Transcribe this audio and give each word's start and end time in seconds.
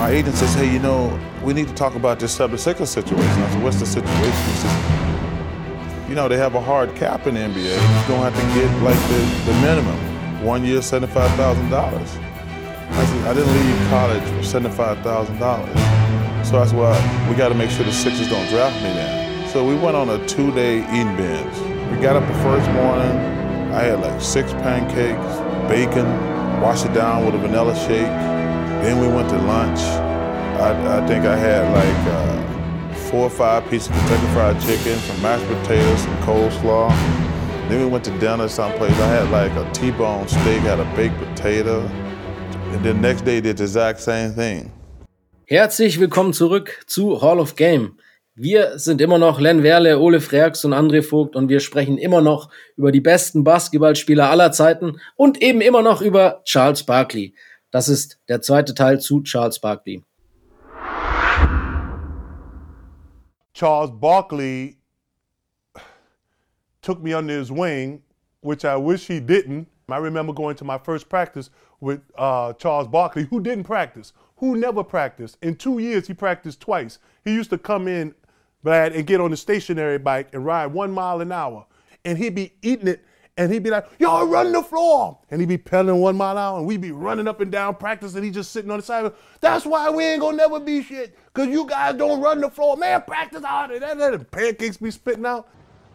my 0.00 0.08
agent 0.08 0.34
says, 0.34 0.54
hey, 0.54 0.72
you 0.72 0.78
know, 0.78 1.20
we 1.42 1.52
need 1.52 1.68
to 1.68 1.74
talk 1.74 1.94
about 1.94 2.18
this 2.18 2.32
76 2.32 2.88
situation. 2.88 3.22
I 3.22 3.50
said, 3.50 3.62
what's 3.62 3.80
the 3.80 3.84
situation? 3.84 4.22
He 4.22 4.56
says, 4.56 6.08
you 6.08 6.14
know, 6.14 6.26
they 6.26 6.38
have 6.38 6.54
a 6.54 6.60
hard 6.60 6.96
cap 6.96 7.26
in 7.26 7.34
the 7.34 7.40
NBA. 7.40 7.54
You're 7.54 8.08
going 8.08 8.22
to 8.22 8.30
have 8.30 8.34
to 8.34 8.46
get 8.58 8.82
like 8.82 8.96
the, 9.10 9.52
the 9.52 9.60
minimum, 9.60 10.42
one 10.42 10.64
year, 10.64 10.78
$75,000. 10.78 11.70
I 11.70 13.04
said, 13.04 13.28
I 13.28 13.34
didn't 13.34 13.52
leave 13.52 13.88
college 13.90 14.22
for 14.22 14.58
$75,000. 14.58 16.46
So 16.46 16.52
that's 16.52 16.72
why 16.72 16.96
we 17.28 17.36
got 17.36 17.50
to 17.50 17.54
make 17.54 17.68
sure 17.68 17.84
the 17.84 17.92
Sixers 17.92 18.30
don't 18.30 18.48
draft 18.48 18.76
me 18.76 18.94
then. 18.94 19.50
So 19.50 19.66
we 19.66 19.74
went 19.74 19.96
on 19.96 20.08
a 20.08 20.26
two-day 20.26 20.78
eating 20.78 21.14
binge. 21.14 21.58
We 21.92 22.00
got 22.00 22.16
up 22.16 22.26
the 22.26 22.38
first 22.42 22.70
morning. 22.70 23.18
I 23.74 23.82
had 23.82 24.00
like 24.00 24.18
six 24.22 24.50
pancakes, 24.54 25.40
bacon, 25.68 26.06
washed 26.62 26.86
it 26.86 26.94
down 26.94 27.26
with 27.26 27.34
a 27.34 27.38
vanilla 27.38 27.76
shake. 27.76 28.39
Then 28.82 28.98
we 28.98 29.08
went 29.08 29.28
to 29.28 29.36
lunch. 29.36 29.80
I, 30.58 30.70
I 30.98 31.06
think 31.06 31.26
I 31.26 31.36
had 31.36 31.70
like 31.70 32.02
uh, 32.16 32.94
four 33.10 33.26
or 33.26 33.30
five 33.30 33.68
pieces 33.68 33.88
of 33.88 33.94
Kentucky 33.94 34.26
Fried 34.32 34.58
Chicken, 34.62 34.98
some 35.00 35.20
mashed 35.20 35.46
potatoes, 35.46 36.00
some 36.00 36.16
coleslaw. 36.22 36.88
Then 37.68 37.80
we 37.80 37.86
went 37.86 38.04
to 38.06 38.10
dinner 38.18 38.48
someplace. 38.48 38.98
I 38.98 39.08
had 39.08 39.30
like 39.30 39.52
a 39.52 39.70
T-bone 39.72 40.26
steak, 40.28 40.62
had 40.62 40.80
a 40.80 40.86
baked 40.96 41.18
potato. 41.18 41.82
And 42.72 42.82
then 42.82 43.02
next 43.02 43.26
day 43.26 43.42
did 43.42 43.58
the 43.58 43.64
exact 43.64 44.00
same 44.00 44.32
thing. 44.32 44.72
Herzlich 45.44 46.00
willkommen 46.00 46.32
zurück 46.32 46.82
zu 46.86 47.20
Hall 47.20 47.38
of 47.38 47.56
Game. 47.56 47.98
Wir 48.34 48.78
sind 48.78 49.02
immer 49.02 49.18
noch 49.18 49.40
Len 49.40 49.62
Werle, 49.62 49.98
Ole 49.98 50.22
Freaks 50.22 50.64
und 50.64 50.72
André 50.72 51.02
Vogt 51.02 51.36
und 51.36 51.50
wir 51.50 51.60
sprechen 51.60 51.98
immer 51.98 52.22
noch 52.22 52.48
über 52.78 52.92
die 52.92 53.02
besten 53.02 53.44
Basketballspieler 53.44 54.30
aller 54.30 54.52
Zeiten 54.52 54.98
und 55.16 55.42
eben 55.42 55.60
immer 55.60 55.82
noch 55.82 56.00
über 56.00 56.40
Charles 56.44 56.84
Barkley. 56.84 57.34
Das 57.70 57.88
ist 57.88 58.18
der 58.28 58.40
zweite 58.40 58.74
Teil 58.74 59.00
zu 59.00 59.22
Charles 59.22 59.58
Barkley. 59.60 60.02
Charles 63.54 63.90
Barkley 63.90 64.78
took 66.82 67.02
me 67.02 67.12
under 67.14 67.38
his 67.38 67.50
wing, 67.50 68.02
which 68.40 68.64
I 68.64 68.76
wish 68.76 69.06
he 69.06 69.20
didn't. 69.20 69.68
I 69.88 69.98
remember 69.98 70.32
going 70.32 70.56
to 70.56 70.64
my 70.64 70.78
first 70.78 71.08
practice 71.08 71.50
with 71.80 72.00
uh, 72.16 72.52
Charles 72.54 72.88
Barkley, 72.88 73.24
who 73.24 73.40
didn't 73.40 73.64
practice, 73.64 74.12
who 74.36 74.56
never 74.56 74.82
practiced. 74.84 75.36
In 75.42 75.56
two 75.56 75.78
years, 75.78 76.06
he 76.06 76.14
practiced 76.14 76.60
twice. 76.60 76.98
He 77.24 77.34
used 77.34 77.50
to 77.50 77.58
come 77.58 77.88
in, 77.88 78.14
Brad, 78.62 78.92
and 78.92 79.06
get 79.06 79.20
on 79.20 79.30
the 79.30 79.36
stationary 79.36 79.98
bike 79.98 80.28
and 80.32 80.44
ride 80.44 80.66
one 80.66 80.92
mile 80.92 81.20
an 81.20 81.32
hour. 81.32 81.66
And 82.04 82.18
he'd 82.18 82.34
be 82.34 82.52
eating 82.62 82.88
it, 82.88 83.04
and 83.40 83.50
he'd 83.50 83.62
be 83.62 83.70
like, 83.70 83.86
y'all 83.98 84.26
run 84.26 84.52
the 84.52 84.62
floor. 84.62 85.16
And 85.30 85.40
he'd 85.40 85.48
be 85.48 85.56
pedaling 85.56 85.98
one 86.02 86.14
mile 86.14 86.32
an 86.32 86.38
hour, 86.38 86.58
and 86.58 86.66
we'd 86.66 86.82
be 86.82 86.92
running 86.92 87.26
up 87.26 87.40
and 87.40 87.50
down 87.50 87.74
practice, 87.74 88.14
and 88.14 88.22
he 88.22 88.30
just 88.30 88.52
sitting 88.52 88.70
on 88.70 88.80
the 88.80 88.84
side. 88.84 89.10
That's 89.40 89.64
why 89.64 89.88
we 89.88 90.04
ain't 90.04 90.20
gonna 90.20 90.36
never 90.36 90.60
be 90.60 90.82
shit, 90.82 91.16
because 91.32 91.48
you 91.48 91.64
guys 91.64 91.96
don't 91.96 92.20
run 92.20 92.42
the 92.42 92.50
floor. 92.50 92.76
Man, 92.76 93.00
practice 93.00 93.42
harder. 93.42 93.78
That, 93.78 93.96
that 93.96 94.30
pancakes 94.30 94.76
be 94.76 94.90
spitting 94.90 95.24
out. 95.24 95.48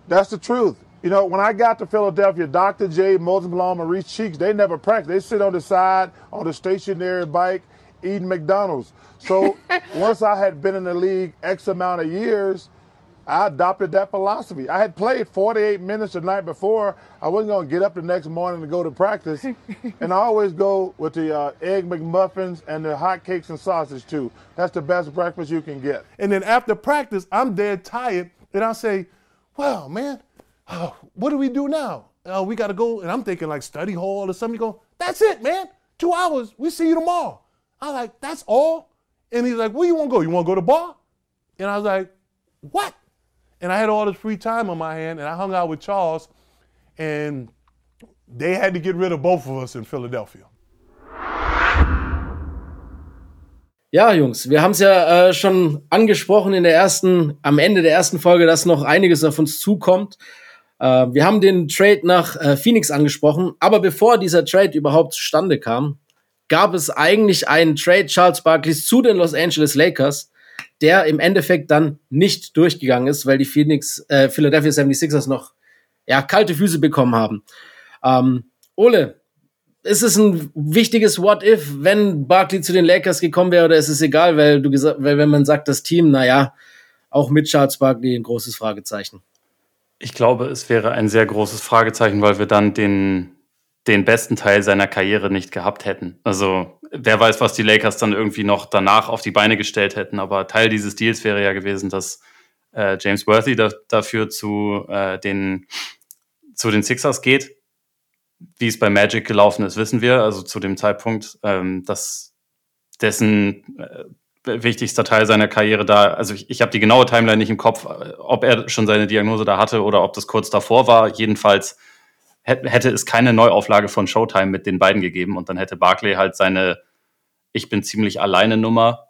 That's 0.08 0.32
the 0.32 0.40
truth. 0.40 0.84
You 1.04 1.12
know, 1.12 1.26
when 1.26 1.40
I 1.40 1.54
got 1.54 1.78
to 1.78 1.86
Philadelphia, 1.86 2.48
Dr. 2.48 2.88
J, 2.88 3.18
Moses 3.18 3.48
Malone, 3.48 3.78
Maurice 3.78 4.12
Cheeks, 4.12 4.40
they 4.40 4.52
never 4.52 4.76
practice. 4.80 5.08
They 5.08 5.20
sit 5.20 5.40
on 5.40 5.54
the 5.54 5.62
side 5.62 6.10
on 6.34 6.46
the 6.46 6.54
stationary 6.54 7.28
bike 7.28 7.62
eating 8.02 8.28
McDonald's. 8.28 8.92
So 9.20 9.56
once 9.94 10.24
I 10.24 10.36
had 10.36 10.64
been 10.64 10.74
in 10.74 10.84
the 10.84 10.96
league 10.96 11.34
X 11.44 11.68
amount 11.68 12.02
of 12.02 12.12
years, 12.12 12.70
I 13.28 13.48
adopted 13.48 13.92
that 13.94 14.12
philosophy. 14.12 14.70
I 14.70 14.80
had 14.80 14.96
played 14.96 15.28
48 15.28 15.82
minutes 15.82 16.14
the 16.14 16.22
night 16.22 16.46
before. 16.46 16.96
I 17.22 17.28
wasn't 17.28 17.50
going 17.50 17.68
to 17.68 17.72
get 17.72 17.82
up 17.82 17.96
the 17.96 18.02
next 18.02 18.28
morning 18.28 18.62
to 18.62 18.68
go 18.68 18.84
to 18.84 18.92
practice. 18.92 19.44
and 20.00 20.14
I 20.14 20.18
always 20.18 20.54
go 20.54 20.94
with 20.98 21.14
the 21.14 21.36
uh, 21.36 21.52
egg 21.62 21.90
McMuffins 21.90 22.62
and 22.68 22.86
the 22.86 22.96
hot 22.96 23.24
cakes 23.24 23.50
and 23.50 23.60
sausage, 23.60 24.06
too. 24.06 24.32
That's 24.56 24.72
the 24.72 24.82
best 24.82 25.14
breakfast 25.14 25.50
you 25.50 25.62
can 25.62 25.82
get. 25.82 26.06
And 26.20 26.32
then 26.32 26.44
after 26.44 26.76
practice, 26.76 27.26
I'm 27.32 27.56
dead 27.56 27.84
tired, 27.84 28.30
and 28.54 28.64
I 28.64 28.74
say, 28.74 29.08
well, 29.58 29.90
man, 29.90 30.22
oh, 30.68 30.96
what 31.16 31.32
do 31.32 31.38
we 31.38 31.50
do 31.50 31.68
now? 31.68 32.10
Uh, 32.26 32.44
we 32.46 32.56
got 32.56 32.68
to 32.68 32.74
go, 32.74 33.02
and 33.02 33.12
I'm 33.12 33.24
thinking 33.24 33.48
like 33.48 33.64
study 33.64 33.94
hall 33.94 34.30
or 34.30 34.34
something. 34.34 34.56
You 34.56 34.60
go, 34.60 34.82
that's 34.98 35.22
it, 35.22 35.42
man. 35.42 35.68
Two 35.98 36.14
hours. 36.14 36.54
We 36.58 36.70
see 36.70 36.90
you 36.90 36.96
tomorrow. 36.96 37.42
I 37.82 37.88
was 37.88 37.94
like, 37.94 38.22
that's 38.22 38.44
all. 38.48 38.90
And 39.32 39.46
he's 39.46 39.56
like, 39.56 39.72
where 39.72 39.88
you 39.88 39.96
want 39.96 40.10
to 40.10 40.16
go? 40.16 40.22
You 40.22 40.30
want 40.30 40.46
to 40.46 40.50
go 40.52 40.56
to 40.56 40.62
the 40.62 40.66
bar? 40.66 40.96
And 41.60 41.70
I 41.70 41.76
was 41.78 41.86
like, 41.86 42.12
what? 42.62 42.94
And 43.62 43.72
I 43.72 43.78
had 43.78 43.90
all 43.90 44.06
this 44.06 44.18
free 44.18 44.38
time 44.38 44.70
on 44.70 44.78
my 44.78 44.96
hand, 44.96 45.20
and 45.20 45.28
I 45.28 45.36
hung 45.36 45.54
out 45.54 45.70
with 45.70 45.80
Charles, 45.80 46.28
and 46.98 47.50
they 48.28 48.56
had 48.56 48.74
to 48.74 48.80
get 48.80 48.96
rid 48.96 49.12
of 49.12 49.22
both 49.22 49.48
of 49.48 49.64
us 49.64 49.76
in 49.76 49.86
Philadelphia. 49.86 50.46
Ja, 53.92 54.12
Jungs, 54.12 54.50
wir 54.50 54.62
haben 54.62 54.72
es 54.72 54.80
ja 54.80 55.30
äh, 55.30 55.34
schon 55.34 55.84
angesprochen 55.90 56.54
in 56.54 56.64
der 56.64 56.74
ersten, 56.74 57.38
am 57.44 57.60
Ende 57.60 57.82
der 57.82 57.94
ersten 57.94 58.20
Folge, 58.20 58.46
dass 58.46 58.66
noch 58.66 58.84
einiges 58.84 59.24
auf 59.24 59.40
uns 59.40 59.62
zukommt. 59.62 60.18
Äh, 60.80 61.08
wir 61.12 61.26
haben 61.26 61.40
den 61.40 61.70
Trade 61.70 62.02
nach 62.04 62.36
äh, 62.36 62.58
Phoenix 62.58 62.92
angesprochen, 62.92 63.54
aber 63.62 63.80
bevor 63.80 64.18
dieser 64.18 64.44
Trade 64.44 64.78
überhaupt 64.78 65.14
zustande 65.14 65.62
kam, 65.62 66.00
gab 66.50 66.74
es 66.74 66.90
eigentlich 66.90 67.48
einen 67.48 67.78
Trade 67.78 68.08
Charles 68.08 68.42
Barkleys 68.42 68.86
zu 68.86 69.02
den 69.02 69.16
Los 69.16 69.34
Angeles 69.34 69.76
Lakers, 69.76 70.30
der 70.82 71.06
im 71.06 71.20
Endeffekt 71.20 71.72
dann 71.72 72.00
nicht 72.10 72.58
durchgegangen 72.58 73.08
ist, 73.08 73.26
weil 73.26 73.38
die 73.38 73.46
Phoenix, 73.46 74.06
äh, 74.10 74.30
Philadelphia 74.30 74.72
76ers 74.72 75.30
noch 75.30 75.54
ja, 76.08 76.22
kalte 76.22 76.54
Füße 76.54 76.80
bekommen 76.80 77.16
haben. 77.16 77.44
Ähm, 78.04 78.46
Ole, 78.76 79.22
ist 79.84 80.02
es 80.02 80.18
ein 80.18 80.50
wichtiges 80.56 81.22
What-If, 81.22 81.76
wenn 81.78 82.28
Barkley 82.28 82.62
zu 82.62 82.74
den 82.74 82.86
Lakers 82.86 83.22
gekommen 83.22 83.52
wäre, 83.52 83.66
oder 83.66 83.78
ist 83.78 83.88
es 83.88 84.02
egal, 84.02 84.36
weil 84.36 84.62
du 84.62 84.70
gesagt, 84.70 84.98
weil 85.02 85.18
wenn 85.18 85.30
man 85.30 85.46
sagt, 85.46 85.68
das 85.68 85.84
Team, 85.84 86.12
naja, 86.12 86.54
auch 87.10 87.30
mit 87.30 87.46
Charles 87.46 87.78
Barkley 87.78 88.16
ein 88.16 88.24
großes 88.24 88.56
Fragezeichen. 88.56 89.22
Ich 90.00 90.14
glaube, 90.14 90.48
es 90.48 90.70
wäre 90.70 90.92
ein 90.92 91.08
sehr 91.08 91.26
großes 91.26 91.62
Fragezeichen, 91.62 92.22
weil 92.22 92.40
wir 92.40 92.46
dann 92.46 92.74
den, 92.74 93.32
den 93.88 94.04
besten 94.04 94.36
Teil 94.36 94.64
seiner 94.64 94.88
Karriere 94.88 95.32
nicht 95.32 95.52
gehabt 95.52 95.86
hätten. 95.86 96.20
Also 96.24 96.80
wer 96.98 97.20
weiß, 97.20 97.42
was 97.42 97.54
die 97.54 97.64
Lakers 97.64 97.98
dann 97.98 98.14
irgendwie 98.14 98.44
noch 98.44 98.66
danach 98.66 99.10
auf 99.10 99.22
die 99.22 99.32
Beine 99.32 99.58
gestellt 99.58 99.96
hätten. 99.96 100.20
Aber 100.20 100.48
Teil 100.48 100.70
dieses 100.70 100.96
Deals 100.96 101.24
wäre 101.24 101.44
ja 101.44 101.54
gewesen, 101.54 101.90
dass 101.90 102.22
äh, 102.74 102.98
James 103.00 103.26
Worthy 103.28 103.56
da, 103.56 103.70
dafür 103.88 104.30
zu, 104.30 104.86
äh, 104.88 105.20
den, 105.20 105.68
zu 106.54 106.72
den 106.72 106.84
Sixers 106.84 107.22
geht. 107.22 107.56
Wie 108.58 108.68
es 108.68 108.80
bei 108.80 108.90
Magic 108.90 109.26
gelaufen 109.26 109.66
ist, 109.66 109.78
wissen 109.78 110.02
wir. 110.02 110.22
Also 110.22 110.42
zu 110.42 110.60
dem 110.60 110.78
Zeitpunkt, 110.78 111.40
ähm, 111.44 111.84
dass 111.86 112.36
dessen 113.02 113.78
äh, 113.80 114.64
wichtigster 114.64 115.04
Teil 115.04 115.26
seiner 115.26 115.48
Karriere 115.48 115.86
da, 115.86 116.14
also 116.14 116.34
ich, 116.34 116.50
ich 116.50 116.62
habe 116.62 116.72
die 116.72 116.80
genaue 116.80 117.06
Timeline 117.06 117.38
nicht 117.38 117.50
im 117.50 117.58
Kopf, 117.58 117.86
ob 118.20 118.44
er 118.44 118.70
schon 118.70 118.86
seine 118.86 119.08
Diagnose 119.08 119.46
da 119.46 119.58
hatte 119.58 119.84
oder 119.84 120.04
ob 120.04 120.14
das 120.14 120.28
kurz 120.28 120.50
davor 120.50 120.88
war. 120.88 121.16
Jedenfalls 121.16 121.78
hätte 122.44 122.90
es 122.90 123.08
keine 123.08 123.34
Neuauflage 123.34 123.88
von 123.88 124.06
Showtime 124.06 124.46
mit 124.46 124.68
den 124.68 124.78
beiden 124.78 125.02
gegeben 125.02 125.36
und 125.36 125.50
dann 125.50 125.58
hätte 125.58 125.78
Barclay 125.78 126.16
halt 126.16 126.36
seine 126.36 126.78
Ich 127.56 127.70
bin 127.70 127.84
ziemlich 127.84 128.20
alleine 128.20 128.58
Nummer 128.58 129.08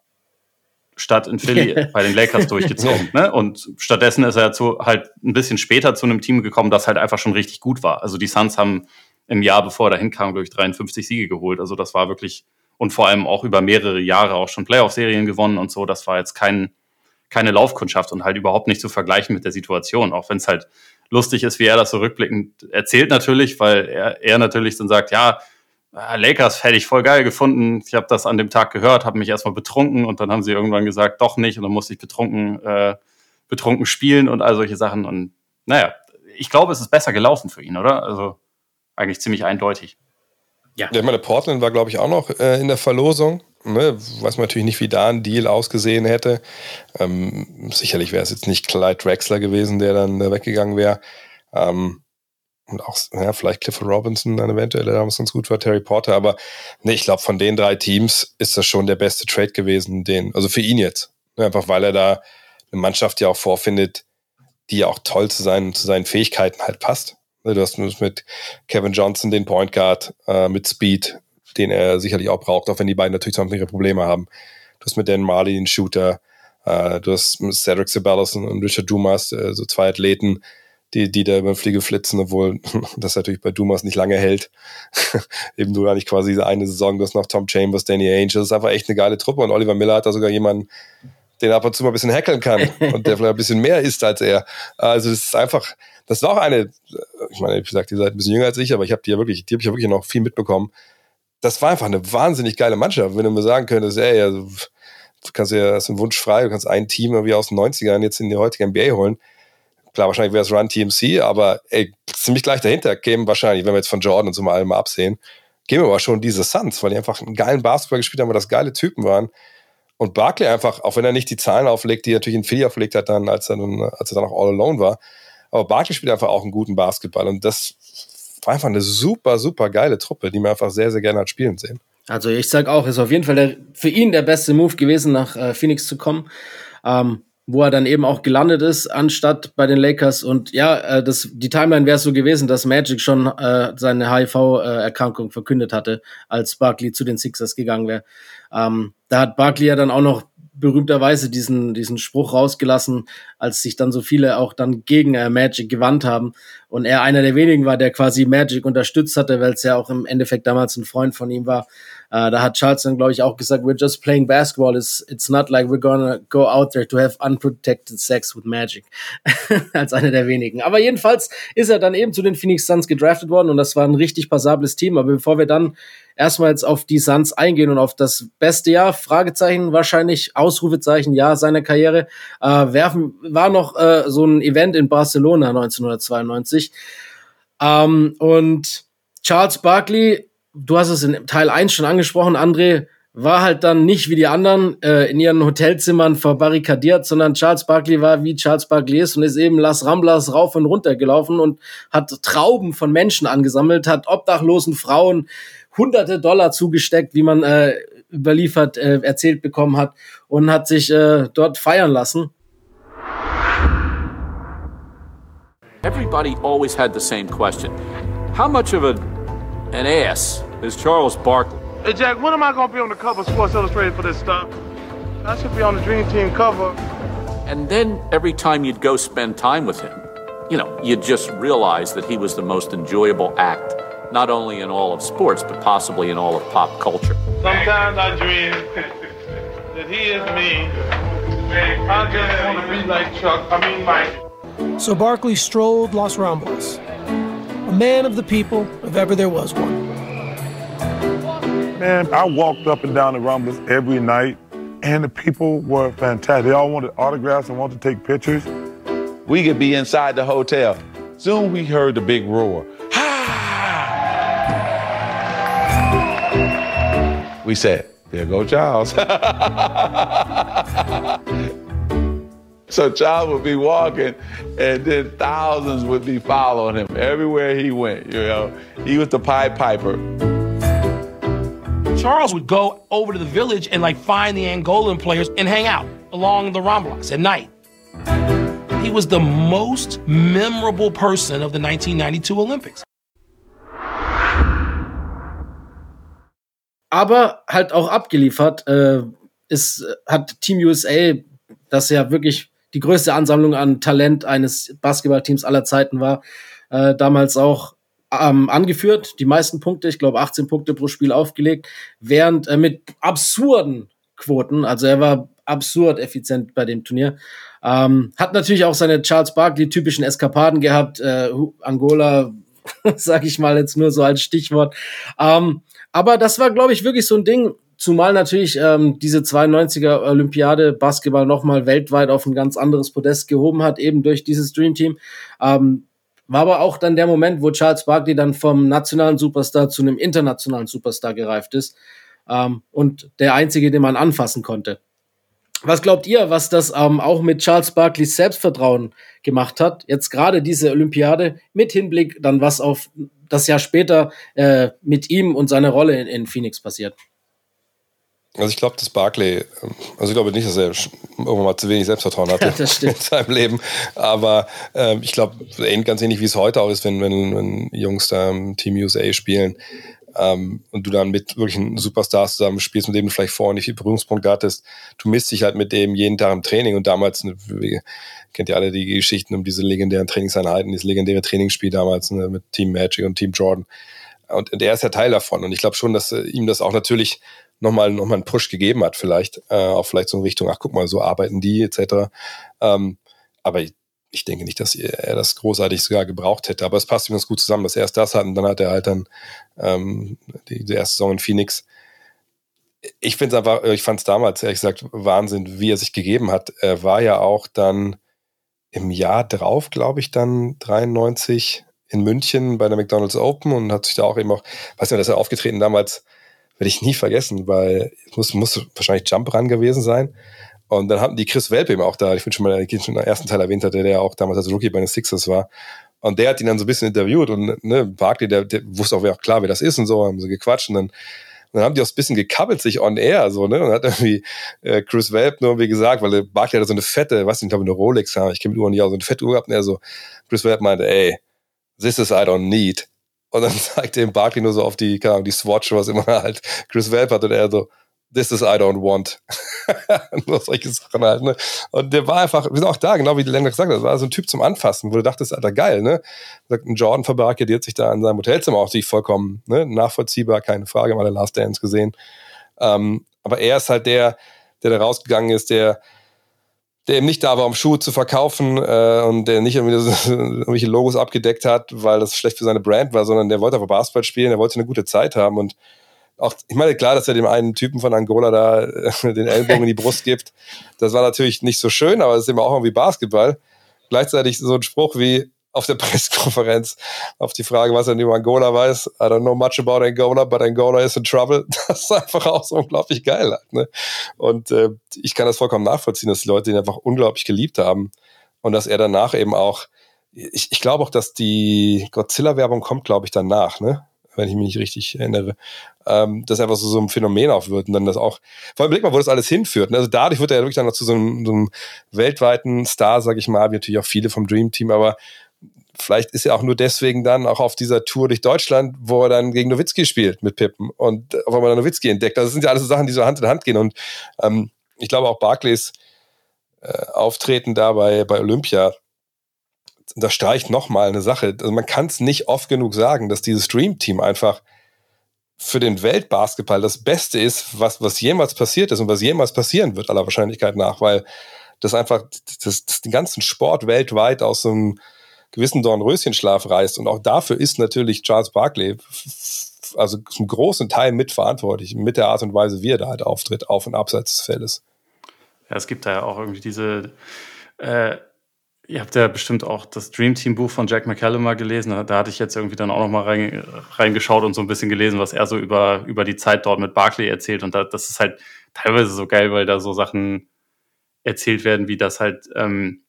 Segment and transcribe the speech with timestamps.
[0.95, 3.09] statt in Philly bei den Lakers durchgezogen.
[3.13, 3.31] Ne?
[3.31, 6.97] Und stattdessen ist er zu, halt ein bisschen später zu einem Team gekommen, das halt
[6.97, 8.03] einfach schon richtig gut war.
[8.03, 8.87] Also die Suns haben
[9.27, 11.59] im Jahr, bevor er dahin kam, durch 53 Siege geholt.
[11.59, 12.45] Also das war wirklich
[12.77, 15.85] und vor allem auch über mehrere Jahre auch schon Playoff-Serien gewonnen und so.
[15.85, 16.73] Das war jetzt kein,
[17.29, 20.67] keine Laufkundschaft und halt überhaupt nicht zu vergleichen mit der Situation, auch wenn es halt
[21.09, 25.11] lustig ist, wie er das so rückblickend erzählt natürlich, weil er, er natürlich dann sagt,
[25.11, 25.39] ja,
[25.95, 27.81] Lakers hätte ich voll geil gefunden.
[27.85, 30.51] Ich habe das an dem Tag gehört, habe mich erstmal betrunken und dann haben sie
[30.51, 32.95] irgendwann gesagt, doch nicht und dann musste ich betrunken, äh,
[33.47, 35.05] betrunken spielen und all solche Sachen.
[35.05, 35.33] Und
[35.65, 35.95] naja,
[36.37, 38.03] ich glaube, es ist besser gelaufen für ihn, oder?
[38.03, 38.39] Also
[38.97, 39.97] eigentlich ziemlich eindeutig.
[40.75, 40.89] Ja.
[40.91, 43.41] Ich meine, Portland war, glaube ich, auch noch äh, in der Verlosung.
[43.63, 43.95] Ne?
[43.95, 46.41] Weiß man natürlich nicht, wie da ein Deal ausgesehen hätte.
[46.99, 50.99] Ähm, sicherlich wäre es jetzt nicht Clyde Drexler gewesen, der dann äh, weggegangen wäre.
[51.53, 52.01] Ähm,
[52.67, 56.15] und auch, ja, vielleicht Clifford Robinson dann eventuell, der damals ganz gut war, Terry Porter.
[56.15, 56.35] Aber
[56.81, 60.33] ne, ich glaube, von den drei Teams ist das schon der beste Trade gewesen, den,
[60.33, 61.11] also für ihn jetzt.
[61.37, 61.45] Ne?
[61.45, 62.21] Einfach weil er da
[62.71, 64.05] eine Mannschaft ja auch vorfindet,
[64.71, 67.17] die ja auch toll zu seinen, zu seinen Fähigkeiten halt passt.
[67.43, 68.25] Ne, du hast mit
[68.67, 71.19] Kevin Johnson den Point Guard äh, mit Speed,
[71.57, 74.25] den er sicherlich auch braucht, auch wenn die beiden natürlich sonst ihre Probleme haben.
[74.79, 76.19] Du hast mit Dan Marley den Shooter,
[76.65, 80.41] äh, du hast Cedric Ceballos und Richard Dumas, äh, so zwei Athleten,
[80.95, 82.59] die, die da über den Fliege flitzen, obwohl
[82.97, 84.49] das natürlich bei Dumas nicht lange hält.
[85.57, 88.45] Eben du eigentlich quasi diese eine Saison, du hast noch Tom Chambers, Danny Ainge, das
[88.45, 90.69] ist einfach echt eine geile Truppe und Oliver Miller hat da sogar jemanden,
[91.41, 93.59] den er ab und zu mal ein bisschen hackeln kann und der vielleicht ein bisschen
[93.59, 94.45] mehr ist als er.
[94.77, 95.75] Also das ist einfach,
[96.07, 96.71] das ist auch eine,
[97.29, 99.11] ich meine, wie gesagt, ihr seid ein bisschen jünger als ich, aber ich habe die
[99.11, 100.71] ja wirklich, die habe ich ja wirklich noch viel mitbekommen.
[101.41, 103.17] Das war einfach eine wahnsinnig geile Mannschaft.
[103.17, 106.49] Wenn du mir sagen könntest, ey, also, du kannst ja, hast einen Wunsch frei, du
[106.49, 109.19] kannst ein Team irgendwie aus den 90ern jetzt in die heutige NBA holen.
[109.95, 113.77] Klar, wahrscheinlich wäre es Run TMC, aber ey, ziemlich gleich dahinter kämen wahrscheinlich, wenn wir
[113.77, 115.17] jetzt von Jordan und so mal absehen,
[115.67, 118.33] gehen wir aber schon diese Suns, weil die einfach einen geilen Basketball gespielt haben, weil
[118.33, 119.29] das geile Typen waren.
[119.97, 122.65] Und Barkley einfach, auch wenn er nicht die Zahlen auflegt, die er natürlich in Philly
[122.65, 124.99] aufgelegt hat, dann, als er dann, als er dann auch all alone war,
[125.49, 127.75] aber Barkley spielt einfach auch einen guten Basketball und das
[128.43, 131.57] war einfach eine super, super geile Truppe, die man einfach sehr, sehr gerne hat spielen
[131.57, 131.79] sehen.
[132.07, 135.13] Also ich sag auch, ist auf jeden Fall der, für ihn der beste Move gewesen,
[135.13, 136.29] nach äh, Phoenix zu kommen.
[136.83, 140.23] Ähm, wo er dann eben auch gelandet ist, anstatt bei den Lakers.
[140.23, 145.31] Und ja, äh, das, die Timeline wäre so gewesen, dass Magic schon äh, seine HIV-Erkrankung
[145.31, 148.03] verkündet hatte, als Barkley zu den Sixers gegangen wäre.
[148.51, 150.23] Ähm, da hat Barkley ja dann auch noch
[150.57, 153.05] berühmterweise diesen, diesen Spruch rausgelassen,
[153.37, 156.33] als sich dann so viele auch dann gegen äh, Magic gewandt haben.
[156.67, 159.89] Und er einer der wenigen war, der quasi Magic unterstützt hatte, weil es ja auch
[159.89, 161.67] im Endeffekt damals ein Freund von ihm war.
[162.11, 164.75] Äh, da hat Charles dann, glaube ich, auch gesagt, we're just playing basketball.
[164.75, 168.85] It's, it's not like we're gonna go out there to have unprotected sex with Magic.
[169.73, 170.61] als einer der wenigen.
[170.61, 173.85] Aber jedenfalls ist er dann eben zu den Phoenix Suns gedraftet worden und das war
[173.85, 174.97] ein richtig passables Team.
[174.97, 175.75] Aber bevor wir dann
[176.15, 181.35] erstmal jetzt auf die Suns eingehen und auf das beste Jahr, Fragezeichen wahrscheinlich, Ausrufezeichen, ja,
[181.35, 182.07] seiner Karriere,
[182.41, 186.71] äh, werfen, war noch äh, so ein Event in Barcelona 1992.
[187.61, 188.85] Ähm, und
[189.23, 194.09] Charles Barkley, du hast es in Teil 1 schon angesprochen, André, war halt dann nicht
[194.09, 198.99] wie die anderen äh, in ihren Hotelzimmern verbarrikadiert, sondern Charles Barkley war wie Charles Barkley
[198.99, 203.25] ist und ist eben Las Ramblas rauf und runter gelaufen und hat Trauben von Menschen
[203.25, 205.29] angesammelt, hat obdachlosen Frauen
[205.77, 207.75] hunderte Dollar zugesteckt, wie man äh,
[208.11, 209.93] überliefert, äh, erzählt bekommen hat
[210.27, 212.31] und hat sich äh, dort feiern lassen.
[215.83, 217.71] Everybody always had the same question.
[218.35, 218.95] How much of a,
[219.71, 221.59] an ass is Charles Barkley?
[221.83, 224.01] Hey, Jack, when am I going to be on the cover of Sports Illustrated for
[224.01, 224.49] this stuff?
[225.25, 226.71] I should be on the Dream Team cover.
[227.45, 229.91] And then every time you'd go spend time with him,
[230.49, 233.75] you know, you'd just realize that he was the most enjoyable act
[234.15, 237.17] not only in all of sports, but possibly in all of pop culture.
[237.41, 238.53] Sometimes I dream
[239.75, 240.71] that he is me.
[241.51, 244.79] I just want to be like Chuck, I mean Mike.
[244.79, 246.79] So Barkley strolled Los Ramblas,
[247.67, 249.85] a man of the people, if ever there was one.
[251.77, 254.37] Man, I walked up and down the Rumbles every night,
[254.81, 256.45] and the people were fantastic.
[256.45, 258.45] They all wanted autographs and wanted to take pictures.
[259.27, 260.77] We could be inside the hotel.
[261.17, 262.65] Soon we heard the big roar.
[267.45, 268.89] We said, there go Charles.
[272.69, 274.15] so Charles would be walking,
[274.59, 278.07] and then thousands would be following him everywhere he went.
[278.07, 279.95] You know, he was the Pied Piper.
[281.97, 285.65] Charles would go over to the village and like find the Angolan players and hang
[285.65, 287.49] out along the Ramblas at night.
[288.83, 292.84] He was the most memorable person of the 1992 Olympics.
[296.89, 298.67] Aber halt auch abgeliefert.
[298.67, 299.03] Äh,
[299.47, 301.13] ist, hat Team USA,
[301.69, 306.21] das ja wirklich die größte Ansammlung an Talent eines Basketballteams aller Zeiten war,
[306.69, 307.75] äh, damals auch
[308.11, 309.15] ähm, angeführt.
[309.19, 311.67] Die meisten Punkte, ich glaube 18 Punkte pro Spiel aufgelegt,
[311.99, 317.17] während äh, mit absurden Quoten, also er war absurd effizient bei dem Turnier.
[317.63, 321.29] Ähm, hat natürlich auch seine Charles Barkley typischen Eskapaden gehabt, äh,
[321.61, 322.33] Angola,
[322.95, 324.75] sag ich mal jetzt nur so als Stichwort.
[325.19, 325.61] Ähm,
[325.95, 330.73] aber das war, glaube ich, wirklich so ein Ding, zumal natürlich ähm, diese 92er Olympiade
[330.73, 334.97] Basketball nochmal weltweit auf ein ganz anderes Podest gehoben hat, eben durch dieses Dream Team.
[335.39, 335.87] Ähm,
[336.27, 339.97] war aber auch dann der Moment, wo Charles Barkley dann vom nationalen Superstar zu einem
[339.97, 341.77] internationalen Superstar gereift ist
[342.27, 344.81] ähm, und der einzige, den man anfassen konnte.
[345.63, 349.85] Was glaubt ihr, was das ähm, auch mit Charles Barkleys Selbstvertrauen gemacht hat?
[349.87, 352.89] Jetzt gerade diese Olympiade mit Hinblick dann was auf
[353.29, 356.95] das Jahr später äh, mit ihm und seiner Rolle in, in Phoenix passiert.
[358.37, 360.71] Also ich glaube, dass Barclay, ähm, also ich glaube nicht, dass er
[361.17, 362.45] irgendwann mal zu wenig Selbstvertrauen hatte
[362.81, 363.61] ja, in seinem Leben.
[363.95, 365.35] Aber ähm, ich glaube,
[365.83, 369.13] ganz ähnlich wie es heute auch ist, wenn, wenn, wenn Jungs da im Team USA
[369.13, 369.57] spielen.
[370.17, 373.65] Ähm, und du dann mit wirklichen Superstars zusammen spielst, mit dem du vielleicht vorher nicht
[373.65, 374.63] viel Berührungspunkte hattest,
[374.97, 377.35] du misst dich halt mit dem jeden Tag im Training und damals, ne,
[378.33, 382.43] kennt ihr alle die Geschichten um diese legendären Trainingseinheiten, dieses legendäre Trainingsspiel damals ne, mit
[382.51, 383.65] Team Magic und Team Jordan.
[384.27, 386.61] Und, und er ist ja Teil davon und ich glaube schon, dass äh, ihm das
[386.61, 387.21] auch natürlich
[387.59, 390.59] nochmal noch mal einen Push gegeben hat, vielleicht, äh, auch vielleicht so in Richtung, ach
[390.59, 392.09] guck mal, so arbeiten die, etc.
[392.59, 392.97] Ähm,
[393.43, 393.73] aber ich,
[394.15, 396.65] ich denke nicht, dass er das großartig sogar gebraucht hätte.
[396.65, 398.71] Aber es passt ganz gut zusammen, dass er erst das hat und dann hat er
[398.71, 399.07] halt dann
[399.57, 400.17] ähm,
[400.47, 401.65] die, die erste Saison in Phoenix.
[403.01, 406.31] Ich finde es einfach, ich fand es damals ehrlich gesagt Wahnsinn, wie er sich gegeben
[406.31, 406.53] hat.
[406.61, 407.97] Er war ja auch dann
[408.71, 413.85] im Jahr drauf, glaube ich, dann 93 in München bei der McDonald's Open und hat
[413.85, 414.43] sich da auch eben auch,
[414.77, 416.03] weiß nicht, dass er aufgetreten damals,
[416.57, 420.15] werde ich nie vergessen, weil es muss, muss wahrscheinlich Jump Run gewesen sein.
[420.67, 422.97] Und dann hatten die Chris Welpe eben auch da, ich bin schon mal schon im
[422.97, 425.49] ersten Teil erwähnt hatte, der ja auch damals als Rookie bei den Sixers war.
[425.99, 428.95] Und der hat ihn dann so ein bisschen interviewt und ne, Barkley, der, der wusste
[428.95, 430.91] auch wer, klar, wer das ist und so, haben sie gequatscht und dann,
[431.51, 434.23] dann haben die auch ein bisschen gekabbelt sich on air, so, ne, und hat irgendwie
[434.61, 437.63] äh, Chris Welp nur irgendwie gesagt, weil Barkley hatte so eine fette, was ich glaube,
[437.63, 439.53] eine Rolex, ja, ich kenne mit Uhren nicht auch so eine fette Uhr gehabt und
[439.53, 439.79] er so,
[440.29, 441.17] Chris Welp meinte, ey,
[441.79, 442.87] this is I don't need.
[443.31, 446.05] Und dann zeigte ihm Barkley nur so auf die, keine Ahnung, die Swatch, was immer
[446.05, 447.69] halt Chris Welp hat und er so,
[448.15, 449.19] this is I don't want.
[450.25, 451.35] Nur solche Sachen halt, ne?
[451.71, 453.97] Und der war einfach, wir sind auch da, genau wie Länder gesagt hat, das war
[453.99, 456.01] so ein Typ zum Anfassen, wo du dachtest, Alter, geil, ne?
[456.49, 459.65] Sagt, ein Jordan verbarrikadiert sich da in seinem Hotelzimmer auch sich vollkommen, ne?
[459.65, 461.91] Nachvollziehbar, keine Frage, mal der Last Dance gesehen.
[462.59, 464.17] Ähm, aber er ist halt der,
[464.63, 465.81] der da rausgegangen ist, der,
[466.87, 470.11] der eben nicht da war, um Schuhe zu verkaufen äh, und der nicht irgendwie so,
[470.11, 473.67] irgendwelche Logos abgedeckt hat, weil das schlecht für seine Brand war, sondern der wollte einfach
[473.67, 475.55] Basketball spielen, der wollte eine gute Zeit haben und
[476.17, 479.63] auch, ich meine, klar, dass er dem einen Typen von Angola da äh, den Ellbogen
[479.63, 480.33] in die Brust gibt.
[480.79, 483.37] Das war natürlich nicht so schön, aber es ist immer auch irgendwie Basketball.
[483.89, 486.77] Gleichzeitig so ein Spruch wie auf der Pressekonferenz
[487.17, 488.91] auf die Frage, was er über Angola weiß.
[488.99, 491.45] I don't know much about Angola, but Angola is in trouble.
[491.67, 493.31] Das ist einfach auch so unglaublich geil.
[493.31, 493.69] Halt, ne?
[494.17, 497.91] Und äh, ich kann das vollkommen nachvollziehen, dass die Leute ihn einfach unglaublich geliebt haben
[498.41, 499.65] und dass er danach eben auch,
[500.11, 503.85] ich, ich glaube auch, dass die Godzilla-Werbung kommt, glaube ich, danach, ne?
[504.17, 505.35] Wenn ich mich nicht richtig erinnere,
[505.85, 508.19] ähm, das einfach so, so ein Phänomen auch wird und dann das auch,
[508.55, 509.73] vor allem blick mal, wo das alles hinführt.
[509.73, 511.49] Also dadurch wird er ja wirklich dann noch zu so einem, so einem
[511.91, 514.97] weltweiten Star, sag ich mal, wie natürlich auch viele vom Dream Team, aber
[515.79, 519.09] vielleicht ist er auch nur deswegen dann auch auf dieser Tour durch Deutschland, wo er
[519.09, 522.17] dann gegen Nowitzki spielt mit Pippen und auf einmal Nowitzki entdeckt.
[522.17, 523.73] Also das sind ja alles so Sachen, die so Hand in Hand gehen und
[524.21, 525.73] ähm, ich glaube auch Barclays
[526.61, 528.73] äh, Auftreten da bei, bei Olympia
[529.95, 531.35] das streicht nochmal eine Sache.
[531.39, 534.41] Also man kann es nicht oft genug sagen, dass dieses Dream Team einfach
[535.37, 539.75] für den Weltbasketball das Beste ist, was, was jemals passiert ist und was jemals passieren
[539.75, 541.05] wird, aller Wahrscheinlichkeit nach, weil
[541.59, 542.03] das einfach
[542.43, 544.79] das, das den ganzen Sport weltweit aus einem
[545.31, 546.79] gewissen Dornröschenschlaf reißt.
[546.79, 548.77] Und auch dafür ist natürlich Charles Barkley
[549.77, 553.49] also zum großen Teil mitverantwortlich, mit der Art und Weise, wie er da halt auftritt,
[553.49, 554.63] auf und abseits des Feldes.
[555.49, 556.91] Ja, es gibt da ja auch irgendwie diese
[557.57, 557.97] äh,
[558.67, 561.69] Ihr habt ja bestimmt auch das Dream Team Buch von Jack McCallum mal gelesen.
[561.69, 564.47] Da, da hatte ich jetzt irgendwie dann auch noch mal rein, reingeschaut und so ein
[564.47, 567.43] bisschen gelesen, was er so über, über die Zeit dort mit Barclay erzählt.
[567.43, 568.19] Und da, das ist halt
[568.53, 570.29] teilweise so geil, weil da so Sachen
[571.03, 572.85] erzählt werden, wie das halt ähm,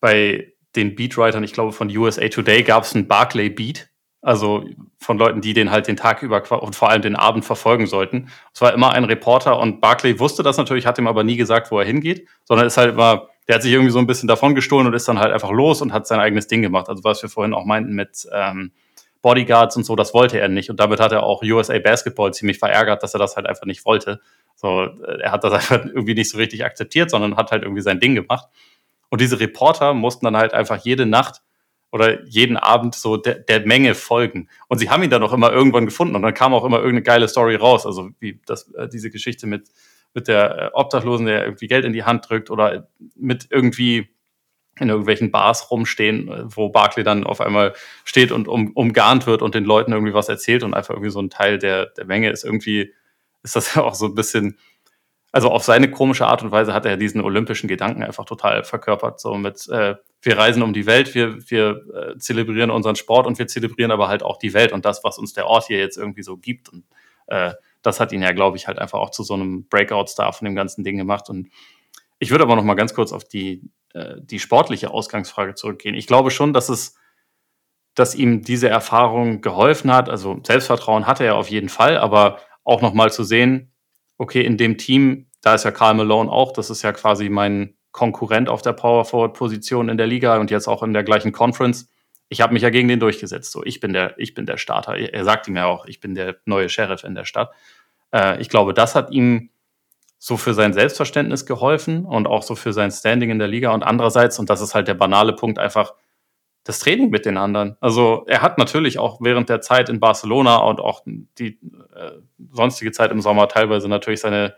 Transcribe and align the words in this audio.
bei 0.00 0.52
den 0.76 0.94
Beatwritern, 0.94 1.44
ich 1.44 1.52
glaube 1.52 1.72
von 1.72 1.94
USA 1.96 2.28
Today, 2.28 2.62
gab 2.62 2.84
es 2.84 2.94
einen 2.94 3.08
Barclay 3.08 3.48
Beat. 3.48 3.88
Also 4.22 4.64
von 4.98 5.18
Leuten, 5.18 5.42
die 5.42 5.52
den 5.52 5.70
halt 5.70 5.86
den 5.86 5.96
Tag 5.96 6.22
über 6.22 6.62
und 6.62 6.74
vor 6.74 6.88
allem 6.88 7.02
den 7.02 7.14
Abend 7.14 7.44
verfolgen 7.44 7.86
sollten. 7.86 8.30
Es 8.54 8.62
war 8.62 8.72
immer 8.72 8.92
ein 8.92 9.04
Reporter 9.04 9.58
und 9.58 9.82
Barclay 9.82 10.18
wusste 10.18 10.42
das 10.42 10.56
natürlich, 10.56 10.86
hat 10.86 10.98
ihm 10.98 11.08
aber 11.08 11.24
nie 11.24 11.36
gesagt, 11.36 11.70
wo 11.70 11.78
er 11.78 11.84
hingeht, 11.84 12.26
sondern 12.44 12.66
ist 12.66 12.78
halt 12.78 12.92
immer 12.92 13.28
der 13.46 13.56
hat 13.56 13.62
sich 13.62 13.72
irgendwie 13.72 13.90
so 13.90 13.98
ein 13.98 14.06
bisschen 14.06 14.28
davon 14.28 14.54
gestohlen 14.54 14.86
und 14.86 14.94
ist 14.94 15.06
dann 15.06 15.18
halt 15.18 15.32
einfach 15.32 15.50
los 15.50 15.82
und 15.82 15.92
hat 15.92 16.06
sein 16.06 16.20
eigenes 16.20 16.46
Ding 16.46 16.62
gemacht. 16.62 16.88
Also 16.88 17.04
was 17.04 17.22
wir 17.22 17.28
vorhin 17.28 17.54
auch 17.54 17.64
meinten 17.64 17.94
mit 17.94 18.26
ähm, 18.32 18.72
Bodyguards 19.20 19.76
und 19.76 19.84
so, 19.84 19.96
das 19.96 20.14
wollte 20.14 20.38
er 20.38 20.48
nicht. 20.48 20.70
Und 20.70 20.80
damit 20.80 21.00
hat 21.00 21.12
er 21.12 21.22
auch 21.22 21.42
USA 21.42 21.78
Basketball 21.78 22.32
ziemlich 22.32 22.58
verärgert, 22.58 23.02
dass 23.02 23.14
er 23.14 23.18
das 23.18 23.36
halt 23.36 23.46
einfach 23.46 23.66
nicht 23.66 23.84
wollte. 23.84 24.20
So, 24.54 24.82
äh, 24.82 25.20
er 25.22 25.32
hat 25.32 25.44
das 25.44 25.52
einfach 25.54 25.84
irgendwie 25.84 26.14
nicht 26.14 26.30
so 26.30 26.38
richtig 26.38 26.64
akzeptiert, 26.64 27.10
sondern 27.10 27.36
hat 27.36 27.50
halt 27.50 27.62
irgendwie 27.62 27.82
sein 27.82 28.00
Ding 28.00 28.14
gemacht. 28.14 28.48
Und 29.10 29.20
diese 29.20 29.38
Reporter 29.38 29.94
mussten 29.94 30.24
dann 30.24 30.36
halt 30.36 30.54
einfach 30.54 30.78
jede 30.84 31.06
Nacht 31.06 31.42
oder 31.92 32.24
jeden 32.24 32.56
Abend 32.56 32.94
so 32.96 33.16
der, 33.16 33.36
der 33.36 33.64
Menge 33.66 33.94
folgen. 33.94 34.48
Und 34.68 34.78
sie 34.78 34.90
haben 34.90 35.02
ihn 35.02 35.10
dann 35.10 35.22
auch 35.22 35.32
immer 35.32 35.52
irgendwann 35.52 35.86
gefunden 35.86 36.16
und 36.16 36.22
dann 36.22 36.34
kam 36.34 36.52
auch 36.52 36.64
immer 36.64 36.78
irgendeine 36.78 37.02
geile 37.02 37.28
Story 37.28 37.54
raus. 37.54 37.86
Also 37.86 38.10
wie 38.18 38.40
das, 38.46 38.72
äh, 38.72 38.88
diese 38.88 39.10
Geschichte 39.10 39.46
mit 39.46 39.68
mit 40.14 40.28
der 40.28 40.58
äh, 40.58 40.70
Obdachlosen, 40.72 41.26
der 41.26 41.44
irgendwie 41.44 41.66
Geld 41.66 41.84
in 41.84 41.92
die 41.92 42.04
Hand 42.04 42.28
drückt 42.28 42.50
oder 42.50 42.88
mit 43.16 43.48
irgendwie 43.50 44.08
in 44.80 44.88
irgendwelchen 44.88 45.30
Bars 45.30 45.70
rumstehen, 45.70 46.28
äh, 46.28 46.44
wo 46.46 46.68
Barclay 46.68 47.04
dann 47.04 47.24
auf 47.24 47.40
einmal 47.40 47.74
steht 48.04 48.32
und 48.32 48.48
um, 48.48 48.72
umgarnt 48.72 49.26
wird 49.26 49.42
und 49.42 49.54
den 49.54 49.64
Leuten 49.64 49.92
irgendwie 49.92 50.14
was 50.14 50.28
erzählt 50.28 50.62
und 50.62 50.74
einfach 50.74 50.94
irgendwie 50.94 51.10
so 51.10 51.20
ein 51.20 51.30
Teil 51.30 51.58
der, 51.58 51.86
der 51.86 52.06
Menge 52.06 52.30
ist 52.30 52.44
irgendwie, 52.44 52.92
ist 53.42 53.56
das 53.56 53.74
ja 53.74 53.82
auch 53.82 53.94
so 53.94 54.06
ein 54.06 54.14
bisschen, 54.14 54.58
also 55.32 55.50
auf 55.50 55.64
seine 55.64 55.90
komische 55.90 56.26
Art 56.26 56.42
und 56.42 56.52
Weise 56.52 56.72
hat 56.72 56.86
er 56.86 56.96
diesen 56.96 57.20
olympischen 57.20 57.66
Gedanken 57.66 58.04
einfach 58.04 58.24
total 58.24 58.62
verkörpert. 58.62 59.20
So 59.20 59.34
mit, 59.34 59.68
äh, 59.68 59.96
wir 60.22 60.38
reisen 60.38 60.62
um 60.62 60.72
die 60.72 60.86
Welt, 60.86 61.14
wir, 61.14 61.38
wir 61.50 61.82
äh, 61.92 62.18
zelebrieren 62.18 62.70
unseren 62.70 62.96
Sport 62.96 63.26
und 63.26 63.38
wir 63.38 63.48
zelebrieren 63.48 63.90
aber 63.90 64.08
halt 64.08 64.22
auch 64.22 64.38
die 64.38 64.54
Welt 64.54 64.72
und 64.72 64.84
das, 64.84 65.02
was 65.02 65.18
uns 65.18 65.32
der 65.32 65.46
Ort 65.46 65.66
hier 65.66 65.78
jetzt 65.78 65.98
irgendwie 65.98 66.22
so 66.22 66.36
gibt. 66.36 66.68
Und 66.68 66.84
äh, 67.26 67.52
das 67.84 68.00
hat 68.00 68.12
ihn 68.12 68.22
ja, 68.22 68.32
glaube 68.32 68.56
ich, 68.56 68.66
halt 68.66 68.78
einfach 68.78 68.98
auch 68.98 69.10
zu 69.10 69.22
so 69.22 69.34
einem 69.34 69.68
Breakout-Star 69.68 70.32
von 70.32 70.46
dem 70.46 70.56
ganzen 70.56 70.82
Ding 70.82 70.96
gemacht. 70.96 71.28
Und 71.28 71.50
ich 72.18 72.30
würde 72.30 72.44
aber 72.44 72.56
noch 72.56 72.64
mal 72.64 72.74
ganz 72.74 72.94
kurz 72.94 73.12
auf 73.12 73.24
die, 73.24 73.70
äh, 73.92 74.16
die 74.18 74.40
sportliche 74.40 74.90
Ausgangsfrage 74.90 75.54
zurückgehen. 75.54 75.94
Ich 75.94 76.06
glaube 76.06 76.30
schon, 76.30 76.54
dass 76.54 76.70
es, 76.70 76.96
dass 77.94 78.14
ihm 78.14 78.42
diese 78.42 78.68
Erfahrung 78.68 79.42
geholfen 79.42 79.92
hat. 79.92 80.08
Also 80.08 80.40
Selbstvertrauen 80.44 81.06
hatte 81.06 81.24
er 81.24 81.36
auf 81.36 81.50
jeden 81.50 81.68
Fall, 81.68 81.98
aber 81.98 82.38
auch 82.64 82.80
noch 82.80 82.94
mal 82.94 83.12
zu 83.12 83.22
sehen, 83.22 83.72
okay, 84.16 84.42
in 84.42 84.56
dem 84.56 84.78
Team, 84.78 85.26
da 85.42 85.54
ist 85.54 85.64
ja 85.64 85.70
Karl 85.70 85.94
Malone 85.94 86.32
auch, 86.32 86.52
das 86.52 86.70
ist 86.70 86.82
ja 86.82 86.92
quasi 86.92 87.28
mein 87.28 87.76
Konkurrent 87.92 88.48
auf 88.48 88.62
der 88.62 88.72
Power 88.72 89.04
Forward 89.04 89.34
Position 89.34 89.90
in 89.90 89.98
der 89.98 90.06
Liga 90.06 90.38
und 90.38 90.50
jetzt 90.50 90.68
auch 90.68 90.82
in 90.82 90.94
der 90.94 91.04
gleichen 91.04 91.32
Conference 91.32 91.90
ich 92.28 92.40
habe 92.40 92.52
mich 92.52 92.62
ja 92.62 92.70
gegen 92.70 92.88
den 92.88 93.00
durchgesetzt. 93.00 93.52
So, 93.52 93.64
ich 93.64 93.80
bin 93.80 93.92
der, 93.92 94.14
ich 94.18 94.34
bin 94.34 94.46
der 94.46 94.56
Starter. 94.56 94.96
Er 94.96 95.24
sagt 95.24 95.48
ihm 95.48 95.56
ja 95.56 95.66
auch, 95.66 95.86
ich 95.86 96.00
bin 96.00 96.14
der 96.14 96.36
neue 96.46 96.68
Sheriff 96.68 97.04
in 97.04 97.14
der 97.14 97.24
Stadt. 97.24 97.50
Äh, 98.12 98.40
ich 98.40 98.48
glaube, 98.48 98.74
das 98.74 98.94
hat 98.94 99.10
ihm 99.10 99.50
so 100.18 100.36
für 100.36 100.54
sein 100.54 100.72
Selbstverständnis 100.72 101.44
geholfen 101.44 102.06
und 102.06 102.26
auch 102.26 102.42
so 102.42 102.54
für 102.54 102.72
sein 102.72 102.90
Standing 102.90 103.30
in 103.30 103.38
der 103.38 103.48
Liga. 103.48 103.72
Und 103.72 103.82
andererseits, 103.82 104.38
und 104.38 104.48
das 104.48 104.62
ist 104.62 104.74
halt 104.74 104.88
der 104.88 104.94
banale 104.94 105.34
Punkt, 105.34 105.58
einfach 105.58 105.92
das 106.64 106.78
Training 106.78 107.10
mit 107.10 107.26
den 107.26 107.36
anderen. 107.36 107.76
Also 107.80 108.24
er 108.26 108.40
hat 108.40 108.56
natürlich 108.56 108.98
auch 108.98 109.20
während 109.20 109.50
der 109.50 109.60
Zeit 109.60 109.90
in 109.90 110.00
Barcelona 110.00 110.56
und 110.56 110.80
auch 110.80 111.02
die 111.04 111.58
äh, 111.94 112.12
sonstige 112.52 112.90
Zeit 112.90 113.10
im 113.10 113.20
Sommer 113.20 113.48
teilweise 113.48 113.86
natürlich 113.86 114.20
seine 114.20 114.54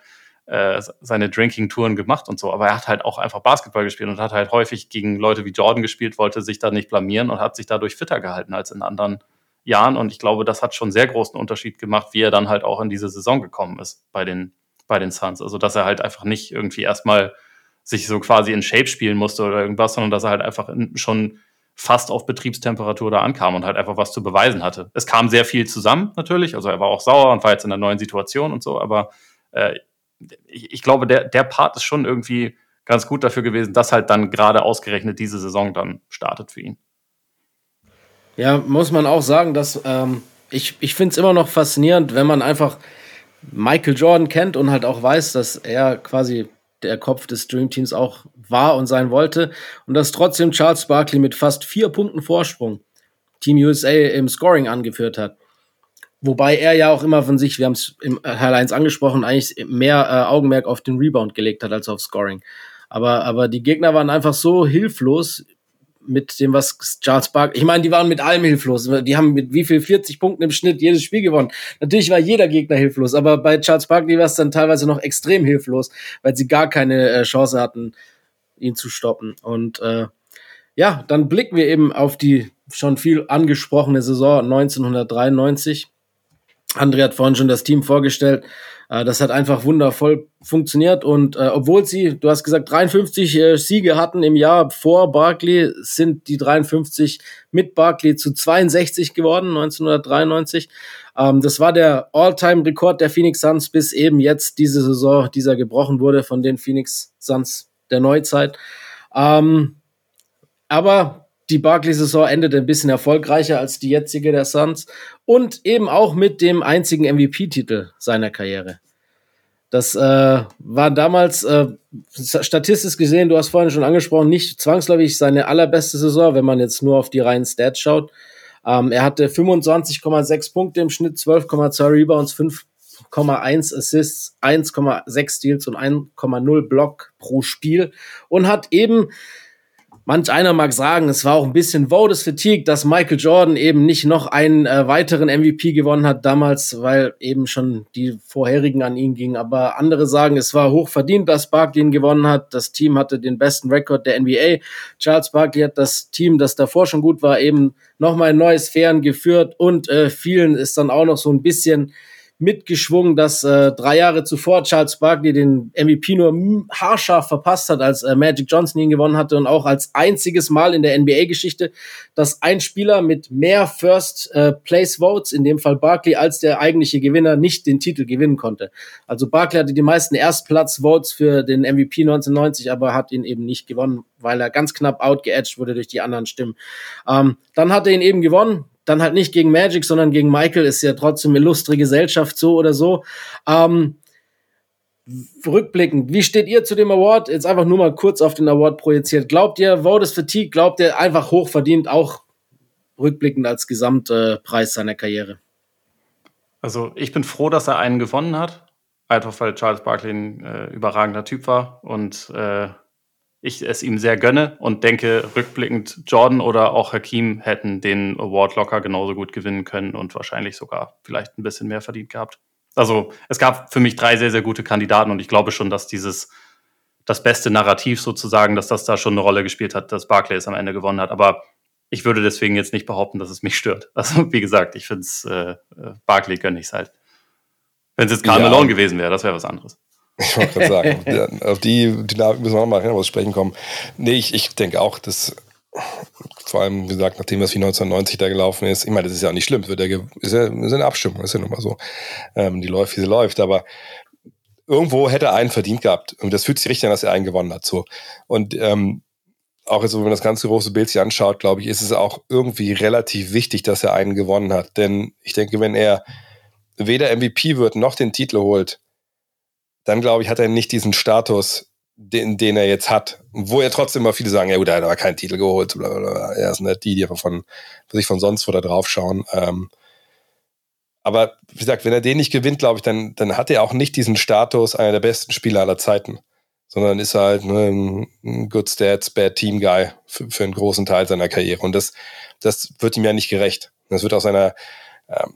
äh, 0.47 0.81
seine 1.01 1.29
Drinking-Touren 1.29 1.97
gemacht 1.97 2.29
und 2.29 2.39
so. 2.39 2.53
Aber 2.53 2.69
er 2.69 2.77
hat 2.77 2.89
halt 2.89 3.05
auch 3.05 3.19
einfach 3.19 3.41
Basketball 3.41 3.85
gespielt 3.85 4.09
und 4.09 4.21
hat 4.21 4.33
halt 4.33 4.53
häufig 4.53 4.89
gegen 4.89 5.17
Leute 5.17 5.45
wie 5.45 5.51
Jordan 5.51 5.83
gespielt, 5.83 6.19
wollte 6.19 6.43
sich 6.43 6.59
da 6.59 6.71
nicht 6.71 6.89
blamieren 6.89 7.31
und 7.31 7.41
hat 7.41 7.57
sich 7.57 7.67
dadurch 7.67 7.97
fitter 7.97 8.21
gehalten 8.21 8.55
als 8.55 8.71
in 8.71 8.83
anderen 8.83 9.19
Jahren. 9.65 9.97
Und 9.97 10.13
ich 10.13 10.19
glaube, 10.19 10.45
das 10.45 10.63
hat 10.63 10.75
schon 10.75 10.93
sehr 10.93 11.09
großen 11.09 11.39
Unterschied 11.39 11.79
gemacht, 11.79 12.09
wie 12.13 12.23
er 12.23 12.31
dann 12.31 12.49
halt 12.49 12.65
auch 12.65 12.81
in 12.81 12.91
diese 12.91 13.09
Saison 13.09 13.43
gekommen 13.43 13.79
ist 13.81 14.07
bei 14.13 14.25
den, 14.25 14.55
bei 14.87 14.99
den 14.99 15.11
Suns. 15.11 15.43
Also, 15.43 15.59
dass 15.59 15.75
er 15.75 15.85
halt 15.85 16.01
einfach 16.01 16.25
nicht 16.25 16.53
irgendwie 16.53 16.83
erstmal 16.83 17.35
sich 17.83 18.07
so 18.07 18.19
quasi 18.21 18.53
in 18.53 18.63
Shape 18.63 18.87
spielen 18.87 19.17
musste 19.17 19.45
oder 19.45 19.61
irgendwas, 19.61 19.95
sondern 19.95 20.11
dass 20.11 20.25
er 20.25 20.31
halt 20.31 20.43
einfach 20.43 20.69
schon 20.95 21.39
fast 21.75 22.11
auf 22.11 22.25
Betriebstemperatur 22.27 23.11
da 23.11 23.21
ankam 23.21 23.55
und 23.55 23.65
halt 23.65 23.77
einfach 23.77 23.97
was 23.97 24.13
zu 24.13 24.23
beweisen 24.23 24.63
hatte. 24.63 24.91
Es 24.95 25.07
kam 25.07 25.29
sehr 25.29 25.45
viel 25.45 25.67
zusammen 25.67 26.13
natürlich, 26.17 26.55
also 26.55 26.69
er 26.69 26.81
war 26.81 26.89
auch 26.89 27.01
sauer 27.01 27.33
und 27.33 27.45
war 27.45 27.53
jetzt 27.53 27.65
in 27.65 27.71
einer 27.71 27.79
neuen 27.79 27.99
Situation 27.99 28.53
und 28.53 28.63
so, 28.63 28.81
aber 28.81 29.11
äh, 29.53 29.75
ich, 30.47 30.73
ich 30.73 30.83
glaube, 30.83 31.07
der, 31.07 31.25
der 31.25 31.45
Part 31.45 31.77
ist 31.77 31.83
schon 31.83 32.05
irgendwie 32.05 32.57
ganz 32.85 33.07
gut 33.07 33.25
dafür 33.25 33.43
gewesen, 33.43 33.73
dass 33.73 33.93
halt 33.93 34.11
dann 34.11 34.31
gerade 34.31 34.63
ausgerechnet 34.63 35.19
diese 35.19 35.39
Saison 35.39 35.75
dann 35.75 36.01
startet 36.09 36.53
für 36.53 36.61
ihn. 36.61 36.79
Ja, 38.37 38.59
muss 38.59 38.93
man 38.93 39.07
auch 39.07 39.23
sagen, 39.23 39.55
dass 39.55 39.81
ähm, 39.85 40.23
ich, 40.51 40.77
ich 40.81 40.95
finde 40.95 41.13
es 41.13 41.19
immer 41.19 41.33
noch 41.33 41.49
faszinierend, 41.49 42.15
wenn 42.15 42.27
man 42.27 42.43
einfach 42.43 42.79
Michael 43.51 43.97
Jordan 43.97 44.29
kennt 44.29 44.57
und 44.57 44.71
halt 44.71 44.85
auch 44.85 45.03
weiß, 45.03 45.33
dass 45.33 45.57
er 45.57 45.97
quasi 45.97 46.49
der 46.83 46.99
Kopf 46.99 47.27
des 47.27 47.49
Dream 47.49 47.71
Teams 47.71 47.93
auch 47.93 48.27
war 48.37 48.77
und 48.77 48.87
sein 48.87 49.11
wollte 49.11 49.51
und 49.87 49.95
dass 49.95 50.13
trotzdem 50.13 50.51
Charles 50.51 50.87
Barkley 50.87 51.19
mit 51.19 51.35
fast 51.35 51.65
vier 51.65 51.89
Punkten 51.89 52.23
Vorsprung 52.23 52.81
Team 53.41 53.57
USA 53.59 53.91
im 53.91 54.29
Scoring 54.29 54.69
angeführt 54.69 55.19
hat. 55.19 55.39
Wobei 56.27 56.57
er 56.57 56.73
ja 56.73 56.91
auch 56.91 57.03
immer 57.05 57.23
von 57.23 57.39
sich, 57.39 57.59
wir 57.59 57.67
haben 57.67 57.73
es 57.73 57.97
im 58.03 58.21
Teil 58.23 58.55
1 58.55 58.73
angesprochen, 58.73 59.25
eigentlich 59.25 59.65
mehr 59.67 60.07
äh, 60.09 60.31
Augenmerk 60.31 60.67
auf 60.67 60.81
den 60.81 60.99
Rebound 60.99 61.35
gelegt 61.35 61.63
hat 61.63 61.73
als 61.73 61.89
auf 61.89 62.01
Scoring. 62.01 62.43
Aber, 62.89 63.25
aber 63.25 63.49
die 63.49 63.63
Gegner 63.63 63.95
waren 63.95 64.11
einfach 64.11 64.35
so 64.35 64.67
hilflos 64.67 65.45
mit 66.09 66.39
dem, 66.39 66.53
was 66.53 66.79
Charles 67.01 67.31
Barkley, 67.31 67.59
ich 67.59 67.65
meine, 67.65 67.83
die 67.83 67.91
waren 67.91 68.09
mit 68.09 68.21
allem 68.21 68.45
hilflos. 68.45 68.89
Die 69.03 69.17
haben 69.17 69.33
mit 69.33 69.53
wie 69.53 69.65
viel 69.65 69.81
40 69.81 70.21
Punkten 70.21 70.43
im 70.43 70.51
Schnitt 70.51 70.81
jedes 70.81 71.03
Spiel 71.03 71.23
gewonnen. 71.23 71.49
Natürlich 71.81 72.11
war 72.11 72.19
jeder 72.19 72.49
Gegner 72.49 72.77
hilflos, 72.77 73.15
aber 73.15 73.39
bei 73.39 73.59
Charles 73.59 73.87
Barkley 73.87 74.19
war 74.19 74.27
es 74.27 74.35
dann 74.35 74.51
teilweise 74.51 74.87
noch 74.87 75.01
extrem 75.01 75.45
hilflos, 75.45 75.91
weil 76.23 76.37
sie 76.37 76.47
gar 76.47 76.71
keine 76.71 77.11
äh, 77.11 77.23
Chance 77.23 77.61
hatten, 77.61 77.93
ihn 78.57 78.77
zu 78.77 78.89
stoppen. 78.89 79.35
Und 79.43 79.81
äh, 79.81 80.07
ja, 80.77 81.05
dann 81.09 81.29
blicken 81.29 81.57
wir 81.57 81.67
eben 81.67 81.93
auf 81.93 82.17
die 82.17 82.53
schon 82.73 82.97
viel 82.97 83.25
angesprochene 83.29 84.03
Saison 84.03 84.45
1993 84.45 85.89
André 86.77 87.03
hat 87.03 87.15
vorhin 87.15 87.35
schon 87.35 87.49
das 87.49 87.65
Team 87.65 87.83
vorgestellt. 87.83 88.45
Äh, 88.89 89.05
das 89.05 89.21
hat 89.21 89.31
einfach 89.31 89.65
wundervoll 89.65 90.29
funktioniert 90.43 91.05
und 91.05 91.37
äh, 91.37 91.49
obwohl 91.49 91.85
sie, 91.85 92.19
du 92.19 92.31
hast 92.31 92.45
gesagt, 92.45 92.71
53 92.71 93.37
äh, 93.37 93.57
Siege 93.57 93.97
hatten 93.97 94.23
im 94.23 94.37
Jahr 94.37 94.71
vor 94.71 95.11
Barkley, 95.11 95.73
sind 95.81 96.29
die 96.29 96.37
53 96.37 97.19
mit 97.51 97.75
Barkley 97.75 98.17
zu 98.17 98.33
62 98.33 99.15
geworden 99.15 99.49
1993. 99.49 100.69
Ähm, 101.17 101.41
das 101.41 101.59
war 101.59 101.73
der 101.73 102.11
All-Time-Rekord 102.13 103.01
der 103.01 103.11
Phoenix 103.11 103.41
Suns 103.41 103.71
bis 103.71 103.93
eben 103.93 104.21
jetzt 104.21 104.59
diese 104.59 104.83
Saison, 104.83 105.29
dieser 105.35 105.57
gebrochen 105.57 106.01
wurde 106.01 106.23
von 106.23 106.43
den 106.43 106.59
Phoenix 106.59 107.13
Suns 107.19 107.71
der 107.91 108.01
Neuzeit. 108.01 108.57
Ähm, 109.15 109.77
aber 110.69 111.26
die 111.51 111.59
Barkley-Saison 111.59 112.27
endete 112.27 112.57
ein 112.57 112.67
bisschen 112.67 112.91
erfolgreicher 112.91 113.59
als 113.59 113.79
die 113.79 113.91
jetzige 113.91 114.33
der 114.33 114.45
Suns 114.45 114.87
und 115.25 115.61
eben 115.65 115.89
auch 115.89 116.15
mit 116.15 116.41
dem 116.41 116.63
einzigen 116.63 117.05
MVP-Titel 117.05 117.91
seiner 117.99 118.31
Karriere. 118.31 118.81
Das 119.71 119.95
äh, 119.95 120.45
war 120.59 120.91
damals 120.91 121.43
äh, 121.45 121.67
statistisch 122.15 122.97
gesehen, 122.97 123.29
du 123.29 123.37
hast 123.37 123.49
vorhin 123.49 123.71
schon 123.71 123.85
angesprochen, 123.85 124.29
nicht 124.29 124.61
zwangsläufig 124.61 125.19
seine 125.19 125.49
allerbeste 125.49 125.99
Saison, 125.99 126.35
wenn 126.35 126.45
man 126.45 126.61
jetzt 126.61 126.83
nur 126.83 126.97
auf 126.97 127.11
die 127.11 127.21
reinen 127.21 127.45
Stats 127.45 127.81
schaut. 127.81 128.13
Ähm, 128.65 128.93
er 128.93 129.03
hatte 129.03 129.27
25,6 129.27 130.53
Punkte 130.53 130.81
im 130.81 130.91
Schnitt, 130.91 131.17
12,2 131.17 131.85
Rebounds, 131.91 132.35
5,1 132.35 133.77
Assists, 133.77 134.37
1,6 134.41 135.31
Steals 135.31 135.67
und 135.67 135.77
1,0 135.77 136.69
Block 136.69 137.13
pro 137.19 137.43
Spiel 137.43 137.93
und 138.29 138.47
hat 138.47 138.69
eben 138.71 139.09
Manch 140.09 140.31
einer 140.31 140.53
mag 140.53 140.73
sagen, 140.73 141.09
es 141.09 141.25
war 141.25 141.35
auch 141.35 141.47
ein 141.47 141.53
bisschen 141.53 141.91
Voters 141.91 142.23
Fatigue, 142.23 142.63
dass 142.63 142.85
Michael 142.85 143.19
Jordan 143.19 143.57
eben 143.57 143.85
nicht 143.85 144.05
noch 144.05 144.29
einen 144.29 144.65
äh, 144.65 144.87
weiteren 144.87 145.27
MVP 145.27 145.73
gewonnen 145.73 146.07
hat 146.07 146.25
damals, 146.25 146.81
weil 146.81 147.15
eben 147.19 147.49
schon 147.49 147.87
die 147.97 148.17
vorherigen 148.25 148.85
an 148.85 148.97
ihn 148.97 149.15
gingen. 149.15 149.35
Aber 149.35 149.81
andere 149.81 150.07
sagen, 150.07 150.37
es 150.37 150.55
war 150.55 150.71
hoch 150.71 150.89
verdient, 150.89 151.29
dass 151.29 151.51
Barkley 151.51 151.83
ihn 151.83 151.91
gewonnen 151.91 152.29
hat. 152.29 152.55
Das 152.55 152.71
Team 152.71 152.97
hatte 152.97 153.19
den 153.19 153.37
besten 153.37 153.69
Rekord 153.69 154.07
der 154.07 154.21
NBA. 154.21 154.59
Charles 155.01 155.33
Barkley 155.33 155.65
hat 155.65 155.77
das 155.77 156.09
Team, 156.13 156.39
das 156.39 156.55
davor 156.55 156.87
schon 156.87 157.03
gut 157.03 157.21
war, 157.21 157.41
eben 157.41 157.75
nochmal 157.99 158.31
in 158.31 158.37
neue 158.37 158.61
Sphären 158.61 159.03
geführt 159.03 159.57
und 159.59 159.89
äh, 159.89 160.09
vielen 160.09 160.55
ist 160.55 160.79
dann 160.79 160.89
auch 160.89 161.05
noch 161.05 161.17
so 161.17 161.33
ein 161.33 161.43
bisschen 161.43 161.93
mitgeschwungen, 162.39 163.17
dass 163.17 163.45
äh, 163.45 163.73
drei 163.73 163.97
Jahre 163.97 164.23
zuvor 164.23 164.63
Charles 164.63 164.99
Barkley 164.99 165.33
den 165.33 165.73
MVP 165.75 166.17
nur 166.17 166.67
haarscharf 166.71 167.29
verpasst 167.29 167.71
hat, 167.71 167.81
als 167.81 168.03
äh, 168.03 168.15
Magic 168.15 168.47
Johnson 168.51 168.83
ihn 168.83 168.91
gewonnen 168.91 169.17
hatte 169.17 169.39
und 169.39 169.47
auch 169.47 169.65
als 169.65 169.95
einziges 169.95 170.51
Mal 170.51 170.75
in 170.75 170.83
der 170.83 170.99
NBA-Geschichte, 170.99 171.73
dass 172.15 172.43
ein 172.43 172.61
Spieler 172.61 173.01
mit 173.01 173.31
mehr 173.31 173.67
First 173.67 174.31
äh, 174.35 174.53
Place 174.53 174.97
Votes, 174.97 175.33
in 175.33 175.45
dem 175.45 175.59
Fall 175.59 175.77
Barkley, 175.77 176.17
als 176.17 176.39
der 176.39 176.61
eigentliche 176.61 177.01
Gewinner 177.01 177.37
nicht 177.37 177.67
den 177.67 177.81
Titel 177.81 178.05
gewinnen 178.05 178.37
konnte. 178.37 178.71
Also 179.07 179.31
Barkley 179.31 179.61
hatte 179.61 179.73
die 179.73 179.83
meisten 179.83 180.15
Erstplatz-Votes 180.15 181.13
für 181.13 181.43
den 181.43 181.63
MVP 181.63 182.03
1990, 182.03 182.71
aber 182.71 182.93
hat 182.93 183.13
ihn 183.13 183.25
eben 183.25 183.47
nicht 183.47 183.67
gewonnen, 183.67 184.05
weil 184.19 184.43
er 184.43 184.51
ganz 184.51 184.75
knapp 184.75 185.01
outgeedged 185.01 185.57
wurde 185.57 185.73
durch 185.73 185.89
die 185.89 186.03
anderen 186.03 186.27
Stimmen. 186.27 186.55
Ähm, 187.09 187.39
dann 187.55 187.73
hat 187.73 187.87
er 187.87 187.95
ihn 187.95 188.03
eben 188.03 188.21
gewonnen 188.21 188.67
dann 188.87 189.03
halt 189.03 189.13
nicht 189.13 189.35
gegen 189.35 189.51
Magic, 189.51 189.85
sondern 189.85 190.11
gegen 190.11 190.31
Michael, 190.31 190.65
ist 190.65 190.81
ja 190.83 190.95
trotzdem 190.95 191.37
illustre 191.37 191.77
Gesellschaft 191.77 192.39
so 192.39 192.55
oder 192.55 192.73
so. 192.73 193.05
Ähm, 193.47 193.97
rückblickend, 195.47 196.13
wie 196.13 196.23
steht 196.23 196.49
ihr 196.49 196.65
zu 196.65 196.75
dem 196.75 196.91
Award? 196.91 197.29
Jetzt 197.29 197.47
einfach 197.47 197.65
nur 197.65 197.79
mal 197.79 197.95
kurz 197.95 198.23
auf 198.23 198.35
den 198.35 198.49
Award 198.49 198.79
projiziert. 198.79 199.29
Glaubt 199.29 199.59
ihr, 199.59 199.85
Voters 199.85 200.13
Fatigue, 200.13 200.51
glaubt 200.51 200.81
ihr 200.81 200.99
einfach 200.99 201.31
hochverdient, 201.31 201.89
auch 201.89 202.23
rückblickend 202.99 203.47
als 203.47 203.67
Gesamtpreis 203.67 204.75
seiner 204.75 204.95
Karriere? 204.95 205.39
Also 206.63 206.93
ich 206.95 207.13
bin 207.13 207.25
froh, 207.25 207.51
dass 207.51 207.69
er 207.69 207.79
einen 207.79 207.99
gewonnen 207.99 208.37
hat. 208.37 208.67
Einfach 209.09 209.39
weil 209.39 209.55
Charles 209.55 209.85
Barkley 209.85 210.13
ein 210.13 210.45
äh, 210.45 210.67
überragender 210.75 211.25
Typ 211.25 211.47
war 211.47 211.79
und 211.85 212.29
äh, 212.31 212.69
ich 213.41 213.63
es 213.63 213.83
ihm 213.83 213.99
sehr 213.99 214.17
gönne 214.17 214.57
und 214.61 214.83
denke, 214.83 215.29
rückblickend 215.37 216.03
Jordan 216.07 216.41
oder 216.41 216.73
auch 216.73 216.93
Hakim 216.93 217.41
hätten 217.41 217.81
den 217.81 218.19
Award 218.19 218.57
locker 218.57 218.81
genauso 218.81 219.15
gut 219.15 219.33
gewinnen 219.33 219.65
können 219.65 219.95
und 219.95 220.15
wahrscheinlich 220.15 220.57
sogar 220.57 220.99
vielleicht 221.03 221.39
ein 221.39 221.43
bisschen 221.43 221.69
mehr 221.69 221.81
verdient 221.81 222.11
gehabt. 222.11 222.39
Also 222.75 223.13
es 223.29 223.39
gab 223.39 223.73
für 223.73 223.81
mich 223.81 223.97
drei 223.97 224.17
sehr, 224.17 224.31
sehr 224.31 224.43
gute 224.43 224.63
Kandidaten 224.63 225.11
und 225.11 225.21
ich 225.21 225.29
glaube 225.29 225.53
schon, 225.53 225.71
dass 225.71 225.87
dieses 225.87 226.31
das 227.05 227.23
beste 227.23 227.51
Narrativ 227.51 228.01
sozusagen, 228.01 228.57
dass 228.57 228.67
das 228.67 228.85
da 228.85 228.97
schon 228.97 229.15
eine 229.15 229.21
Rolle 229.21 229.43
gespielt 229.43 229.75
hat, 229.75 229.93
dass 229.93 230.09
Barclay 230.09 230.37
es 230.37 230.49
am 230.49 230.55
Ende 230.55 230.73
gewonnen 230.73 231.01
hat. 231.01 231.11
Aber 231.11 231.43
ich 231.89 232.05
würde 232.05 232.21
deswegen 232.21 232.57
jetzt 232.57 232.73
nicht 232.73 232.85
behaupten, 232.85 233.19
dass 233.19 233.31
es 233.31 233.43
mich 233.43 233.57
stört. 233.57 233.91
Also 233.95 234.33
wie 234.33 234.41
gesagt, 234.41 234.75
ich 234.75 234.87
finde 234.87 235.03
es 235.03 235.25
äh, 235.25 235.51
äh, 235.51 235.95
Barclay 236.05 236.37
gönne 236.37 236.61
ich 236.61 236.67
es 236.67 236.73
halt. 236.73 236.93
Wenn 237.97 238.07
es 238.07 238.13
jetzt 238.13 238.25
Karl 238.25 238.41
ja. 238.41 238.51
Malone 238.51 238.69
gewesen 238.69 238.99
wäre, 238.99 239.11
das 239.11 239.25
wäre 239.25 239.35
was 239.35 239.45
anderes. 239.45 239.79
Ich 240.19 240.37
wollte 240.37 240.59
gerade 240.61 240.69
sagen, 240.69 241.43
auf 241.45 241.59
die 241.59 241.93
Dynamik 242.07 242.41
müssen 242.41 242.55
wir 242.55 242.61
noch 242.61 242.67
mal 242.67 242.97
was 242.97 243.07
sprechen 243.07 243.33
kommen. 243.33 243.55
Nee, 243.97 244.13
ich, 244.13 244.35
ich 244.35 244.55
denke 244.55 244.81
auch, 244.81 244.99
dass 244.99 245.37
vor 246.45 246.63
allem, 246.63 246.85
wie 246.85 246.95
gesagt, 246.95 247.19
nachdem 247.19 247.41
das 247.41 247.53
wie 247.53 247.59
1990 247.59 248.17
da 248.19 248.29
gelaufen 248.29 248.67
ist, 248.67 248.85
ich 248.85 248.91
meine, 248.91 249.05
das 249.05 249.13
ist 249.13 249.23
ja 249.23 249.29
auch 249.29 249.35
nicht 249.35 249.45
schlimm, 249.45 249.67
wird 249.69 249.81
ja, 249.81 249.99
ist 250.21 250.33
ja 250.33 250.45
ist 250.45 250.73
eine 250.73 250.85
Abstimmung, 250.85 251.23
ist 251.23 251.35
ja 251.35 251.41
nun 251.41 251.51
mal 251.51 251.61
so. 251.61 251.77
Ähm, 252.35 252.63
die 252.63 252.69
läuft, 252.69 252.97
wie 252.97 253.03
sie 253.03 253.07
läuft, 253.07 253.41
aber 253.41 253.65
irgendwo 254.67 255.11
hätte 255.11 255.27
er 255.27 255.35
einen 255.35 255.51
verdient 255.51 255.83
gehabt. 255.83 256.17
Und 256.21 256.33
das 256.33 256.45
fühlt 256.45 256.59
sich 256.59 256.71
richtig 256.71 256.87
an, 256.87 256.93
dass 256.93 257.03
er 257.03 257.13
einen 257.13 257.25
gewonnen 257.25 257.53
hat. 257.53 257.65
So. 257.65 257.85
Und 258.27 258.55
ähm, 258.55 259.03
auch 259.67 259.83
jetzt, 259.83 259.95
wenn 259.95 260.03
man 260.03 260.11
das 260.11 260.23
ganze 260.23 260.49
große 260.49 260.71
Bild 260.71 260.89
sich 260.89 261.01
anschaut, 261.01 261.41
glaube 261.41 261.61
ich, 261.61 261.67
ist 261.67 261.83
es 261.83 261.93
auch 261.93 262.23
irgendwie 262.29 262.73
relativ 262.73 263.33
wichtig, 263.33 263.63
dass 263.63 263.85
er 263.85 263.93
einen 263.93 264.15
gewonnen 264.15 264.53
hat. 264.53 264.77
Denn 264.77 265.13
ich 265.21 265.33
denke, 265.33 265.61
wenn 265.61 265.75
er 265.75 266.05
weder 266.77 267.15
MVP 267.15 267.57
wird 267.57 267.75
noch 267.75 267.95
den 267.95 268.13
Titel 268.13 268.39
holt, 268.39 268.81
dann 269.87 270.01
glaube 270.01 270.23
ich, 270.23 270.29
hat 270.29 270.39
er 270.39 270.49
nicht 270.49 270.73
diesen 270.73 270.93
Status, 270.93 271.71
den, 271.95 272.37
den 272.37 272.57
er 272.57 272.67
jetzt 272.67 272.91
hat. 272.91 273.23
Wo 273.33 273.63
ja 273.63 273.71
trotzdem 273.71 274.03
mal 274.03 274.13
viele 274.13 274.29
sagen, 274.29 274.51
ja 274.51 274.57
gut, 274.57 274.69
er 274.69 274.77
hat 274.77 274.83
aber 274.83 274.97
keinen 274.97 275.17
Titel 275.17 275.39
geholt, 275.39 275.75
blablabla. 275.75 276.33
Er 276.35 276.51
ist 276.51 276.61
nicht 276.61 276.85
die, 276.85 276.97
die 276.97 277.07
von, 277.07 277.45
sich 277.91 278.07
von 278.07 278.21
sonst 278.21 278.47
wo 278.47 278.53
da 278.53 278.61
drauf 278.61 278.89
schauen. 278.89 279.25
Ähm, 279.33 279.71
aber 281.03 281.37
wie 281.53 281.61
gesagt, 281.61 281.85
wenn 281.85 281.93
er 281.93 282.01
den 282.01 282.17
nicht 282.17 282.33
gewinnt, 282.33 282.59
glaube 282.59 282.79
ich, 282.79 282.83
dann, 282.83 283.15
dann 283.15 283.37
hat 283.37 283.49
er 283.49 283.63
auch 283.63 283.73
nicht 283.73 283.95
diesen 283.95 284.17
Status 284.17 284.75
einer 284.75 284.93
der 284.93 285.01
besten 285.01 285.33
Spieler 285.33 285.61
aller 285.61 285.79
Zeiten. 285.79 286.19
Sondern 286.67 286.99
ist 286.99 287.15
halt 287.15 287.45
ne, 287.45 288.07
ein 288.25 288.49
Good 288.49 288.69
Stats, 288.69 289.11
Bad 289.11 289.37
Team 289.37 289.61
Guy 289.61 289.91
für, 290.05 290.29
für 290.29 290.43
einen 290.43 290.53
großen 290.53 290.85
Teil 290.85 291.07
seiner 291.07 291.29
Karriere. 291.29 291.63
Und 291.63 291.77
das, 291.77 291.93
das 292.41 292.75
wird 292.81 292.97
ihm 292.97 293.05
ja 293.05 293.13
nicht 293.13 293.29
gerecht. 293.29 293.71
Das 293.89 294.03
wird 294.03 294.15
auch 294.15 294.21
seiner, 294.21 294.57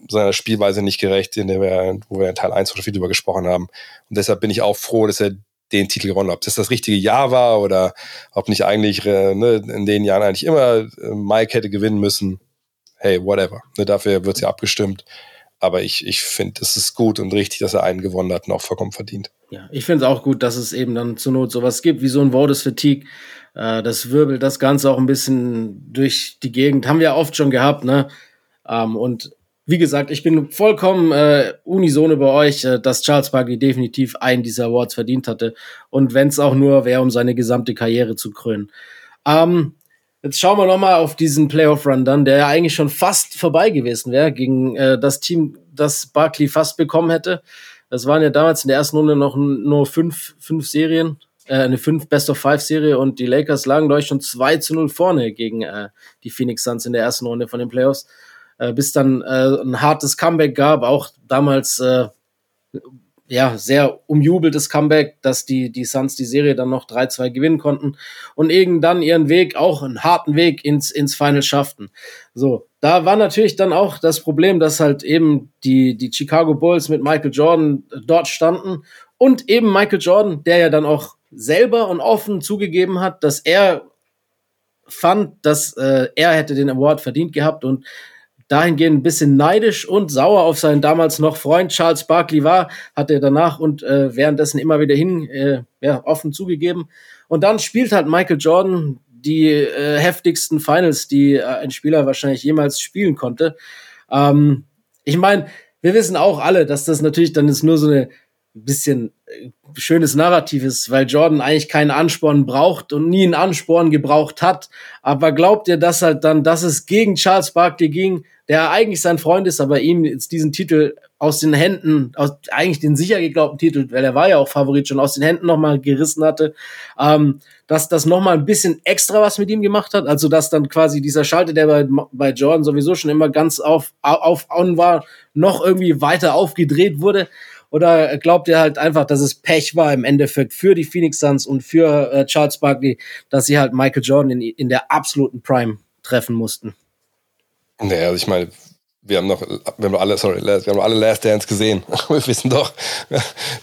seiner 0.09 0.33
Spielweise 0.33 0.83
nicht 0.83 1.00
gerecht, 1.00 1.37
in 1.37 1.48
der 1.48 1.61
wir, 1.61 2.00
wo 2.09 2.18
wir 2.18 2.28
in 2.28 2.35
Teil 2.35 2.52
1 2.52 2.72
schon 2.72 2.83
viel 2.83 2.92
drüber 2.92 3.09
gesprochen 3.09 3.46
haben. 3.46 3.68
Und 4.09 4.18
deshalb 4.18 4.40
bin 4.40 4.50
ich 4.50 4.62
auch 4.62 4.76
froh, 4.76 5.06
dass 5.06 5.20
er 5.20 5.33
den 5.72 5.88
Titel 5.88 6.09
gewonnen 6.09 6.30
hat. 6.30 6.37
Ob 6.37 6.40
das 6.42 6.56
das 6.56 6.70
richtige 6.70 6.96
Jahr 6.96 7.30
war 7.30 7.61
oder 7.61 7.94
ob 8.33 8.48
nicht 8.48 8.64
eigentlich 8.64 9.06
äh, 9.06 9.35
ne, 9.35 9.62
in 9.66 9.87
den 9.87 10.04
Jahren 10.04 10.22
eigentlich 10.22 10.44
immer 10.44 10.78
äh, 10.78 11.14
Mike 11.14 11.54
hätte 11.54 11.70
gewinnen 11.70 12.00
müssen. 12.00 12.40
Hey, 12.96 13.24
whatever. 13.24 13.62
Ne, 13.78 13.85
dafür 13.85 14.24
wird 14.24 14.40
ja 14.40 14.48
abgestimmt. 14.48 15.04
Aber 15.61 15.83
ich, 15.83 16.06
ich 16.06 16.22
finde, 16.22 16.62
es 16.62 16.76
ist 16.76 16.94
gut 16.94 17.20
und 17.20 17.33
richtig, 17.35 17.59
dass 17.59 17.74
er 17.74 17.83
einen 17.83 18.00
gewonnen 18.00 18.33
hat 18.33 18.48
und 18.48 18.54
auch 18.54 18.62
vollkommen 18.62 18.92
verdient. 18.92 19.30
Ja, 19.50 19.68
ich 19.70 19.85
finde 19.85 20.04
es 20.04 20.11
auch 20.11 20.22
gut, 20.22 20.42
dass 20.42 20.56
es 20.56 20.72
eben 20.72 20.94
dann 20.94 21.18
zur 21.18 21.33
Not 21.33 21.52
sowas 21.52 21.83
gibt, 21.83 22.00
wie 22.00 22.09
so 22.09 22.22
ein 22.22 22.33
Votes 22.33 22.62
Fatigue. 22.62 23.06
Äh, 23.54 23.83
das 23.83 24.11
wirbelt 24.11 24.42
das 24.42 24.59
Ganze 24.59 24.90
auch 24.90 24.98
ein 24.98 25.06
bisschen 25.06 25.92
durch 25.92 26.38
die 26.42 26.50
Gegend. 26.50 26.88
Haben 26.88 27.00
wir 27.00 27.14
oft 27.14 27.37
schon 27.37 27.50
gehabt, 27.50 27.85
ne? 27.85 28.09
Ähm, 28.66 28.96
und 28.96 29.30
wie 29.70 29.78
gesagt, 29.78 30.11
ich 30.11 30.24
bin 30.24 30.50
vollkommen 30.50 31.12
äh, 31.12 31.54
unisono 31.62 32.16
bei 32.16 32.26
euch, 32.26 32.64
äh, 32.64 32.80
dass 32.80 33.02
Charles 33.02 33.30
Barkley 33.30 33.56
definitiv 33.56 34.16
einen 34.16 34.42
dieser 34.42 34.66
Awards 34.66 34.94
verdient 34.94 35.28
hatte. 35.28 35.54
Und 35.90 36.12
wenn 36.12 36.26
es 36.26 36.40
auch 36.40 36.54
nur 36.54 36.85
wäre, 36.85 37.00
um 37.00 37.11
seine 37.11 37.37
gesamte 37.37 37.72
Karriere 37.74 38.16
zu 38.16 38.33
krönen. 38.33 38.72
Ähm, 39.24 39.74
jetzt 40.24 40.40
schauen 40.40 40.59
wir 40.59 40.66
noch 40.66 40.78
mal 40.78 40.96
auf 40.96 41.14
diesen 41.14 41.46
Playoff-Run 41.46 42.04
dann, 42.04 42.24
der 42.24 42.38
ja 42.38 42.46
eigentlich 42.48 42.74
schon 42.74 42.88
fast 42.88 43.38
vorbei 43.38 43.70
gewesen 43.70 44.11
wäre 44.11 44.33
gegen 44.33 44.74
äh, 44.74 44.98
das 44.98 45.20
Team, 45.20 45.56
das 45.72 46.06
Barkley 46.09 46.48
fast 46.48 46.76
bekommen 46.76 47.11
hätte. 47.11 47.40
Das 47.90 48.06
waren 48.06 48.22
ja 48.22 48.30
damals 48.30 48.64
in 48.64 48.68
der 48.68 48.78
ersten 48.78 48.96
Runde 48.96 49.14
noch 49.14 49.37
nur 49.37 49.87
fünf, 49.87 50.35
fünf 50.40 50.66
Serien, 50.66 51.18
äh, 51.46 51.59
eine 51.59 51.78
fünf 51.78 52.09
Best-of-Five-Serie 52.09 52.98
und 52.98 53.20
die 53.20 53.26
Lakers 53.26 53.66
lagen, 53.66 53.87
glaube 53.87 54.00
ich, 54.00 54.09
schon 54.09 54.20
2 54.20 54.56
zu 54.56 54.74
0 54.74 54.88
vorne 54.88 55.33
gegen 55.33 55.62
äh, 55.62 55.90
die 56.24 56.30
Phoenix 56.30 56.64
Suns 56.64 56.87
in 56.87 56.92
der 56.92 57.02
ersten 57.02 57.26
Runde 57.26 57.46
von 57.46 57.61
den 57.61 57.68
Playoffs 57.68 58.09
äh, 58.60 58.74
bis 58.74 58.92
dann 58.92 59.22
äh, 59.22 59.62
ein 59.62 59.80
hartes 59.80 60.18
Comeback 60.18 60.54
gab, 60.54 60.82
auch 60.82 61.08
damals 61.26 61.80
äh, 61.80 62.08
ja 63.26 63.56
sehr 63.56 64.00
umjubeltes 64.06 64.68
Comeback, 64.68 65.16
dass 65.22 65.46
die 65.46 65.72
die 65.72 65.86
Suns 65.86 66.14
die 66.14 66.26
Serie 66.26 66.54
dann 66.54 66.68
noch 66.68 66.86
3-2 66.86 67.30
gewinnen 67.30 67.58
konnten 67.58 67.96
und 68.34 68.50
eben 68.50 68.82
dann 68.82 69.00
ihren 69.00 69.30
Weg 69.30 69.56
auch 69.56 69.82
einen 69.82 70.04
harten 70.04 70.36
Weg 70.36 70.62
ins 70.64 70.90
ins 70.90 71.14
Final 71.14 71.42
schafften. 71.42 71.90
So, 72.34 72.66
da 72.80 73.06
war 73.06 73.16
natürlich 73.16 73.56
dann 73.56 73.72
auch 73.72 73.96
das 73.96 74.20
Problem, 74.20 74.60
dass 74.60 74.78
halt 74.78 75.02
eben 75.04 75.52
die 75.64 75.96
die 75.96 76.12
Chicago 76.12 76.54
Bulls 76.54 76.90
mit 76.90 77.02
Michael 77.02 77.30
Jordan 77.32 77.84
dort 78.04 78.28
standen 78.28 78.84
und 79.16 79.48
eben 79.48 79.72
Michael 79.72 80.00
Jordan, 80.00 80.44
der 80.44 80.58
ja 80.58 80.68
dann 80.68 80.84
auch 80.84 81.16
selber 81.30 81.88
und 81.88 82.00
offen 82.00 82.42
zugegeben 82.42 83.00
hat, 83.00 83.24
dass 83.24 83.40
er 83.40 83.86
fand, 84.86 85.46
dass 85.46 85.76
äh, 85.78 86.08
er 86.14 86.32
hätte 86.32 86.54
den 86.54 86.68
Award 86.68 87.00
verdient 87.00 87.32
gehabt 87.32 87.64
und 87.64 87.86
dahingehend 88.50 88.98
ein 88.98 89.02
bisschen 89.04 89.36
neidisch 89.36 89.88
und 89.88 90.10
sauer 90.10 90.42
auf 90.42 90.58
seinen 90.58 90.80
damals 90.80 91.20
noch 91.20 91.36
Freund 91.36 91.70
Charles 91.70 92.04
Barkley 92.04 92.42
war, 92.42 92.68
hat 92.96 93.10
er 93.10 93.20
danach 93.20 93.60
und 93.60 93.84
äh, 93.84 94.14
währenddessen 94.16 94.58
immer 94.58 94.80
wieder 94.80 94.94
hin 94.96 95.28
äh, 95.30 95.62
ja, 95.80 96.02
offen 96.04 96.32
zugegeben. 96.32 96.88
Und 97.28 97.44
dann 97.44 97.60
spielt 97.60 97.92
halt 97.92 98.08
Michael 98.08 98.38
Jordan 98.38 98.98
die 99.06 99.46
äh, 99.46 99.98
heftigsten 99.98 100.58
Finals, 100.58 101.06
die 101.06 101.34
äh, 101.34 101.44
ein 101.44 101.70
Spieler 101.70 102.06
wahrscheinlich 102.06 102.42
jemals 102.42 102.80
spielen 102.80 103.14
konnte. 103.14 103.56
Ähm, 104.10 104.64
ich 105.04 105.16
meine, 105.16 105.46
wir 105.80 105.94
wissen 105.94 106.16
auch 106.16 106.40
alle, 106.40 106.66
dass 106.66 106.84
das 106.84 107.02
natürlich 107.02 107.32
dann 107.32 107.46
ist 107.46 107.62
nur 107.62 107.78
so 107.78 107.86
eine 107.86 108.08
bisschen 108.52 109.12
schönes 109.74 110.14
Narrativ 110.14 110.64
ist, 110.64 110.90
weil 110.90 111.06
Jordan 111.06 111.40
eigentlich 111.40 111.68
keinen 111.68 111.90
Ansporn 111.90 112.46
braucht 112.46 112.92
und 112.92 113.08
nie 113.08 113.24
einen 113.24 113.34
Ansporn 113.34 113.90
gebraucht 113.90 114.42
hat. 114.42 114.68
Aber 115.02 115.32
glaubt 115.32 115.68
ihr, 115.68 115.76
dass 115.76 116.02
halt 116.02 116.24
dann, 116.24 116.42
dass 116.42 116.62
es 116.62 116.86
gegen 116.86 117.14
Charles 117.14 117.52
Barkley 117.52 117.88
ging, 117.88 118.24
der 118.48 118.70
eigentlich 118.70 119.00
sein 119.00 119.18
Freund 119.18 119.46
ist, 119.46 119.60
aber 119.60 119.80
ihm 119.80 120.04
jetzt 120.04 120.32
diesen 120.32 120.50
Titel 120.50 120.96
aus 121.18 121.38
den 121.38 121.52
Händen, 121.52 122.12
aus 122.16 122.32
eigentlich 122.50 122.80
den 122.80 122.96
sicher 122.96 123.20
geglaubten 123.20 123.58
Titel, 123.58 123.86
weil 123.90 124.04
er 124.04 124.14
war 124.14 124.28
ja 124.28 124.38
auch 124.38 124.48
Favorit 124.48 124.88
schon 124.88 124.98
aus 124.98 125.14
den 125.14 125.22
Händen 125.22 125.46
nochmal 125.46 125.78
gerissen 125.78 126.24
hatte, 126.24 126.54
ähm, 126.98 127.40
dass 127.66 127.88
das 127.88 128.06
nochmal 128.06 128.38
ein 128.38 128.46
bisschen 128.46 128.80
extra 128.84 129.20
was 129.20 129.38
mit 129.38 129.50
ihm 129.50 129.62
gemacht 129.62 129.94
hat, 129.94 130.08
also 130.08 130.28
dass 130.28 130.50
dann 130.50 130.68
quasi 130.68 131.00
dieser 131.00 131.22
Schalter, 131.22 131.52
der 131.52 131.66
bei, 131.66 131.86
bei 132.10 132.30
Jordan 132.30 132.64
sowieso 132.64 132.96
schon 132.96 133.10
immer 133.10 133.28
ganz 133.28 133.60
auf, 133.60 133.92
auf 134.02 134.48
on 134.50 134.76
war, 134.76 135.04
noch 135.32 135.64
irgendwie 135.64 136.00
weiter 136.00 136.34
aufgedreht 136.34 137.00
wurde. 137.00 137.28
Oder 137.70 138.18
glaubt 138.18 138.48
ihr 138.48 138.59
halt 138.59 138.78
einfach, 138.78 139.04
dass 139.04 139.20
es 139.20 139.35
Pech 139.35 139.76
war 139.76 139.92
im 139.92 140.04
Endeffekt 140.04 140.52
für 140.52 140.74
die 140.74 140.85
Phoenix 140.85 141.20
Suns 141.20 141.46
und 141.46 141.62
für 141.62 142.12
äh, 142.12 142.26
Charles 142.26 142.59
Barkley, 142.59 142.98
dass 143.28 143.46
sie 143.46 143.59
halt 143.59 143.72
Michael 143.72 144.02
Jordan 144.02 144.33
in, 144.33 144.42
in 144.42 144.68
der 144.68 144.90
absoluten 144.90 145.40
Prime 145.40 145.78
treffen 146.02 146.35
mussten? 146.35 146.74
Naja, 147.80 148.09
also 148.09 148.16
ich 148.16 148.26
meine, 148.26 148.48
wir 149.02 149.16
haben 149.16 149.26
noch, 149.26 149.40
wir 149.40 149.88
haben 149.88 149.96
alle, 149.96 150.18
sorry, 150.18 150.42
wir 150.42 150.60
haben 150.60 150.80
alle 150.80 150.94
Last 150.94 151.24
Dance 151.24 151.46
gesehen. 151.46 151.82
wir 152.08 152.26
wissen 152.26 152.50
doch, 152.50 152.72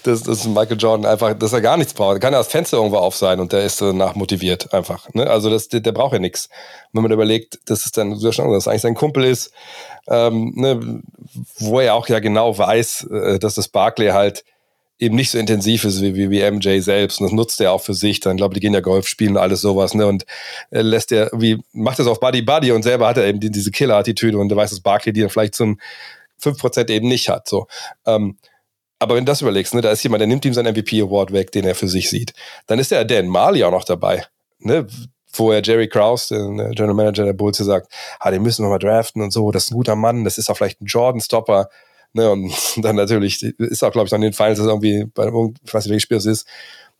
dass, 0.03 0.23
dass 0.23 0.45
Michael 0.45 0.77
Jordan 0.77 1.05
einfach, 1.05 1.33
dass 1.35 1.53
er 1.53 1.61
gar 1.61 1.77
nichts 1.77 1.93
braucht. 1.93 2.15
Er 2.15 2.19
kann 2.19 2.33
ja 2.33 2.39
das 2.39 2.47
Fenster 2.47 2.77
irgendwo 2.77 2.97
auf 2.97 3.15
sein 3.15 3.39
und 3.39 3.53
der 3.53 3.63
ist 3.63 3.79
danach 3.79 4.15
motiviert 4.15 4.73
einfach. 4.73 5.07
Ne? 5.13 5.29
Also 5.29 5.49
das, 5.49 5.67
der, 5.67 5.81
der 5.81 5.91
braucht 5.91 6.13
ja 6.13 6.19
nichts. 6.19 6.49
Wenn 6.91 7.03
man 7.03 7.11
überlegt, 7.11 7.59
dass 7.69 7.85
es 7.85 7.91
dann, 7.91 8.19
dass 8.19 8.39
es 8.39 8.67
eigentlich 8.67 8.81
sein 8.81 8.95
Kumpel 8.95 9.25
ist, 9.25 9.51
ähm, 10.07 10.53
ne, 10.55 11.01
wo 11.59 11.79
er 11.79 11.93
auch 11.93 12.07
ja 12.07 12.19
genau 12.19 12.57
weiß, 12.57 13.07
äh, 13.11 13.39
dass 13.39 13.55
das 13.55 13.67
Barclay 13.67 14.11
halt 14.11 14.43
eben 14.99 15.15
nicht 15.15 15.31
so 15.31 15.37
intensiv 15.37 15.83
ist 15.83 16.01
wie, 16.01 16.15
wie, 16.15 16.29
wie 16.31 16.49
MJ 16.49 16.79
selbst. 16.79 17.19
Und 17.19 17.27
das 17.27 17.33
nutzt 17.33 17.61
er 17.61 17.71
auch 17.71 17.81
für 17.81 17.93
sich. 17.93 18.19
Dann 18.19 18.37
glaube 18.37 18.53
die 18.53 18.59
gehen 18.59 18.73
ja 18.73 18.79
Golf 18.79 19.07
spielen 19.07 19.31
und 19.31 19.37
alles 19.37 19.61
sowas. 19.61 19.93
Ne? 19.93 20.07
Und 20.07 20.25
er 20.71 20.83
lässt 20.83 21.11
er, 21.11 21.29
wie 21.33 21.61
macht 21.71 21.99
das 21.99 22.07
auf 22.07 22.19
Buddy 22.19 22.41
Buddy 22.41 22.71
und 22.71 22.83
selber 22.83 23.07
hat 23.07 23.17
er 23.17 23.25
eben 23.25 23.39
die, 23.39 23.51
diese 23.51 23.71
Killer-Attitüde 23.71 24.37
und 24.37 24.51
er 24.51 24.57
weiß, 24.57 24.71
dass 24.71 24.79
Barkley 24.79 25.13
die 25.13 25.21
dann 25.21 25.29
vielleicht 25.29 25.55
zum 25.55 25.79
5% 26.41 26.89
eben 26.89 27.07
nicht 27.07 27.29
hat. 27.29 27.47
So. 27.47 27.67
Ähm, 28.05 28.37
aber 28.99 29.15
wenn 29.15 29.25
du 29.25 29.31
das 29.31 29.41
überlegst, 29.41 29.75
ne, 29.75 29.81
da 29.81 29.91
ist 29.91 30.03
jemand, 30.03 30.21
der 30.21 30.27
nimmt 30.27 30.45
ihm 30.45 30.53
seinen 30.53 30.73
MVP-Award 30.73 31.31
weg, 31.31 31.51
den 31.51 31.65
er 31.65 31.75
für 31.75 31.87
sich 31.87 32.09
sieht. 32.09 32.33
Dann 32.65 32.79
ist 32.79 32.91
der 32.91 33.05
Dan 33.05 33.27
Marley 33.27 33.63
auch 33.63 33.71
noch 33.71 33.83
dabei. 33.83 34.25
Ne? 34.59 34.87
Wo 35.33 35.51
er 35.51 35.61
Jerry 35.61 35.87
Krause, 35.87 36.35
der 36.57 36.69
General 36.71 36.95
Manager 36.95 37.25
der 37.25 37.33
Bulls, 37.33 37.57
sagt, 37.57 37.91
ah, 38.19 38.31
den 38.31 38.41
müssen 38.41 38.65
wir 38.65 38.69
mal 38.69 38.79
draften 38.79 39.21
und 39.21 39.31
so, 39.31 39.51
das 39.51 39.65
ist 39.65 39.71
ein 39.71 39.75
guter 39.75 39.95
Mann, 39.95 40.23
das 40.23 40.39
ist 40.39 40.49
auch 40.49 40.57
vielleicht 40.57 40.81
ein 40.81 40.87
Jordan-Stopper. 40.87 41.69
Ne, 42.13 42.31
und 42.31 42.51
dann 42.77 42.95
natürlich 42.95 43.43
ist 43.43 43.83
auch, 43.83 43.91
glaube 43.91 44.07
ich, 44.07 44.13
an 44.13 44.21
den 44.21 44.33
Finals, 44.33 44.59
dass 44.59 44.67
irgendwie 44.67 45.05
bei 45.05 45.27
ich 45.27 45.73
weiß 45.73 45.85
nicht, 45.85 45.91
welches 45.91 46.03
Spiel 46.03 46.17
es 46.17 46.25
ist, 46.25 46.47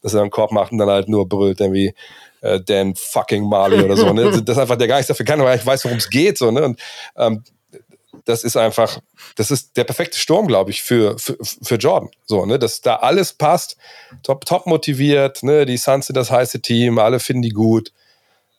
dass 0.02 0.13
er 0.13 0.22
einen 0.22 0.32
Korb 0.32 0.52
macht 0.52 0.72
und 0.72 0.78
dann 0.78 0.89
halt 0.89 1.10
nur 1.10 1.28
brüllt, 1.28 1.60
irgendwie 1.60 1.93
äh, 2.41 2.60
Dan 2.62 2.96
fucking 2.96 3.48
Marley 3.48 3.84
oder 3.84 3.98
so. 3.98 4.13
Ne? 4.13 4.24
Das 4.46 4.58
ist 4.58 4.62
einfach, 4.62 4.78
der 4.78 4.88
gar 4.88 4.98
nichts 4.98 5.08
dafür 5.08 5.26
kann, 5.26 5.39
weil 5.39 5.58
ich 5.58 5.65
weiß, 5.65 5.84
worum 5.86 5.98
es 5.98 6.10
geht. 6.10 6.38
So, 6.38 6.52
ne? 6.52 6.63
Und 6.63 6.80
ähm, 7.15 7.43
das 8.26 8.43
ist 8.43 8.58
einfach, 8.58 9.00
das 9.36 9.52
ist 9.52 9.78
der 9.78 9.86
perfekte 9.86 10.20
Sturm, 10.20 10.48
glaube 10.48 10.70
ich, 10.70 10.84
für, 10.84 11.17
für, 11.17 11.38
für 11.41 11.76
Jordan. 11.76 12.10
So, 12.26 12.46
ne, 12.46 12.60
dass 12.60 12.82
da 12.82 12.98
alles 12.98 13.34
passt, 13.34 13.78
top, 14.22 14.46
top 14.46 14.67
motiviert, 14.67 15.43
ne, 15.43 15.65
die 15.65 15.78
Suns 15.78 16.08
sind 16.08 16.17
das 16.17 16.30
heiße 16.30 16.62
Team, 16.62 17.00
alle 17.00 17.20
finden 17.20 17.41
die 17.41 17.50
gut 17.50 17.91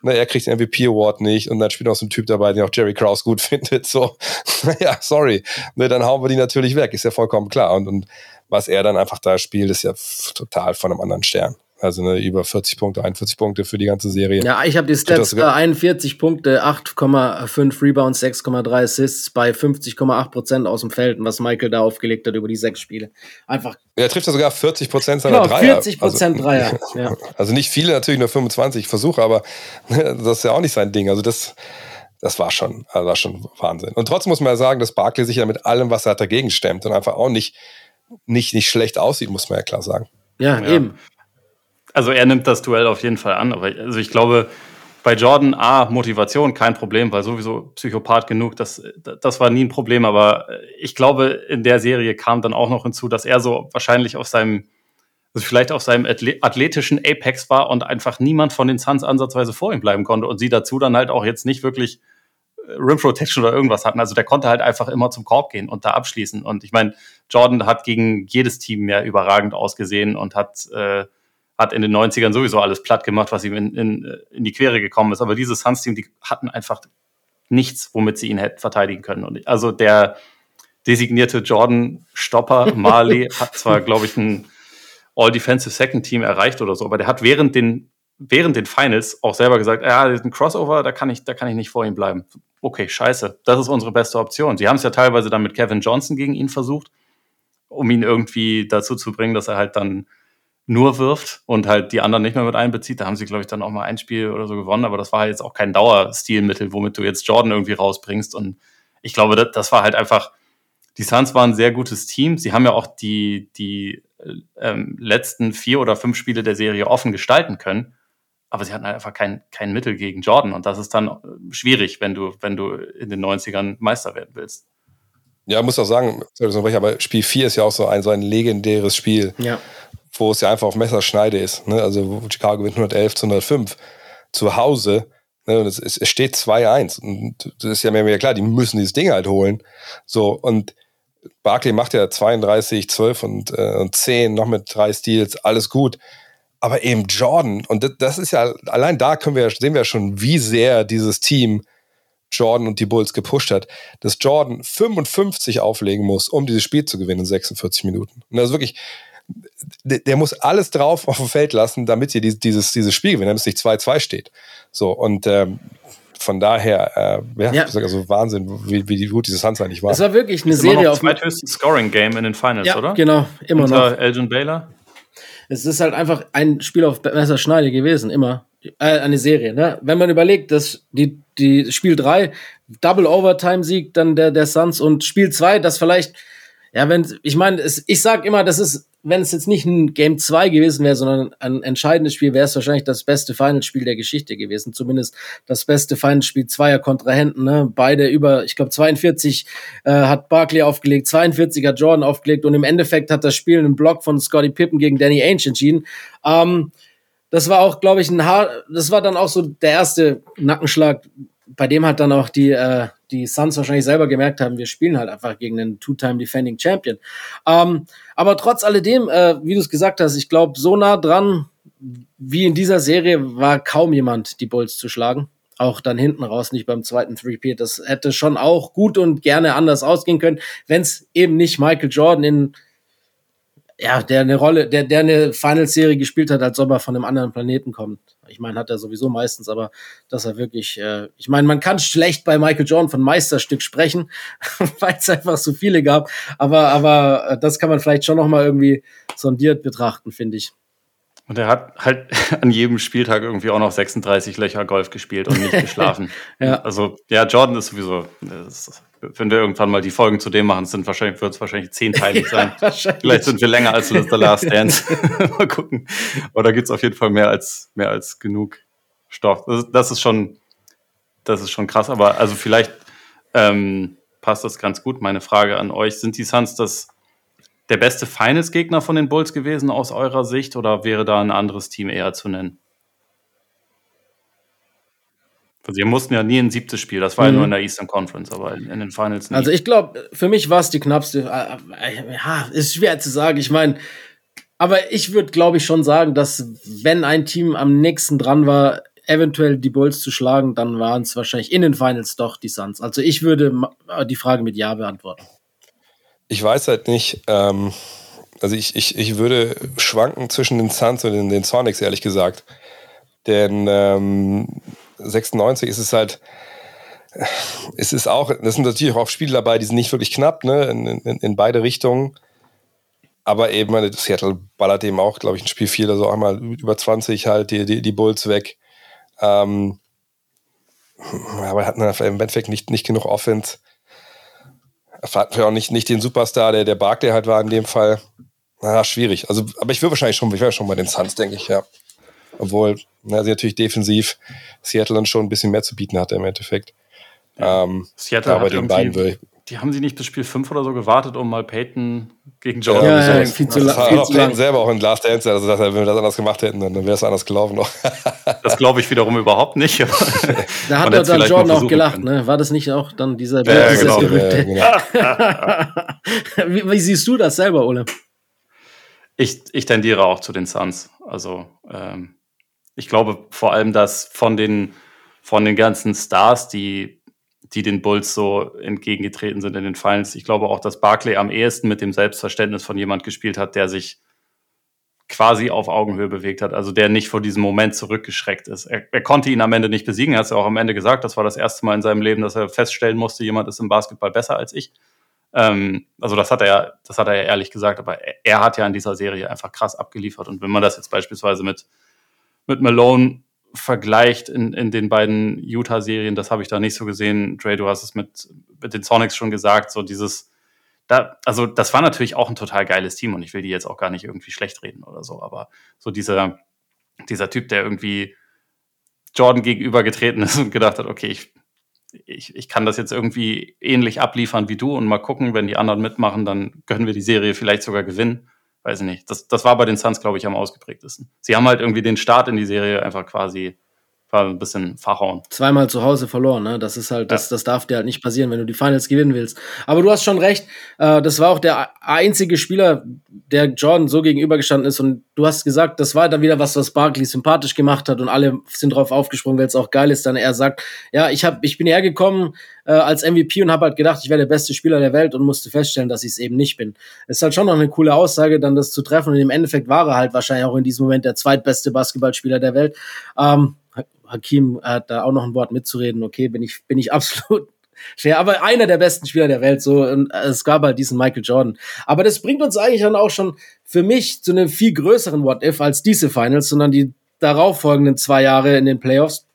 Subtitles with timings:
[0.02, 2.52] ne, er kriegt den MVP Award nicht und dann spielt noch so ein Typ dabei,
[2.52, 3.86] den auch Jerry Krause gut findet.
[3.86, 4.16] So,
[4.62, 5.42] naja, sorry.
[5.74, 7.74] Ne, dann hauen wir die natürlich weg, ist ja vollkommen klar.
[7.74, 8.06] Und, und
[8.48, 9.94] was er dann einfach da spielt, ist ja
[10.34, 11.56] total von einem anderen Stern.
[11.80, 14.42] Also ne, über 40 Punkte, 41 Punkte für die ganze Serie.
[14.42, 20.66] Ja, ich habe die Stats äh, 41 Punkte, 8,5 Rebounds, 6,3 Assists bei 50,8 Prozent
[20.66, 23.12] aus dem Feld, was Michael da aufgelegt hat über die sechs Spiele.
[23.46, 23.76] Einfach.
[23.94, 25.74] Er trifft ja sogar 40 Prozent seiner genau, Dreier.
[25.74, 26.78] 40 Prozent also, Dreier.
[26.96, 27.16] Ja.
[27.36, 29.42] Also nicht viele, natürlich nur 25 Versuche, aber
[29.88, 31.08] das ist ja auch nicht sein Ding.
[31.08, 31.54] Also das,
[32.20, 33.92] das war schon, das war schon Wahnsinn.
[33.94, 36.20] Und trotzdem muss man ja sagen, dass Barkley sich ja mit allem, was er hat,
[36.20, 37.54] dagegen stemmt und einfach auch nicht,
[38.26, 40.08] nicht, nicht schlecht aussieht, muss man ja klar sagen.
[40.40, 40.74] Ja, ja.
[40.74, 40.98] eben
[41.94, 44.48] also er nimmt das Duell auf jeden Fall an, aber also ich glaube,
[45.02, 48.82] bei Jordan, A, Motivation, kein Problem, weil sowieso Psychopath genug, das,
[49.20, 50.48] das war nie ein Problem, aber
[50.78, 54.26] ich glaube, in der Serie kam dann auch noch hinzu, dass er so wahrscheinlich auf
[54.26, 54.64] seinem
[55.34, 56.06] also vielleicht auf seinem
[56.40, 60.38] athletischen Apex war und einfach niemand von den Suns ansatzweise vor ihm bleiben konnte und
[60.38, 62.00] sie dazu dann halt auch jetzt nicht wirklich
[62.66, 64.00] äh, Rim Protection oder irgendwas hatten.
[64.00, 66.42] Also der konnte halt einfach immer zum Korb gehen und da abschließen.
[66.42, 66.94] Und ich meine,
[67.30, 71.04] Jordan hat gegen jedes Team ja überragend ausgesehen und hat, äh,
[71.58, 74.80] hat in den 90ern sowieso alles platt gemacht, was ihm in, in, in die Quere
[74.80, 75.20] gekommen ist.
[75.20, 76.80] Aber dieses Suns-Team, die hatten einfach
[77.48, 79.24] nichts, womit sie ihn hätten verteidigen können.
[79.24, 80.16] Und also der
[80.86, 84.46] designierte Jordan-Stopper, Marley, hat zwar, glaube ich, ein
[85.16, 89.34] All-Defensive Second Team erreicht oder so, aber der hat während den, während den Finals auch
[89.34, 92.24] selber gesagt, ja, ein Crossover, da kann ich, da kann ich nicht vor ihm bleiben.
[92.60, 93.40] Okay, scheiße.
[93.44, 94.56] Das ist unsere beste Option.
[94.58, 96.90] Sie haben es ja teilweise dann mit Kevin Johnson gegen ihn versucht,
[97.68, 100.06] um ihn irgendwie dazu zu bringen, dass er halt dann
[100.68, 103.00] nur wirft und halt die anderen nicht mehr mit einbezieht.
[103.00, 105.12] Da haben sie, glaube ich, dann auch mal ein Spiel oder so gewonnen, aber das
[105.12, 108.34] war halt jetzt auch kein Dauerstilmittel, womit du jetzt Jordan irgendwie rausbringst.
[108.34, 108.58] Und
[109.00, 110.30] ich glaube, das, das war halt einfach,
[110.98, 112.36] die Suns waren ein sehr gutes Team.
[112.36, 114.02] Sie haben ja auch die, die
[114.60, 117.94] ähm, letzten vier oder fünf Spiele der Serie offen gestalten können.
[118.50, 120.52] Aber sie hatten halt einfach kein, kein Mittel gegen Jordan.
[120.52, 121.16] Und das ist dann
[121.50, 124.66] schwierig, wenn du, wenn du in den 90ern Meister werden willst.
[125.46, 128.94] Ja, muss auch sagen, aber Spiel 4 ist ja auch so ein, so ein legendäres
[128.94, 129.58] Spiel, ja.
[130.12, 131.66] Wo es ja einfach auf Messerschneide ist.
[131.66, 131.82] Ne?
[131.82, 133.76] Also Chicago gewinnt 111 zu 105
[134.32, 135.10] zu Hause.
[135.46, 135.60] Ne?
[135.60, 137.00] Und es, es steht 2-1.
[137.00, 139.62] Und das ist ja mehr, mehr klar, die müssen dieses Ding halt holen.
[140.06, 140.74] So, und
[141.42, 145.98] Barkley macht ja 32, 12 und, äh, und 10, noch mit drei Steals, alles gut.
[146.60, 150.20] Aber eben Jordan, und das, das ist ja, allein da können wir, sehen wir schon,
[150.20, 151.62] wie sehr dieses Team
[152.30, 153.68] Jordan und die Bulls gepusht hat,
[154.00, 158.22] dass Jordan 55 auflegen muss, um dieses Spiel zu gewinnen in 46 Minuten.
[158.28, 158.76] Und das ist wirklich,
[159.84, 163.28] der, der muss alles drauf auf dem Feld lassen, damit sie dieses, dieses Spiel gewinnen,
[163.28, 164.30] damit es nicht 2-2 steht.
[164.72, 165.58] So, und ähm,
[166.18, 167.64] von daher, äh, ja, ja.
[167.64, 169.92] also Wahnsinn, wie, wie gut diese Suns eigentlich war.
[169.92, 172.76] Es war wirklich eine das Serie immer auf dem zweithöchsten Scoring-Game in den Finals, ja,
[172.76, 172.94] oder?
[172.94, 173.98] genau, immer Unter noch.
[173.98, 174.68] Elgin Baylor.
[175.48, 178.46] Es ist halt einfach ein Spiel auf Messerschneide gewesen, immer.
[178.78, 179.78] Äh, eine Serie, ne?
[179.82, 182.32] Wenn man überlegt, dass die, die Spiel 3
[182.80, 186.14] Double Overtime Sieg dann der, der Suns und Spiel 2, das vielleicht,
[186.72, 190.18] ja, wenn, ich meine, ich sag immer, das ist wenn es jetzt nicht ein Game
[190.18, 194.36] 2 gewesen wäre, sondern ein entscheidendes Spiel, wäre es wahrscheinlich das beste Finalspiel der Geschichte
[194.36, 194.72] gewesen.
[194.72, 195.14] Zumindest
[195.46, 197.44] das beste Finalspiel zweier Kontrahenten.
[197.44, 197.70] Ne?
[197.72, 199.46] Beide über, ich glaube, 42
[199.84, 203.76] äh, hat Barkley aufgelegt, 42 hat Jordan aufgelegt und im Endeffekt hat das Spiel einen
[203.76, 205.86] Block von Scotty Pippen gegen Danny Ainge entschieden.
[206.24, 206.72] Ähm,
[207.30, 211.02] das war auch, glaube ich, ein Haar, das war dann auch so der erste Nackenschlag,
[211.46, 214.98] bei dem hat dann auch die, äh, die Suns wahrscheinlich selber gemerkt haben, wir spielen
[214.98, 216.98] halt einfach gegen einen Two-Time Defending Champion.
[217.46, 221.46] Ähm, aber trotz alledem, äh, wie du es gesagt hast, ich glaube, so nah dran
[222.18, 225.28] wie in dieser Serie war kaum jemand, die Bulls zu schlagen.
[225.58, 227.58] Auch dann hinten raus, nicht beim zweiten Three-Peat.
[227.58, 231.88] Das hätte schon auch gut und gerne anders ausgehen können, wenn es eben nicht Michael
[231.90, 232.52] Jordan in
[233.80, 237.04] ja, der eine Rolle, der, der eine Final-Serie gespielt hat, als ob er von einem
[237.04, 238.00] anderen Planeten kommt.
[238.26, 239.70] Ich meine, hat er sowieso meistens, aber
[240.08, 244.10] dass er wirklich, äh, ich meine, man kann schlecht bei Michael Jordan von Meisterstück sprechen,
[244.80, 246.10] weil es einfach so viele gab.
[246.38, 248.82] Aber, aber äh, das kann man vielleicht schon noch mal irgendwie
[249.14, 250.52] sondiert betrachten, finde ich.
[251.28, 252.10] Und er hat halt
[252.42, 256.10] an jedem Spieltag irgendwie auch noch 36 Löcher Golf gespielt und nicht geschlafen.
[256.40, 256.62] ja.
[256.62, 258.06] Also, ja, Jordan ist sowieso,
[258.48, 261.72] ist, wenn wir irgendwann mal die Folgen zu dem machen, sind wahrscheinlich, wird es wahrscheinlich
[261.72, 262.52] zehnteilig sein.
[262.60, 264.84] Ja, Vielleicht sind wir länger als The Last Dance.
[265.38, 265.86] mal gucken.
[266.34, 268.58] Oder gibt es auf jeden Fall mehr als, mehr als genug
[269.08, 269.44] Stoff.
[269.46, 270.38] Das, das, ist schon,
[271.24, 271.90] das ist schon krass.
[271.90, 272.72] Aber also vielleicht
[273.34, 275.00] ähm, passt das ganz gut.
[275.00, 276.88] Meine Frage an euch, sind die Suns das
[277.68, 281.68] der beste Finals-Gegner von den Bulls gewesen aus eurer Sicht oder wäre da ein anderes
[281.68, 282.58] Team eher zu nennen?
[285.68, 287.30] Also, ihr mussten ja nie ein siebtes Spiel, das war mhm.
[287.30, 289.36] ja nur in der Eastern Conference, aber in, in den Finals nicht.
[289.36, 291.30] Also, ich glaube, für mich war es die knappste.
[291.30, 293.36] Äh, äh, ja, ist schwer zu sagen.
[293.36, 293.76] Ich meine,
[294.56, 296.48] aber ich würde, glaube ich, schon sagen, dass
[296.82, 301.14] wenn ein Team am nächsten dran war, eventuell die Bulls zu schlagen, dann waren es
[301.16, 302.80] wahrscheinlich in den Finals doch die Suns.
[302.80, 303.52] Also, ich würde
[304.08, 305.26] die Frage mit Ja beantworten.
[306.28, 307.74] Ich weiß halt nicht, ähm,
[308.40, 312.44] also ich, ich, ich würde schwanken zwischen den Suns und den, den Sonics, ehrlich gesagt.
[313.26, 314.62] Denn ähm,
[314.98, 316.20] 96 ist es halt,
[317.76, 320.64] es ist auch, das sind natürlich auch Spiele dabei, die sind nicht wirklich knapp, ne,
[320.64, 322.18] in, in, in beide Richtungen.
[323.24, 326.76] Aber eben, Seattle ballert eben auch, glaube ich, ein Spiel 4 oder so einmal über
[326.76, 328.56] 20 halt die, die, die Bulls weg.
[329.20, 329.80] Ähm,
[331.42, 333.58] aber er hat im Endeffekt nicht, nicht genug Offense
[335.14, 338.00] hatten wir auch nicht, nicht den Superstar, der der Barkley halt war in dem Fall.
[338.60, 339.28] Na, schwierig.
[339.28, 341.62] Also, aber ich will wahrscheinlich schon, ich wäre schon bei den Suns, denke ich, ja.
[342.38, 344.18] Obwohl, na, sie natürlich defensiv
[344.62, 346.74] Seattle dann schon ein bisschen mehr zu bieten hatte im Endeffekt.
[347.38, 347.64] Ja.
[347.64, 350.62] Ähm, Seattle aber den beiden würde ich, die haben sie nicht bis Spiel 5 oder
[350.62, 353.32] so gewartet, um mal Peyton gegen Jordan Ja, zu ja, setzen?
[353.34, 353.68] viel zu lang.
[353.68, 355.96] Das hat auch Peyton selber auch in Last Dance, also dass er, wenn wir das
[355.96, 357.70] anders gemacht hätten, dann wäre es anders gelaufen noch.
[358.42, 359.80] Das glaube ich wiederum überhaupt nicht.
[360.68, 362.26] Da hat er es dann Jordan auch gelacht, ne?
[362.26, 364.00] War das nicht auch dann dieser Ja, dieses genau.
[364.94, 365.98] Ja,
[366.46, 367.84] wie, wie siehst du das selber, Ole?
[369.16, 370.90] Ich, ich tendiere auch zu den Suns.
[371.06, 372.17] Also ähm,
[372.78, 374.72] ich glaube vor allem, dass von den,
[375.20, 377.02] von den ganzen Stars, die,
[377.42, 381.30] die den Bulls so entgegengetreten sind in den Finals, ich glaube auch, dass Barclay am
[381.30, 384.00] ehesten mit dem Selbstverständnis von jemand gespielt hat, der sich
[385.08, 388.66] quasi auf Augenhöhe bewegt hat, also der nicht vor diesem Moment zurückgeschreckt ist.
[388.66, 390.74] Er, er konnte ihn am Ende nicht besiegen, er hat es ja auch am Ende
[390.74, 393.58] gesagt, das war das erste Mal in seinem Leben, dass er feststellen musste, jemand ist
[393.58, 394.72] im Basketball besser als ich.
[395.32, 398.40] Ähm, also das hat er ja, das hat er ja ehrlich gesagt, aber er, er
[398.40, 400.28] hat ja in dieser Serie einfach krass abgeliefert.
[400.28, 401.66] Und wenn man das jetzt beispielsweise mit,
[402.48, 403.22] mit Malone
[403.54, 407.38] vergleicht in, in den beiden Utah-Serien, das habe ich da nicht so gesehen.
[407.38, 408.28] Dre, du hast es mit,
[408.60, 410.30] mit den Sonics schon gesagt, so dieses,
[410.86, 413.66] da, also das war natürlich auch ein total geiles Team und ich will die jetzt
[413.66, 416.38] auch gar nicht irgendwie schlecht reden oder so, aber so dieser,
[417.08, 418.14] dieser Typ, der irgendwie
[419.14, 421.34] Jordan gegenübergetreten ist und gedacht hat, okay, ich,
[422.04, 425.56] ich, ich kann das jetzt irgendwie ähnlich abliefern wie du und mal gucken, wenn die
[425.56, 428.28] anderen mitmachen, dann können wir die Serie vielleicht sogar gewinnen.
[428.68, 429.10] Weiß ich nicht.
[429.10, 431.10] Das, das war bei den Suns, glaube ich, am ausgeprägtesten.
[431.22, 433.58] Sie haben halt irgendwie den Start in die Serie einfach quasi
[434.10, 435.22] war ein bisschen verhauen.
[435.28, 436.58] Zweimal zu Hause verloren, ne?
[436.58, 439.12] Das ist halt, das, das darf dir halt nicht passieren, wenn du die Finals gewinnen
[439.12, 439.38] willst.
[439.66, 440.46] Aber du hast schon recht,
[440.78, 444.80] äh, das war auch der einzige Spieler, der Jordan so gegenübergestanden ist.
[444.80, 448.08] Und du hast gesagt, das war dann wieder was, was Barkley sympathisch gemacht hat und
[448.08, 450.06] alle sind drauf aufgesprungen, weil es auch geil ist.
[450.06, 453.76] Dann er sagt, ja, ich hab, ich bin hergekommen äh, als MVP und habe halt
[453.76, 456.36] gedacht, ich wäre der beste Spieler der Welt und musste feststellen, dass ich es eben
[456.36, 456.74] nicht bin.
[457.08, 459.12] ist halt schon noch eine coole Aussage, dann das zu treffen.
[459.12, 462.54] Und im Endeffekt war er halt wahrscheinlich auch in diesem Moment der zweitbeste Basketballspieler der
[462.54, 462.76] Welt.
[463.18, 463.56] Ähm,
[464.06, 466.02] Hakim hat da auch noch ein Wort mitzureden.
[466.02, 467.48] Okay, bin ich, bin ich absolut
[467.96, 468.18] fair.
[468.18, 469.84] Aber einer der besten Spieler der Welt, so.
[469.84, 471.58] Und es gab halt diesen Michael Jordan.
[471.86, 475.60] Aber das bringt uns eigentlich dann auch schon für mich zu einem viel größeren What-If
[475.60, 479.26] als diese Finals, sondern die darauffolgenden zwei Jahre in den Playoffs.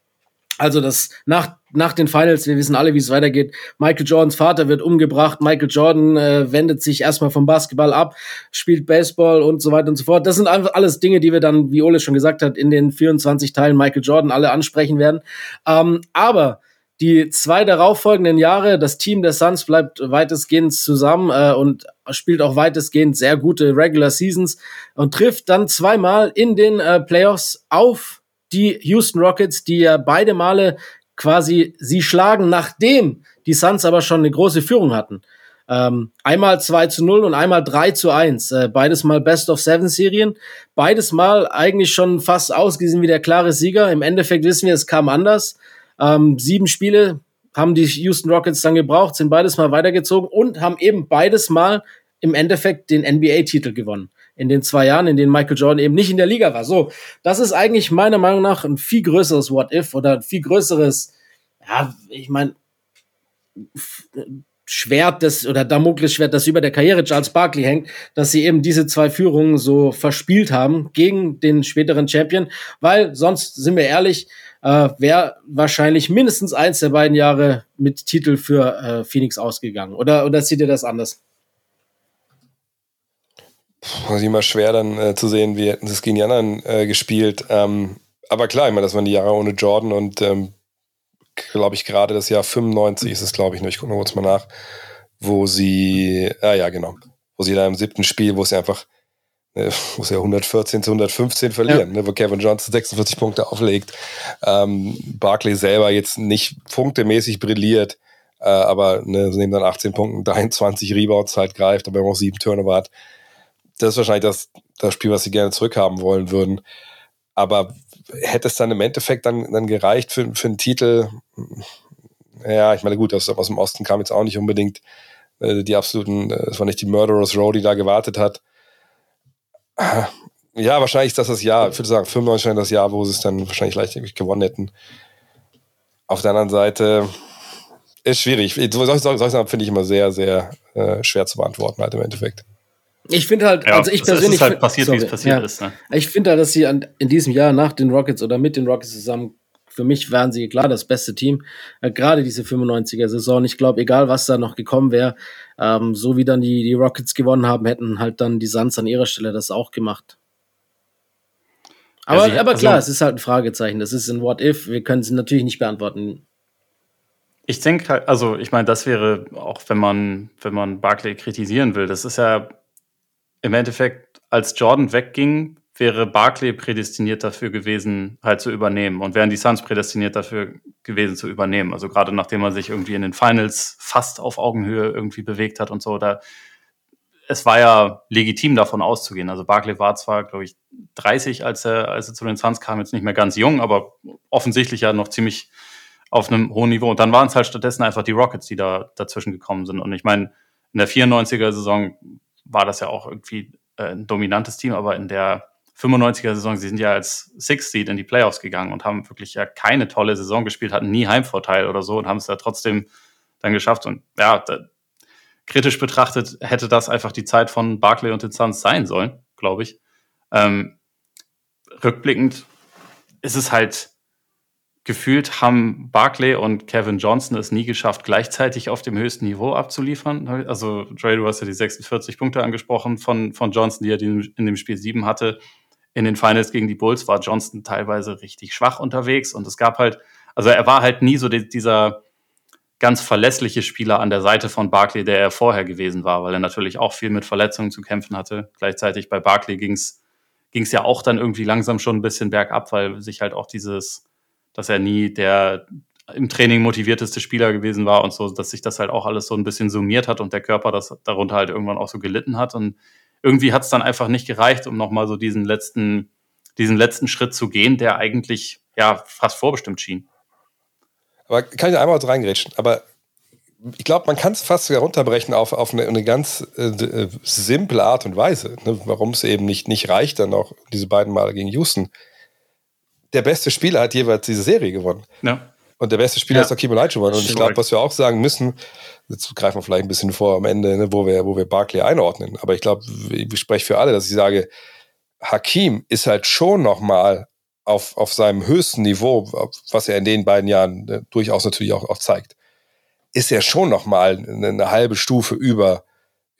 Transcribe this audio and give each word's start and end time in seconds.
Also 0.58 0.82
das 0.82 1.10
nach 1.26 1.58
nach 1.76 1.94
den 1.94 2.08
Finals, 2.08 2.48
wir 2.48 2.58
wissen 2.58 2.76
alle, 2.76 2.94
wie 2.94 3.00
es 3.00 3.10
weitergeht. 3.10 3.54
Michael 3.78 4.06
Jordans 4.06 4.36
Vater 4.36 4.68
wird 4.68 4.82
umgebracht. 4.82 5.42
Michael 5.42 5.70
Jordan 5.70 6.18
äh, 6.18 6.52
wendet 6.52 6.82
sich 6.82 7.02
erstmal 7.02 7.30
vom 7.30 7.46
Basketball 7.46 7.94
ab, 7.94 8.16
spielt 8.52 8.86
Baseball 8.86 9.42
und 9.42 9.62
so 9.62 9.72
weiter 9.72 9.90
und 9.90 9.96
so 9.96 10.04
fort. 10.04 10.26
Das 10.28 10.36
sind 10.36 10.48
einfach 10.48 10.74
alles 10.74 11.00
Dinge, 11.00 11.20
die 11.20 11.32
wir 11.32 11.40
dann, 11.40 11.72
wie 11.72 11.82
Ole 11.82 12.00
schon 12.00 12.14
gesagt 12.14 12.42
hat, 12.42 12.58
in 12.58 12.70
den 12.70 12.92
24 12.92 13.54
Teilen 13.54 13.78
Michael 13.78 14.04
Jordan 14.04 14.32
alle 14.32 14.52
ansprechen 14.52 15.00
werden. 15.00 15.22
Ähm, 15.68 16.02
aber 16.14 16.60
die 17.02 17.30
zwei 17.30 17.66
darauffolgenden 17.66 18.38
Jahre, 18.38 18.78
das 18.78 18.98
Team 18.98 19.22
der 19.24 19.34
Suns 19.34 19.66
bleibt 19.66 20.00
weitestgehend 20.00 20.74
zusammen 20.74 21.32
äh, 21.32 21.54
und 21.54 21.86
spielt 22.12 22.42
auch 22.42 22.56
weitestgehend 22.56 23.18
sehr 23.18 23.36
gute 23.36 23.76
Regular 23.76 24.10
Seasons 24.10 24.58
und 24.96 25.14
trifft 25.14 25.50
dann 25.50 25.68
zweimal 25.68 26.32
in 26.36 26.56
den 26.56 26.80
äh, 26.80 27.02
Playoffs 27.02 27.66
auf 27.70 28.22
die 28.54 28.80
Houston 28.84 29.20
Rockets, 29.20 29.64
die 29.64 29.80
ja 29.80 29.98
beide 29.98 30.34
Male 30.34 30.78
quasi 31.24 31.74
sie 31.80 32.02
schlagen, 32.02 32.50
nachdem 32.50 33.24
die 33.46 33.54
Suns 33.54 33.86
aber 33.86 34.02
schon 34.02 34.20
eine 34.20 34.30
große 34.30 34.62
Führung 34.62 34.94
hatten. 34.94 35.22
Ähm, 35.70 36.12
einmal 36.22 36.60
2 36.60 36.88
zu 36.88 37.06
0 37.06 37.24
und 37.24 37.34
einmal 37.34 37.64
3 37.64 37.92
zu 37.92 38.12
1. 38.12 38.52
Äh, 38.52 38.68
beides 38.68 39.06
mal 39.06 39.22
Best 39.22 39.50
of 39.50 39.62
Seven 39.62 39.88
Serien. 39.88 40.36
Beides 40.76 41.14
mal 41.14 41.48
eigentlich 41.48 41.94
schon 41.94 42.20
fast 42.20 42.54
ausgesehen 42.54 43.02
wie 43.02 43.08
der 43.08 43.22
klare 43.22 43.54
Sieger. 43.54 43.90
Im 43.90 44.02
Endeffekt 44.02 44.44
wissen 44.44 44.68
wir, 44.68 44.74
es 44.74 44.86
kam 44.86 45.08
anders. 45.08 45.58
Ähm, 45.98 46.38
sieben 46.40 46.68
Spiele 46.68 47.22
haben 47.56 47.74
die 47.74 47.86
Houston 47.86 48.30
Rockets 48.30 48.60
dann 48.60 48.76
gebraucht, 48.76 49.16
sind 49.16 49.30
beides 49.30 49.56
mal 49.56 49.72
weitergezogen 49.72 50.28
und 50.30 50.60
haben 50.60 50.76
eben 50.80 51.08
beides 51.08 51.50
mal 51.50 51.84
im 52.20 52.34
Endeffekt 52.34 52.90
den 52.90 53.04
NBA-Titel 53.04 53.72
gewonnen. 53.72 54.10
In 54.36 54.50
den 54.50 54.64
zwei 54.64 54.88
Jahren, 54.88 55.08
in 55.08 55.18
denen 55.18 55.32
Michael 55.32 55.58
Jordan 55.58 55.80
eben 55.80 55.94
nicht 55.94 56.10
in 56.10 56.18
der 56.18 56.26
Liga 56.26 56.54
war. 56.54 56.64
So, 56.64 56.92
das 57.22 57.40
ist 57.40 57.54
eigentlich 57.54 57.92
meiner 57.92 58.18
Meinung 58.18 58.42
nach 58.42 58.66
ein 58.66 58.78
viel 58.78 59.04
größeres 59.04 59.52
What-If 59.52 59.94
oder 59.94 60.14
ein 60.14 60.22
viel 60.24 60.42
größeres, 60.42 61.14
ja, 61.68 61.94
ich 62.10 62.30
meine, 62.30 62.56
Schwert 64.66 65.22
des 65.22 65.46
oder 65.46 65.66
Damoklesschwert, 65.66 66.34
das 66.34 66.48
über 66.48 66.62
der 66.62 66.72
Karriere 66.72 67.04
Charles 67.04 67.30
Barkley 67.30 67.64
hängt, 67.64 67.90
dass 68.16 68.32
sie 68.32 68.46
eben 68.46 68.62
diese 68.62 68.88
zwei 68.88 69.10
Führungen 69.10 69.58
so 69.58 69.92
verspielt 69.92 70.52
haben 70.52 70.92
gegen 70.94 71.40
den 71.40 71.64
späteren 71.64 72.08
Champion, 72.08 72.48
weil 72.80 73.14
sonst 73.14 73.56
sind 73.56 73.76
wir 73.76 73.84
ehrlich, 73.84 74.28
äh, 74.62 74.90
wäre 74.98 75.36
wahrscheinlich 75.46 76.10
mindestens 76.10 76.54
eins 76.54 76.80
der 76.80 76.90
beiden 76.90 77.16
Jahre 77.16 77.66
mit 77.78 78.06
Titel 78.06 78.38
für 78.38 78.78
äh, 78.78 79.04
Phoenix 79.04 79.38
ausgegangen. 79.38 79.94
Oder 79.94 80.26
oder 80.26 80.42
seht 80.42 80.62
ihr 80.62 80.68
das 80.68 80.86
anders? 80.86 81.22
Puh, 83.84 84.16
ist 84.16 84.24
immer 84.24 84.42
schwer 84.42 84.72
dann 84.72 84.98
äh, 84.98 85.16
zu 85.16 85.28
sehen, 85.28 85.58
wie 85.58 85.70
hätten 85.70 85.88
sie 85.88 85.94
es 85.94 86.02
gegen 86.02 86.16
die 86.16 86.24
anderen 86.24 86.66
äh, 86.66 86.88
gespielt. 86.88 87.46
Ähm, 87.50 87.98
aber 88.30 88.48
klar, 88.48 88.68
ich 88.70 88.74
meine, 88.74 88.86
das 88.86 88.94
waren 88.94 89.06
die 89.06 89.12
Jahre 89.12 89.34
ohne 89.34 89.52
Jordan 89.52 89.92
und 89.92 90.22
ähm, 90.22 90.54
glaube 91.52 91.76
ich, 91.76 91.84
gerade 91.84 92.14
das 92.14 92.30
Jahr 92.30 92.44
95 92.44 93.12
ist 93.12 93.22
es, 93.22 93.34
glaube 93.34 93.56
ich, 93.56 93.62
nur, 93.62 93.70
ich 93.70 93.80
gucke 93.80 93.92
mal 93.92 93.98
kurz 93.98 94.16
mal 94.16 94.22
nach, 94.22 94.48
wo 95.20 95.48
sie, 95.48 96.32
ah 96.42 96.54
ja, 96.54 96.70
genau, 96.70 96.96
wo 97.38 97.44
sie 97.44 97.56
da 97.56 97.68
im 97.68 97.76
siebten 97.76 98.04
Spiel, 98.06 98.38
wo 98.38 98.46
sie 98.46 98.56
einfach, 98.56 98.86
äh, 99.54 99.70
wo 99.98 100.04
sie 100.04 100.14
ja 100.14 100.20
114 100.20 100.82
zu 100.82 100.92
115 100.92 101.52
verlieren, 101.52 101.94
ja. 101.94 102.02
ne, 102.02 102.08
wo 102.08 102.14
Kevin 102.14 102.40
Johnson 102.40 102.72
46 102.72 103.18
Punkte 103.18 103.52
auflegt, 103.52 103.92
ähm, 104.46 104.98
Barkley 105.20 105.56
selber 105.56 105.90
jetzt 105.92 106.18
nicht 106.18 106.64
punktemäßig 106.72 107.40
brilliert, 107.40 107.98
äh, 108.40 108.50
aber 108.50 109.02
ne, 109.04 109.30
neben 109.34 109.52
dann 109.52 109.64
18 109.64 109.92
Punkten 109.92 110.24
23 110.24 110.94
Rebounds 110.94 111.36
halt 111.36 111.56
greift, 111.56 111.88
aber 111.88 112.02
auch 112.02 112.16
sieben 112.16 112.40
Turnover 112.40 112.76
hat. 112.76 112.90
Das 113.80 113.90
ist 113.90 113.98
wahrscheinlich 113.98 114.24
das, 114.24 114.50
das 114.78 114.94
Spiel, 114.94 115.12
was 115.12 115.24
sie 115.24 115.32
gerne 115.32 115.52
zurückhaben 115.52 116.02
wollen 116.02 116.32
würden. 116.32 116.62
Aber 117.36 117.76
hätte 118.22 118.48
es 118.48 118.56
dann 118.56 118.72
im 118.72 118.82
Endeffekt 118.82 119.26
dann, 119.26 119.52
dann 119.52 119.68
gereicht 119.68 120.12
für, 120.12 120.34
für 120.36 120.48
einen 120.48 120.58
Titel? 120.58 121.10
Ja, 122.48 122.74
ich 122.74 122.84
meine, 122.84 122.98
gut, 122.98 123.14
aus, 123.14 123.30
aus 123.30 123.48
dem 123.48 123.58
Osten 123.58 123.84
kam 123.84 124.00
jetzt 124.00 124.12
auch 124.12 124.24
nicht 124.24 124.38
unbedingt 124.38 124.82
äh, 125.40 125.64
die 125.64 125.76
absoluten, 125.76 126.32
äh, 126.32 126.50
es 126.50 126.60
war 126.60 126.66
nicht 126.66 126.82
die 126.82 126.86
Murderous 126.86 127.36
Row, 127.36 127.52
die 127.52 127.62
da 127.62 127.74
gewartet 127.74 128.18
hat. 128.18 128.42
Ja, 130.56 130.80
wahrscheinlich 130.80 131.12
ist 131.12 131.18
das 131.18 131.28
das 131.28 131.42
Jahr, 131.42 131.70
ich 131.70 131.80
würde 131.80 131.90
sagen, 131.90 132.06
95 132.06 132.56
das 132.56 132.70
Jahr, 132.70 132.92
wo 132.92 133.04
sie 133.06 133.12
es 133.12 133.22
dann 133.22 133.48
wahrscheinlich 133.48 133.76
leicht 133.76 134.16
gewonnen 134.16 134.42
hätten. 134.44 134.72
Auf 136.06 136.22
der 136.22 136.32
anderen 136.32 136.50
Seite 136.50 137.10
ist 138.04 138.20
schwierig. 138.20 138.54
Solche 138.54 139.00
Sachen 139.00 139.48
finde 139.48 139.64
ich 139.64 139.70
immer 139.70 139.84
sehr, 139.84 140.12
sehr 140.12 140.52
äh, 140.76 141.04
schwer 141.04 141.26
zu 141.26 141.38
beantworten, 141.38 141.82
halt 141.82 141.96
im 141.96 142.02
Endeffekt. 142.02 142.46
Ich 143.10 143.28
finde 143.28 143.48
halt, 143.48 143.66
Ja, 143.68 143.78
also 143.78 143.92
ich 143.92 144.02
es 144.02 144.08
persönlich. 144.08 144.36
ist 144.36 144.42
halt 144.42 144.52
find- 144.54 144.62
passiert, 144.62 144.92
wie 144.92 144.96
es 144.96 145.06
passiert 145.08 145.44
ist, 145.44 145.62
ne? 145.62 145.74
Ich 145.92 146.08
finde 146.08 146.30
halt, 146.32 146.40
dass 146.40 146.54
sie 146.54 146.66
an, 146.66 146.86
in 147.00 147.10
diesem 147.10 147.34
Jahr 147.34 147.52
nach 147.52 147.74
den 147.74 147.90
Rockets 147.92 148.24
oder 148.24 148.38
mit 148.38 148.56
den 148.56 148.66
Rockets 148.66 148.92
zusammen, 148.94 149.36
für 149.68 149.84
mich 149.84 150.12
waren 150.12 150.32
sie 150.32 150.48
klar 150.50 150.70
das 150.70 150.86
beste 150.86 151.14
Team. 151.16 151.44
Äh, 151.82 151.92
Gerade 151.92 152.24
diese 152.24 152.44
95er-Saison. 152.44 153.44
Ich 153.44 153.58
glaube, 153.58 153.82
egal 153.82 154.08
was 154.08 154.26
da 154.28 154.38
noch 154.38 154.56
gekommen 154.56 154.92
wäre, 154.92 155.16
ähm, 155.58 155.96
so 155.96 156.16
wie 156.16 156.24
dann 156.26 156.42
die, 156.42 156.64
die 156.64 156.74
Rockets 156.76 157.14
gewonnen 157.14 157.46
haben, 157.48 157.66
hätten 157.66 158.00
halt 158.00 158.22
dann 158.22 158.40
die 158.40 158.46
Suns 158.48 158.78
an 158.80 158.86
ihrer 158.88 159.06
Stelle 159.08 159.34
das 159.34 159.50
auch 159.52 159.72
gemacht. 159.72 160.18
Aber, 162.06 162.26
sie- 162.26 162.38
aber 162.40 162.54
klar, 162.56 162.76
also- 162.76 162.90
es 162.90 162.96
ist 162.98 163.02
halt 163.02 163.16
ein 163.16 163.20
Fragezeichen. 163.20 163.80
Das 163.80 163.94
ist 163.94 164.10
ein 164.10 164.22
What 164.22 164.42
If. 164.42 164.68
Wir 164.68 164.84
können 164.84 165.02
es 165.02 165.10
natürlich 165.12 165.44
nicht 165.44 165.60
beantworten. 165.60 166.26
Ich 167.46 167.60
denke 167.60 167.90
halt, 167.90 168.08
also 168.08 168.38
ich 168.38 168.52
meine, 168.52 168.66
das 168.66 168.86
wäre 168.86 169.26
auch, 169.36 169.62
wenn 169.68 169.78
man, 169.78 170.30
wenn 170.42 170.54
man 170.54 170.80
Barclay 170.82 171.16
kritisieren 171.16 171.76
will, 171.76 171.88
das 171.88 172.06
ist 172.06 172.18
ja 172.18 172.48
im 173.44 173.54
Endeffekt, 173.54 174.22
als 174.32 174.58
Jordan 174.58 174.92
wegging, 174.92 175.58
wäre 175.76 176.08
Barclay 176.08 176.54
prädestiniert 176.54 177.24
dafür 177.24 177.50
gewesen, 177.50 178.18
halt 178.24 178.42
zu 178.42 178.52
übernehmen 178.52 179.02
und 179.02 179.16
wären 179.16 179.30
die 179.30 179.38
Suns 179.38 179.62
prädestiniert 179.62 180.16
dafür 180.16 180.54
gewesen 180.84 181.16
zu 181.16 181.28
übernehmen. 181.28 181.74
Also 181.74 181.90
gerade 181.90 182.14
nachdem 182.14 182.44
er 182.44 182.52
sich 182.52 182.70
irgendwie 182.70 182.96
in 182.96 183.02
den 183.02 183.14
Finals 183.14 183.76
fast 183.80 184.20
auf 184.20 184.38
Augenhöhe 184.38 184.90
irgendwie 184.90 185.24
bewegt 185.24 185.60
hat 185.60 185.72
und 185.72 185.82
so, 185.82 185.98
da 185.98 186.20
es 187.28 187.46
war 187.46 187.60
ja 187.60 188.04
legitim 188.10 188.56
davon 188.56 188.82
auszugehen. 188.82 189.30
Also 189.30 189.46
Barclay 189.46 189.80
war 189.80 189.96
zwar, 189.96 190.26
glaube 190.26 190.44
ich, 190.44 190.56
30, 190.96 191.46
als 191.46 191.66
er, 191.66 191.90
als 191.90 192.10
er 192.10 192.14
zu 192.14 192.26
den 192.26 192.36
Suns 192.36 192.60
kam, 192.60 192.80
jetzt 192.80 192.94
nicht 192.94 193.04
mehr 193.04 193.14
ganz 193.14 193.36
jung, 193.36 193.62
aber 193.62 193.94
offensichtlich 194.30 194.82
ja 194.82 194.94
noch 194.94 195.08
ziemlich 195.08 195.50
auf 196.12 196.30
einem 196.30 196.54
hohen 196.54 196.70
Niveau. 196.70 196.90
Und 196.90 197.00
dann 197.00 197.12
waren 197.12 197.28
es 197.28 197.36
halt 197.36 197.48
stattdessen 197.48 197.84
einfach 197.84 198.04
die 198.04 198.12
Rockets, 198.12 198.48
die 198.48 198.56
da 198.56 198.92
dazwischen 198.96 199.32
gekommen 199.32 199.66
sind. 199.66 199.80
Und 199.80 199.94
ich 199.94 200.04
meine, 200.04 200.34
in 200.74 200.80
der 200.80 200.88
94er-Saison 200.88 201.98
war 202.54 202.66
das 202.66 202.80
ja 202.80 202.88
auch 202.88 203.08
irgendwie 203.08 203.60
äh, 203.78 203.92
ein 203.92 204.08
dominantes 204.08 204.58
Team, 204.58 204.74
aber 204.74 204.96
in 204.96 205.08
der 205.08 205.50
95er-Saison, 205.78 206.56
sie 206.56 206.68
sind 206.68 206.80
ja 206.80 206.94
als 206.94 207.34
Six 207.38 207.72
Seed 207.72 207.90
in 207.90 207.98
die 207.98 208.04
Playoffs 208.04 208.40
gegangen 208.40 208.72
und 208.72 208.86
haben 208.86 209.10
wirklich 209.10 209.34
ja 209.34 209.46
keine 209.46 209.88
tolle 209.88 210.16
Saison 210.16 210.46
gespielt, 210.46 210.72
hatten 210.72 210.92
nie 210.92 211.08
Heimvorteil 211.08 211.68
oder 211.68 211.82
so 211.82 211.98
und 211.98 212.06
haben 212.06 212.18
es 212.18 212.28
ja 212.28 212.36
trotzdem 212.36 212.88
dann 213.40 213.54
geschafft. 213.54 213.86
Und 213.86 214.04
ja, 214.18 214.40
da, 214.40 214.60
kritisch 215.46 215.80
betrachtet 215.80 216.38
hätte 216.42 216.68
das 216.68 216.90
einfach 216.90 217.12
die 217.12 217.26
Zeit 217.26 217.50
von 217.50 217.80
Barclay 217.80 218.12
und 218.12 218.24
den 218.24 218.32
Suns 218.32 218.62
sein 218.62 218.86
sollen, 218.86 219.20
glaube 219.36 219.64
ich. 219.64 219.80
Ähm, 220.32 220.80
rückblickend 221.84 222.46
ist 223.22 223.36
es 223.36 223.52
halt 223.52 223.90
gefühlt 224.86 225.42
haben 225.42 225.90
Barclay 225.92 226.36
und 226.36 226.68
Kevin 226.68 226.98
Johnson 226.98 227.38
es 227.38 227.52
nie 227.52 227.66
geschafft, 227.66 228.04
gleichzeitig 228.04 228.70
auf 228.70 228.82
dem 228.82 228.98
höchsten 228.98 229.26
Niveau 229.26 229.54
abzuliefern. 229.54 230.28
Also, 230.48 230.86
Dre, 230.92 231.16
du 231.16 231.26
hast 231.26 231.40
ja 231.40 231.46
die 231.46 231.54
46 231.54 232.18
Punkte 232.18 232.44
angesprochen 232.44 232.98
von, 232.98 233.34
von 233.34 233.52
Johnson, 233.52 233.86
die 233.86 233.92
er 233.92 234.02
in 234.02 234.46
dem 234.46 234.58
Spiel 234.58 234.78
7 234.78 235.06
hatte. 235.06 235.40
In 235.94 236.06
den 236.06 236.16
Finals 236.16 236.52
gegen 236.52 236.68
die 236.68 236.76
Bulls 236.76 237.08
war 237.08 237.20
Johnson 237.20 237.64
teilweise 237.64 238.22
richtig 238.22 238.54
schwach 238.54 238.80
unterwegs 238.80 239.34
und 239.34 239.48
es 239.48 239.58
gab 239.58 239.78
halt, 239.78 240.00
also 240.36 240.50
er 240.50 240.66
war 240.66 240.82
halt 240.82 241.02
nie 241.02 241.18
so 241.18 241.30
die, 241.30 241.48
dieser 241.48 242.02
ganz 242.80 243.00
verlässliche 243.00 243.62
Spieler 243.62 244.02
an 244.02 244.10
der 244.10 244.22
Seite 244.22 244.50
von 244.50 244.70
Barclay, 244.70 245.06
der 245.06 245.20
er 245.20 245.32
vorher 245.32 245.64
gewesen 245.64 246.04
war, 246.04 246.24
weil 246.24 246.34
er 246.34 246.40
natürlich 246.40 246.80
auch 246.80 246.92
viel 246.92 247.12
mit 247.12 247.24
Verletzungen 247.24 247.72
zu 247.72 247.82
kämpfen 247.82 248.18
hatte. 248.18 248.52
Gleichzeitig 248.58 249.08
bei 249.08 249.22
Barclay 249.22 249.56
ging 249.56 249.72
es 249.72 250.72
ja 250.72 250.84
auch 250.84 251.04
dann 251.04 251.20
irgendwie 251.20 251.46
langsam 251.46 251.80
schon 251.80 251.98
ein 251.98 252.02
bisschen 252.02 252.32
bergab, 252.32 252.72
weil 252.74 253.02
sich 253.02 253.22
halt 253.22 253.34
auch 253.34 253.46
dieses 253.46 254.10
dass 254.54 254.70
er 254.70 254.80
nie 254.80 255.14
der 255.14 255.68
im 256.14 256.30
Training 256.30 256.62
motivierteste 256.62 257.20
Spieler 257.20 257.54
gewesen 257.54 257.86
war 257.86 258.04
und 258.04 258.14
so, 258.14 258.30
dass 258.30 258.50
sich 258.50 258.62
das 258.62 258.80
halt 258.80 258.90
auch 258.90 259.06
alles 259.06 259.28
so 259.28 259.36
ein 259.36 259.44
bisschen 259.44 259.70
summiert 259.70 260.08
hat 260.08 260.20
und 260.20 260.34
der 260.34 260.42
Körper 260.42 260.72
das 260.72 260.96
darunter 261.04 261.36
halt 261.36 261.50
irgendwann 261.50 261.78
auch 261.78 261.88
so 261.88 262.00
gelitten 262.00 262.38
hat. 262.38 262.56
Und 262.56 262.76
irgendwie 263.22 263.54
hat 263.54 263.64
es 263.64 263.70
dann 263.70 263.82
einfach 263.82 264.10
nicht 264.10 264.28
gereicht, 264.28 264.68
um 264.68 264.76
nochmal 264.76 265.08
so 265.08 265.16
diesen 265.16 265.46
letzten, 265.46 266.12
diesen 266.58 266.76
letzten 266.76 267.08
Schritt 267.08 267.34
zu 267.34 267.50
gehen, 267.50 267.78
der 267.78 267.98
eigentlich 267.98 268.60
ja 268.76 269.02
fast 269.06 269.38
vorbestimmt 269.38 269.80
schien. 269.80 270.10
Aber 271.28 271.42
kann 271.42 271.72
ich 271.72 271.78
einmal 271.78 271.98
was 271.98 272.08
reingrätschen? 272.08 272.52
Aber 272.58 272.84
ich 273.78 273.86
glaube, 273.86 274.08
man 274.08 274.18
kann 274.18 274.34
es 274.34 274.42
fast 274.42 274.66
sogar 274.66 274.82
runterbrechen 274.82 275.34
auf, 275.34 275.54
auf 275.54 275.72
eine, 275.74 275.88
eine 275.88 276.04
ganz 276.04 276.46
äh, 276.58 276.64
äh, 276.64 277.10
simple 277.24 277.82
Art 277.82 278.06
und 278.06 278.18
Weise, 278.18 278.58
ne? 278.66 278.78
warum 278.84 279.12
es 279.12 279.24
eben 279.24 279.46
nicht, 279.46 279.70
nicht 279.70 279.88
reicht, 279.88 280.20
dann 280.20 280.34
auch 280.34 280.52
diese 280.74 280.88
beiden 280.88 281.14
Male 281.14 281.34
gegen 281.34 281.48
Houston 281.48 281.90
der 283.14 283.22
beste 283.22 283.52
Spieler 283.52 283.82
hat 283.82 283.94
jeweils 283.94 284.26
diese 284.26 284.44
Serie 284.44 284.72
gewonnen. 284.72 285.04
Ja. 285.22 285.54
Und 285.78 285.92
der 285.92 285.98
beste 285.98 286.20
Spieler 286.20 286.40
ja. 286.40 286.46
ist 286.46 286.52
Hakim 286.52 286.72
Olajuwon. 286.72 287.14
Und 287.14 287.26
ich 287.26 287.36
glaube, 287.36 287.58
was 287.58 287.72
wir 287.72 287.80
auch 287.80 287.92
sagen 287.92 288.22
müssen, 288.22 288.54
jetzt 289.10 289.36
greifen 289.36 289.58
wir 289.58 289.62
vielleicht 289.62 289.84
ein 289.84 289.90
bisschen 289.90 290.14
vor 290.14 290.38
am 290.38 290.46
Ende, 290.46 290.78
ne, 290.78 290.92
wo 290.92 291.06
wir, 291.06 291.26
wo 291.26 291.36
wir 291.36 291.46
Barkley 291.46 291.82
einordnen. 291.82 292.38
Aber 292.42 292.54
ich 292.56 292.62
glaube, 292.62 292.84
ich 293.10 293.38
spreche 293.38 293.66
für 293.66 293.78
alle, 293.78 293.92
dass 293.92 294.06
ich 294.06 294.14
sage, 294.14 294.48
Hakim 295.22 295.86
ist 295.90 296.08
halt 296.08 296.26
schon 296.26 296.62
nochmal 296.62 297.28
auf, 297.66 297.98
auf 297.98 298.14
seinem 298.14 298.46
höchsten 298.46 298.82
Niveau, 298.82 299.30
was 299.72 299.88
er 299.88 299.98
in 299.98 300.06
den 300.06 300.26
beiden 300.26 300.48
Jahren 300.48 300.88
äh, 300.88 301.02
durchaus 301.10 301.46
natürlich 301.46 301.74
auch, 301.74 301.90
auch 301.90 301.98
zeigt, 301.98 302.36
ist 303.14 303.32
er 303.32 303.42
schon 303.42 303.70
nochmal 303.70 304.18
eine, 304.18 304.48
eine 304.48 304.72
halbe 304.72 304.96
Stufe 304.96 305.36
über 305.36 305.86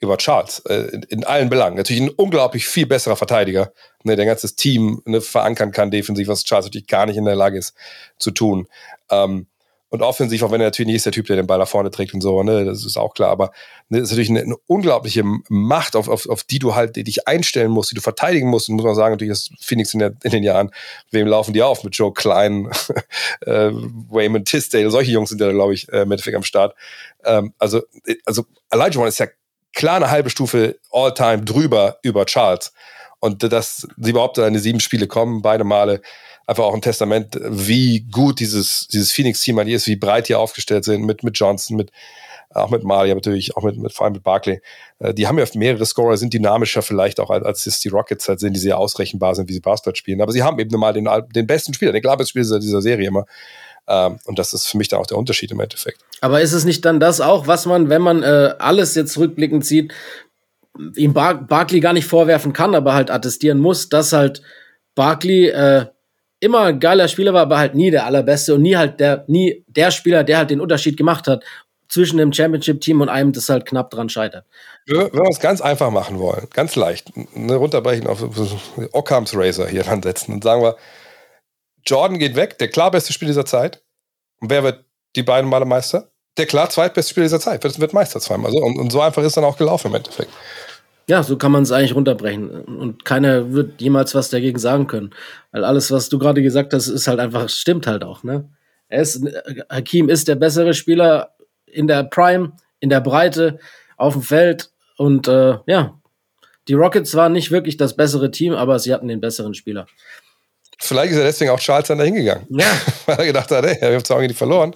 über 0.04 0.16
Charles 0.16 0.60
äh, 0.60 0.88
in, 0.92 1.02
in, 1.04 1.24
allen 1.24 1.50
Belangen. 1.50 1.76
Natürlich 1.76 2.02
ein 2.02 2.10
unglaublich 2.10 2.66
viel 2.66 2.86
besserer 2.86 3.16
Verteidiger, 3.16 3.72
ne, 4.04 4.16
der 4.16 4.24
ein 4.24 4.28
ganzes 4.28 4.54
Team 4.56 5.02
ne, 5.04 5.20
verankern 5.20 5.72
kann 5.72 5.90
defensiv, 5.90 6.28
was 6.28 6.44
Charles 6.44 6.66
natürlich 6.66 6.86
gar 6.86 7.06
nicht 7.06 7.16
in 7.16 7.24
der 7.24 7.36
Lage 7.36 7.58
ist 7.58 7.74
zu 8.18 8.30
tun. 8.30 8.68
Ähm, 9.10 9.46
und 9.94 10.02
offensiv, 10.02 10.42
auch 10.42 10.50
wenn 10.50 10.60
er 10.60 10.66
natürlich 10.66 10.88
nicht 10.88 10.96
ist 10.96 11.06
der 11.06 11.12
Typ, 11.12 11.28
der 11.28 11.36
den 11.36 11.46
Ball 11.46 11.60
nach 11.60 11.68
vorne 11.68 11.88
trägt 11.88 12.14
und 12.14 12.20
so, 12.20 12.42
ne, 12.42 12.64
das 12.64 12.84
ist 12.84 12.96
auch 12.96 13.14
klar, 13.14 13.30
aber 13.30 13.52
ne, 13.88 14.00
das 14.00 14.08
ist 14.08 14.10
natürlich 14.10 14.30
eine, 14.30 14.40
eine 14.40 14.56
unglaubliche 14.66 15.22
Macht, 15.48 15.94
auf, 15.94 16.08
auf, 16.08 16.28
auf 16.28 16.42
die 16.42 16.58
du 16.58 16.74
halt 16.74 16.96
die 16.96 17.04
dich 17.04 17.28
einstellen 17.28 17.70
musst, 17.70 17.92
die 17.92 17.94
du 17.94 18.00
verteidigen 18.00 18.48
musst. 18.48 18.68
Und 18.68 18.74
muss 18.74 18.84
man 18.84 18.96
sagen, 18.96 19.12
natürlich 19.14 19.30
ist 19.30 19.52
Phoenix 19.60 19.94
in, 19.94 20.00
der, 20.00 20.14
in 20.24 20.32
den 20.32 20.42
Jahren, 20.42 20.72
wem 21.12 21.28
laufen 21.28 21.52
die 21.52 21.62
auf? 21.62 21.84
Mit 21.84 21.94
Joe 21.94 22.12
Klein, 22.12 22.68
äh, 23.42 23.70
Wayman 23.70 24.44
Tisdale, 24.44 24.90
solche 24.90 25.12
Jungs 25.12 25.28
sind 25.28 25.40
ja, 25.40 25.52
glaube 25.52 25.74
ich, 25.74 25.88
äh, 25.92 26.04
mit 26.04 26.26
am 26.34 26.42
Start. 26.42 26.74
Ähm, 27.24 27.54
also, 27.60 27.82
also 28.24 28.46
Elijah 28.70 28.98
One 28.98 29.08
ist 29.08 29.20
ja 29.20 29.28
klar 29.74 29.96
eine 29.96 30.10
halbe 30.10 30.30
Stufe 30.30 30.78
All-Time 30.92 31.44
drüber 31.44 31.98
über 32.02 32.24
Charles. 32.26 32.72
Und 33.20 33.42
dass 33.42 33.86
sie 33.96 34.10
überhaupt 34.10 34.38
in 34.38 34.54
die 34.54 34.60
sieben 34.60 34.80
Spiele 34.80 35.06
kommen, 35.06 35.40
beide 35.42 35.64
Male, 35.64 36.02
einfach 36.46 36.64
auch 36.64 36.74
ein 36.74 36.82
Testament, 36.82 37.38
wie 37.40 38.00
gut 38.10 38.40
dieses, 38.40 38.86
dieses 38.88 39.12
Phoenix-Team 39.12 39.58
an 39.58 39.68
ist, 39.68 39.86
wie 39.86 39.96
breit 39.96 40.28
die 40.28 40.34
aufgestellt 40.34 40.84
sind 40.84 41.04
mit, 41.04 41.22
mit 41.22 41.38
Johnson, 41.38 41.76
mit, 41.76 41.90
auch 42.50 42.70
mit 42.70 42.84
Malia 42.84 43.14
natürlich, 43.14 43.56
auch 43.56 43.62
mit, 43.62 43.78
mit, 43.78 43.92
vor 43.92 44.04
allem 44.04 44.14
mit 44.14 44.22
Barkley. 44.22 44.60
Äh, 44.98 45.14
die 45.14 45.26
haben 45.26 45.38
ja 45.38 45.46
mehrere 45.54 45.84
Scorer, 45.86 46.16
sind 46.16 46.34
dynamischer 46.34 46.82
vielleicht 46.82 47.18
auch 47.18 47.30
als, 47.30 47.66
als 47.66 47.80
die 47.80 47.88
Rockets 47.88 48.28
halt 48.28 48.40
sind, 48.40 48.54
die 48.54 48.60
sehr 48.60 48.78
ausrechenbar 48.78 49.34
sind, 49.34 49.48
wie 49.48 49.54
sie 49.54 49.60
Basketball 49.60 49.96
spielen. 49.96 50.20
Aber 50.20 50.32
sie 50.32 50.42
haben 50.42 50.58
eben 50.58 50.78
mal 50.78 50.92
den, 50.92 51.08
den 51.34 51.46
besten 51.46 51.74
Spieler, 51.74 51.92
den 51.92 52.02
klarbesten 52.02 52.42
Spieler 52.42 52.60
dieser 52.60 52.82
Serie 52.82 53.08
immer. 53.08 53.24
Ähm, 53.86 54.18
und 54.24 54.38
das 54.38 54.52
ist 54.52 54.66
für 54.66 54.78
mich 54.78 54.88
dann 54.88 55.00
auch 55.00 55.06
der 55.06 55.18
Unterschied 55.18 55.50
im 55.50 55.60
Endeffekt. 55.60 56.00
Aber 56.20 56.40
ist 56.40 56.52
es 56.52 56.64
nicht 56.64 56.84
dann 56.84 57.00
das 57.00 57.20
auch, 57.20 57.46
was 57.46 57.66
man, 57.66 57.88
wenn 57.90 58.02
man 58.02 58.22
äh, 58.22 58.54
alles 58.58 58.94
jetzt 58.94 59.18
rückblickend 59.18 59.64
sieht, 59.64 59.92
ihm 60.96 61.12
Bar 61.12 61.34
Barkley 61.34 61.80
gar 61.80 61.92
nicht 61.92 62.06
vorwerfen 62.06 62.52
kann, 62.52 62.74
aber 62.74 62.94
halt 62.94 63.10
attestieren 63.10 63.60
muss, 63.60 63.88
dass 63.88 64.12
halt 64.12 64.42
Barkley 64.94 65.48
äh, 65.48 65.86
immer 66.40 66.62
ein 66.62 66.80
geiler 66.80 67.08
Spieler 67.08 67.32
war, 67.32 67.42
aber 67.42 67.58
halt 67.58 67.74
nie 67.74 67.90
der 67.90 68.06
allerbeste 68.06 68.54
und 68.54 68.62
nie 68.62 68.76
halt 68.76 69.00
der, 69.00 69.24
nie 69.28 69.64
der 69.66 69.90
Spieler, 69.90 70.24
der 70.24 70.38
halt 70.38 70.50
den 70.50 70.60
Unterschied 70.60 70.96
gemacht 70.96 71.26
hat 71.26 71.44
zwischen 71.88 72.18
dem 72.18 72.32
Championship-Team 72.32 73.00
und 73.00 73.08
einem, 73.08 73.32
das 73.32 73.48
halt 73.48 73.66
knapp 73.66 73.90
dran 73.90 74.08
scheitert. 74.08 74.46
Wenn 74.86 75.12
wir 75.12 75.30
es 75.30 75.40
ganz 75.40 75.60
einfach 75.60 75.90
machen 75.90 76.18
wollen, 76.18 76.48
ganz 76.52 76.76
leicht, 76.76 77.12
ne, 77.36 77.54
runterbrechen 77.54 78.06
auf 78.06 78.22
Ockhams 78.92 79.32
Razor 79.34 79.68
hier 79.68 79.86
ansetzen 79.88 80.32
und 80.32 80.44
sagen 80.44 80.62
wir, 80.62 80.76
Jordan 81.86 82.18
geht 82.18 82.36
weg, 82.36 82.58
der 82.58 82.68
klar 82.68 82.90
beste 82.90 83.12
Spieler 83.12 83.30
dieser 83.30 83.46
Zeit. 83.46 83.82
Und 84.40 84.50
wer 84.50 84.62
wird 84.62 84.84
die 85.16 85.22
beiden 85.22 85.48
Male 85.48 85.64
Meister? 85.64 86.10
Der 86.36 86.46
klar 86.46 86.68
zweitbeste 86.70 87.10
Spieler 87.10 87.26
dieser 87.26 87.40
Zeit. 87.40 87.62
Wird, 87.62 87.78
wird 87.78 87.92
Meister 87.92 88.20
zweimal. 88.20 88.50
So. 88.50 88.58
Und, 88.58 88.78
und 88.78 88.90
so 88.90 89.00
einfach 89.00 89.22
ist 89.22 89.36
dann 89.36 89.44
auch 89.44 89.56
gelaufen 89.56 89.88
im 89.88 89.94
Endeffekt. 89.94 90.30
Ja, 91.06 91.22
so 91.22 91.36
kann 91.36 91.52
man 91.52 91.62
es 91.62 91.72
eigentlich 91.72 91.94
runterbrechen. 91.94 92.48
Und 92.62 93.04
keiner 93.04 93.52
wird 93.52 93.80
jemals 93.80 94.14
was 94.14 94.30
dagegen 94.30 94.58
sagen 94.58 94.86
können. 94.86 95.10
Weil 95.52 95.64
alles, 95.64 95.90
was 95.90 96.08
du 96.08 96.18
gerade 96.18 96.42
gesagt 96.42 96.72
hast, 96.72 96.88
ist 96.88 97.06
halt 97.06 97.20
einfach, 97.20 97.48
stimmt 97.48 97.86
halt 97.86 98.04
auch, 98.04 98.22
ne? 98.22 98.48
Er 98.88 99.02
ist, 99.02 99.22
Hakim 99.70 100.08
ist 100.08 100.28
der 100.28 100.34
bessere 100.34 100.74
Spieler 100.74 101.34
in 101.66 101.88
der 101.88 102.04
Prime, 102.04 102.52
in 102.80 102.90
der 102.90 103.00
Breite, 103.00 103.58
auf 103.96 104.14
dem 104.14 104.22
Feld. 104.22 104.70
Und 104.96 105.28
äh, 105.28 105.58
ja, 105.66 105.98
die 106.68 106.74
Rockets 106.74 107.14
waren 107.14 107.32
nicht 107.32 107.50
wirklich 107.50 107.76
das 107.76 107.96
bessere 107.96 108.30
Team, 108.30 108.54
aber 108.54 108.78
sie 108.78 108.92
hatten 108.92 109.08
den 109.08 109.20
besseren 109.20 109.54
Spieler. 109.54 109.86
Vielleicht 110.78 111.12
ist 111.12 111.18
er 111.18 111.24
deswegen 111.24 111.50
auch 111.50 111.58
Charles 111.58 111.88
dann 111.88 111.98
da 111.98 112.04
hingegangen. 112.04 112.46
Ja. 112.50 112.66
Weil 113.06 113.16
er 113.16 113.26
gedacht 113.26 113.50
hat, 113.50 113.64
ey, 113.64 113.80
wir 113.80 113.94
haben 113.94 114.04
zwar 114.04 114.18
irgendwie 114.18 114.34
verloren. 114.34 114.72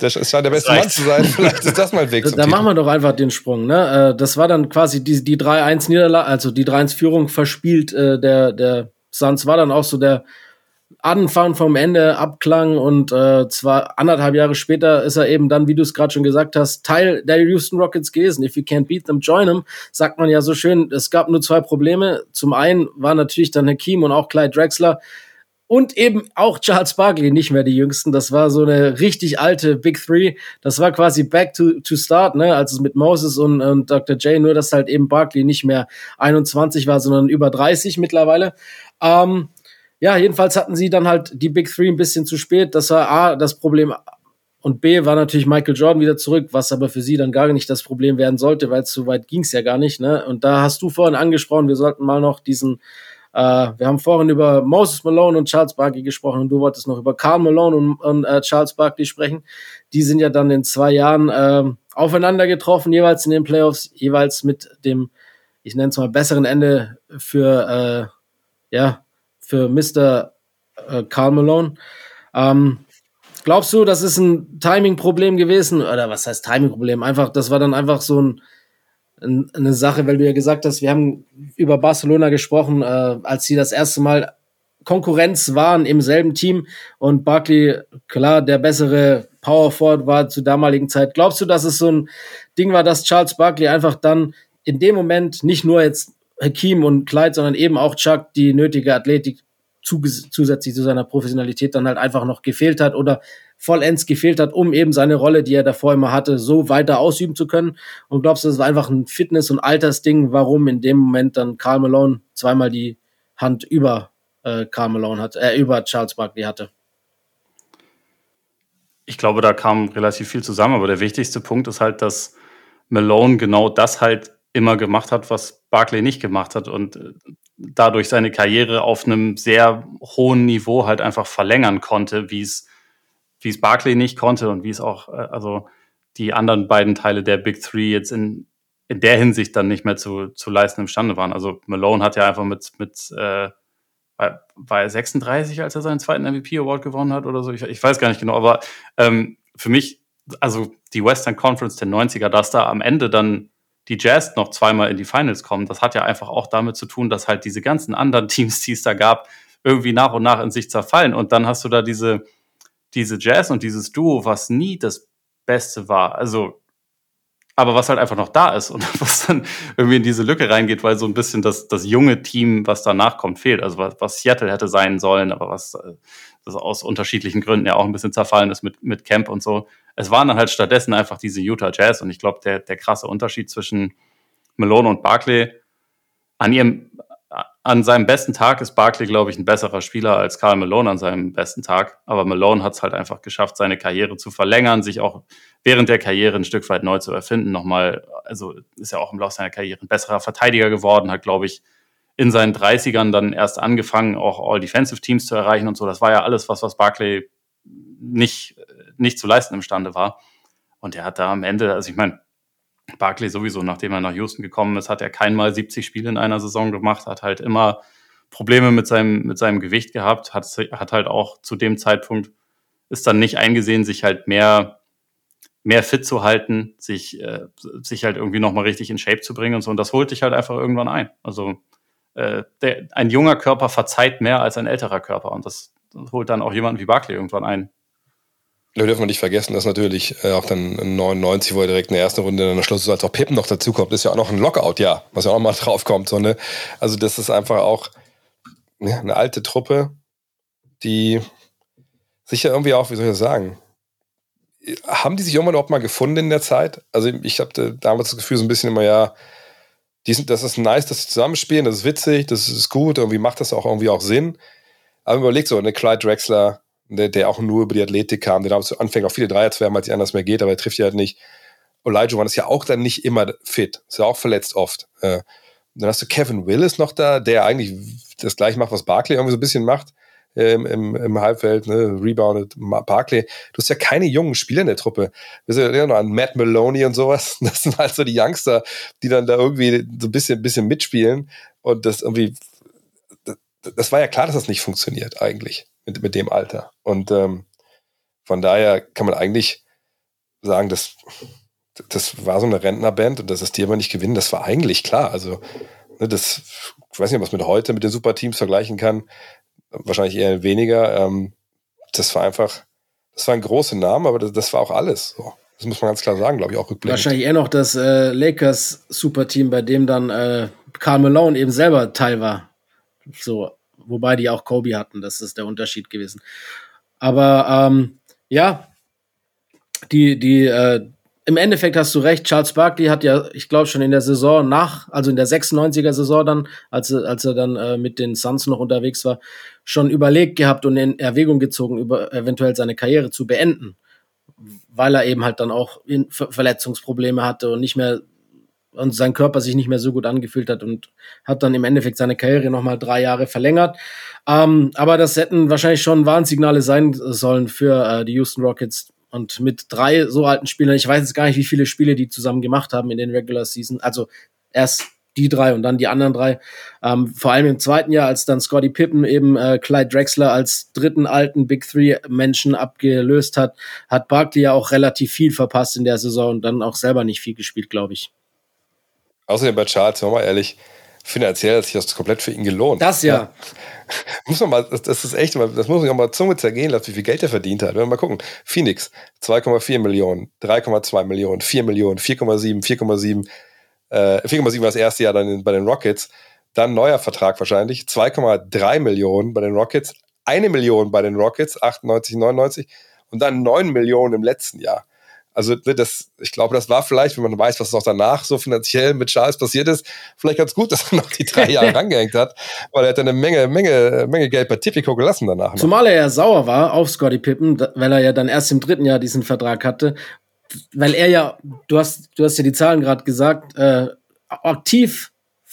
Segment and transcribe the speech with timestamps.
[0.00, 1.24] Der scheint der beste Mann zu sein.
[1.36, 3.66] Vielleicht ist das mal ein Weg zum Da machen wir doch einfach den Sprung.
[3.66, 4.10] Ne?
[4.12, 7.92] Äh, das war dann quasi die, die 3-1-Niederlage, also die 3-1-Führung verspielt.
[7.92, 10.24] Äh, der, der Suns war dann auch so der
[11.04, 15.74] Anfang vom Ende, Abklang und äh, zwar anderthalb Jahre später ist er eben dann, wie
[15.74, 18.44] du es gerade schon gesagt hast, Teil der Houston Rockets gewesen.
[18.44, 20.90] If you can't beat them, join them, sagt man ja so schön.
[20.92, 22.22] Es gab nur zwei Probleme.
[22.30, 25.00] Zum einen war natürlich dann Hakim und auch Clyde Drexler
[25.66, 28.12] und eben auch Charles Barkley, nicht mehr die Jüngsten.
[28.12, 30.34] Das war so eine richtig alte Big Three.
[30.60, 34.16] Das war quasi back to, to start, ne, als es mit Moses und, und Dr.
[34.16, 35.88] J, nur dass halt eben Barkley nicht mehr
[36.18, 38.54] 21 war, sondern über 30 mittlerweile.
[39.00, 39.48] Ähm,
[39.98, 42.74] ja, jedenfalls hatten sie dann halt die Big Three ein bisschen zu spät.
[42.74, 43.94] Das war A, das Problem
[44.62, 47.68] und B war natürlich Michael Jordan wieder zurück, was aber für sie dann gar nicht
[47.68, 50.00] das Problem werden sollte, weil so weit ging es ja gar nicht.
[50.00, 50.24] Ne?
[50.24, 52.80] Und da hast du vorhin angesprochen, wir sollten mal noch diesen,
[53.32, 56.98] äh, wir haben vorhin über Moses Malone und Charles Barkley gesprochen und du wolltest noch
[56.98, 59.44] über Carl Malone und, und äh, Charles Barkley sprechen.
[59.92, 61.64] Die sind ja dann in zwei Jahren äh,
[61.94, 65.10] aufeinander getroffen, jeweils in den Playoffs, jeweils mit dem,
[65.62, 68.10] ich nenne es mal, besseren Ende für,
[68.70, 69.04] äh, ja,
[69.40, 70.32] für Mr.
[70.88, 71.74] Äh, Carl Malone.
[72.34, 72.80] Ähm,
[73.44, 75.80] Glaubst du, das ist ein Timing-Problem gewesen?
[75.82, 77.02] Oder was heißt Timing-Problem?
[77.02, 78.40] Einfach, das war dann einfach so ein,
[79.22, 81.24] eine Sache, weil du ja gesagt hast, wir haben
[81.56, 84.32] über Barcelona gesprochen, äh, als sie das erste Mal
[84.84, 86.66] Konkurrenz waren im selben Team
[86.98, 91.14] und Barkley, klar, der bessere Power Forward war zur damaligen Zeit.
[91.14, 92.08] Glaubst du, dass es so ein
[92.58, 97.04] Ding war, dass Charles Barkley einfach dann in dem Moment nicht nur jetzt Hakim und
[97.04, 99.40] Clyde, sondern eben auch Chuck die nötige Athletik
[99.82, 103.20] zusätzlich zu seiner Professionalität dann halt einfach noch gefehlt hat oder
[103.62, 107.36] vollends gefehlt hat, um eben seine Rolle, die er davor immer hatte, so weiter ausüben
[107.36, 107.78] zu können.
[108.08, 111.58] Und glaubst du, das war einfach ein Fitness- und Altersding, warum in dem Moment dann
[111.58, 112.98] Karl Malone zweimal die
[113.36, 114.10] Hand über
[114.42, 116.70] äh, Karl Malone hat, äh, über Charles Barkley hatte?
[119.04, 122.34] Ich glaube, da kam relativ viel zusammen, aber der wichtigste Punkt ist halt, dass
[122.88, 126.66] Malone genau das halt immer gemacht hat, was Barkley nicht gemacht hat.
[126.66, 127.12] Und äh,
[127.56, 132.66] dadurch seine Karriere auf einem sehr hohen Niveau halt einfach verlängern konnte, wie es
[133.42, 135.68] wie es Barclay nicht konnte und wie es auch äh, also
[136.16, 138.46] die anderen beiden Teile der Big Three jetzt in
[138.88, 141.32] in der Hinsicht dann nicht mehr zu, zu leisten imstande waren.
[141.32, 143.50] Also Malone hat ja einfach mit mit äh,
[144.54, 147.52] war, er 36, als er seinen zweiten MVP Award gewonnen hat oder so.
[147.52, 148.60] Ich, ich weiß gar nicht genau, aber
[148.96, 150.02] ähm, für mich
[150.40, 153.50] also die Western Conference der 90er, dass da am Ende dann
[153.88, 156.86] die Jazz noch zweimal in die Finals kommen, das hat ja einfach auch damit zu
[156.86, 159.28] tun, dass halt diese ganzen anderen Teams, die es da gab,
[159.64, 161.14] irgendwie nach und nach in sich zerfallen.
[161.14, 162.24] Und dann hast du da diese,
[162.94, 165.08] diese Jazz und dieses Duo, was nie das
[165.46, 166.16] Beste war.
[166.16, 166.60] Also,
[167.56, 169.44] aber was halt einfach noch da ist und was dann
[169.76, 173.18] irgendwie in diese Lücke reingeht, weil so ein bisschen das, das junge Team, was danach
[173.18, 173.62] kommt, fehlt.
[173.62, 175.94] Also was, was Seattle hätte sein sollen, aber was äh,
[176.44, 179.68] das aus unterschiedlichen Gründen ja auch ein bisschen zerfallen ist mit, mit Camp und so
[179.96, 182.02] es waren dann halt stattdessen einfach diese Utah Jazz.
[182.02, 183.94] Und ich glaube, der, der krasse Unterschied zwischen
[184.56, 185.52] Malone und Barkley
[186.38, 186.90] an ihrem,
[187.64, 190.98] an seinem besten Tag ist Barkley, glaube ich, ein besserer Spieler als Karl Malone an
[190.98, 191.98] seinem besten Tag.
[192.06, 195.22] Aber Malone hat es halt einfach geschafft, seine Karriere zu verlängern, sich auch
[195.62, 197.52] während der Karriere ein Stück weit neu zu erfinden.
[197.52, 201.46] Nochmal, also ist ja auch im Laufe seiner Karriere ein besserer Verteidiger geworden, hat, glaube
[201.46, 201.62] ich,
[202.16, 205.86] in seinen 30ern dann erst angefangen, auch All-Defensive-Teams zu erreichen und so.
[205.86, 207.30] Das war ja alles was, was Barkley
[207.64, 208.56] nicht
[209.02, 210.20] nicht zu leisten imstande war.
[210.80, 212.20] Und er hat da am Ende, also ich meine,
[212.98, 216.40] Barkley sowieso, nachdem er nach Houston gekommen ist, hat er keinmal 70 Spiele in einer
[216.40, 217.80] Saison gemacht, hat halt immer
[218.30, 222.30] Probleme mit seinem, mit seinem Gewicht gehabt, hat, hat halt auch zu dem Zeitpunkt
[222.92, 224.80] ist dann nicht eingesehen, sich halt mehr,
[225.64, 227.46] mehr fit zu halten, sich, äh,
[227.80, 229.70] sich halt irgendwie nochmal richtig in Shape zu bringen und so.
[229.70, 231.08] Und das holt dich halt einfach irgendwann ein.
[231.22, 231.54] Also
[232.14, 235.32] äh, der, ein junger Körper verzeiht mehr als ein älterer Körper.
[235.32, 237.70] Und das, das holt dann auch jemanden wie Barkley irgendwann ein.
[238.74, 241.94] Da dürfen wir nicht vergessen, dass natürlich äh, auch dann 99, wo er direkt in
[241.94, 244.30] der ersten Runde in der Schluss als auch Pippen noch dazukommt, ist ja auch noch
[244.30, 246.08] ein Lockout, ja, was ja auch mal draufkommt.
[246.08, 246.36] So, ne?
[246.80, 247.90] Also das ist einfach auch
[248.80, 249.90] ja, eine alte Truppe,
[250.82, 251.20] die
[252.24, 253.58] sicher irgendwie auch, wie soll ich das sagen,
[254.86, 256.82] haben die sich irgendwann überhaupt mal gefunden in der Zeit?
[256.92, 259.14] Also ich hatte damals das Gefühl so ein bisschen immer, ja,
[260.06, 263.18] die sind, das ist nice, dass sie zusammenspielen, das ist witzig, das ist gut, irgendwie
[263.18, 264.38] macht das auch irgendwie auch Sinn.
[265.04, 266.61] Aber überlegt so, eine Clyde Drexler,
[266.96, 269.50] der, der auch nur über die Athletik kam, der damals zu Anfang auch viele Dreier
[269.50, 271.18] zu werfen, weil es anders mehr geht, aber er trifft ja halt nicht.
[271.84, 274.88] One ist ja auch dann nicht immer fit, ist ja auch verletzt oft.
[275.00, 275.20] Äh,
[275.74, 279.32] dann hast du Kevin Willis noch da, der eigentlich das gleiche macht, was Barkley irgendwie
[279.32, 279.94] so ein bisschen macht
[280.34, 282.54] im, im, im Halbfeld, ne, rebounded
[282.86, 283.22] Barkley.
[283.52, 285.10] Du hast ja keine jungen Spieler in der Truppe.
[285.46, 287.38] Wir sind ja noch an Matt Maloney und sowas.
[287.40, 288.62] Das sind halt so die Youngster,
[289.02, 291.30] die dann da irgendwie so ein bisschen, bisschen mitspielen
[291.62, 292.34] und das irgendwie,
[293.62, 296.70] das war ja klar, dass das nicht funktioniert eigentlich mit, mit dem Alter.
[296.82, 297.46] Und ähm,
[298.24, 299.64] von daher kann man eigentlich
[300.42, 300.96] sagen, dass
[301.88, 305.10] das war so eine Rentnerband und dass die aber nicht gewinnen, das war eigentlich klar.
[305.10, 305.40] Also,
[305.98, 306.42] ne, das,
[306.92, 309.04] ich weiß nicht, was man mit heute mit den Superteams vergleichen kann.
[309.70, 310.94] Wahrscheinlich eher weniger.
[310.98, 311.32] Ähm,
[311.92, 312.64] das war einfach,
[313.14, 315.14] das war ein großer Name, aber das, das war auch alles.
[315.16, 315.32] So.
[315.56, 316.90] Das muss man ganz klar sagen, glaube ich, auch rückblickend.
[316.90, 321.92] Wahrscheinlich eher noch das äh, Lakers Superteam, bei dem dann äh, Karl Malone eben selber
[321.92, 322.50] Teil war.
[323.18, 323.50] So
[323.86, 326.20] wobei die auch Kobe hatten, das ist der Unterschied gewesen.
[326.98, 328.68] Aber ähm, ja,
[329.90, 330.88] die, die, äh,
[331.24, 334.48] im Endeffekt hast du recht, Charles Barkley hat ja, ich glaube, schon in der Saison
[334.48, 338.46] nach, also in der 96er Saison dann, als, als er dann äh, mit den Suns
[338.46, 339.20] noch unterwegs war,
[339.64, 343.76] schon überlegt gehabt und in Erwägung gezogen, über eventuell seine Karriere zu beenden.
[344.68, 348.00] weil er eben halt dann auch Verletzungsprobleme hatte und nicht mehr
[348.72, 350.90] und sein Körper sich nicht mehr so gut angefühlt hat und
[351.24, 353.76] hat dann im Endeffekt seine Karriere nochmal drei Jahre verlängert.
[354.26, 358.92] Ähm, aber das hätten wahrscheinlich schon Warnsignale sein sollen für äh, die Houston Rockets.
[359.10, 362.08] Und mit drei so alten Spielern, ich weiß jetzt gar nicht, wie viele Spiele die
[362.08, 363.78] zusammen gemacht haben in den Regular Season.
[363.80, 364.08] Also
[364.52, 364.86] erst
[365.18, 366.40] die drei und dann die anderen drei.
[366.82, 370.72] Ähm, vor allem im zweiten Jahr, als dann Scotty Pippen eben äh, Clyde Drexler als
[370.72, 373.56] dritten alten Big Three Menschen abgelöst hat,
[373.88, 377.20] hat Barkley ja auch relativ viel verpasst in der Saison und dann auch selber nicht
[377.20, 378.12] viel gespielt, glaube ich.
[379.26, 380.58] Außerdem bei Charles, sagen wir mal ehrlich,
[381.04, 382.80] finanziell hat sich das komplett für ihn gelohnt.
[382.80, 383.14] Das ja.
[383.14, 383.32] ja.
[384.26, 386.92] muss man mal, das ist echt, das muss man auch mal Zunge zergehen lassen, wie
[386.92, 387.70] viel Geld er verdient hat.
[387.70, 388.18] Wenn wir mal gucken.
[388.44, 388.90] Phoenix,
[389.22, 393.28] 2,4 Millionen, 3,2 Millionen, 4 Millionen, 4,7, 4,7,
[393.90, 396.08] äh, 4,7 war das erste Jahr dann bei den Rockets.
[396.54, 399.94] Dann neuer Vertrag wahrscheinlich, 2,3 Millionen bei den Rockets,
[400.24, 402.68] eine Million bei den Rockets, 98, 99
[403.10, 404.84] und dann 9 Millionen im letzten Jahr.
[405.34, 408.38] Also ne, das, ich glaube, das war vielleicht, wenn man weiß, was noch danach so
[408.38, 412.14] finanziell mit Charles passiert ist, vielleicht ganz gut, dass er noch die drei Jahre rangehängt
[412.14, 412.34] hat,
[412.72, 415.52] weil er hat eine Menge, Menge, Menge Geld bei Tipico gelassen danach.
[415.52, 415.60] Noch.
[415.60, 418.84] Zumal er ja sauer war auf Scotty Pippen, weil er ja dann erst im dritten
[418.84, 419.94] Jahr diesen Vertrag hatte,
[420.74, 423.88] weil er ja, du hast, du hast ja die Zahlen gerade gesagt, äh,
[424.28, 425.11] aktiv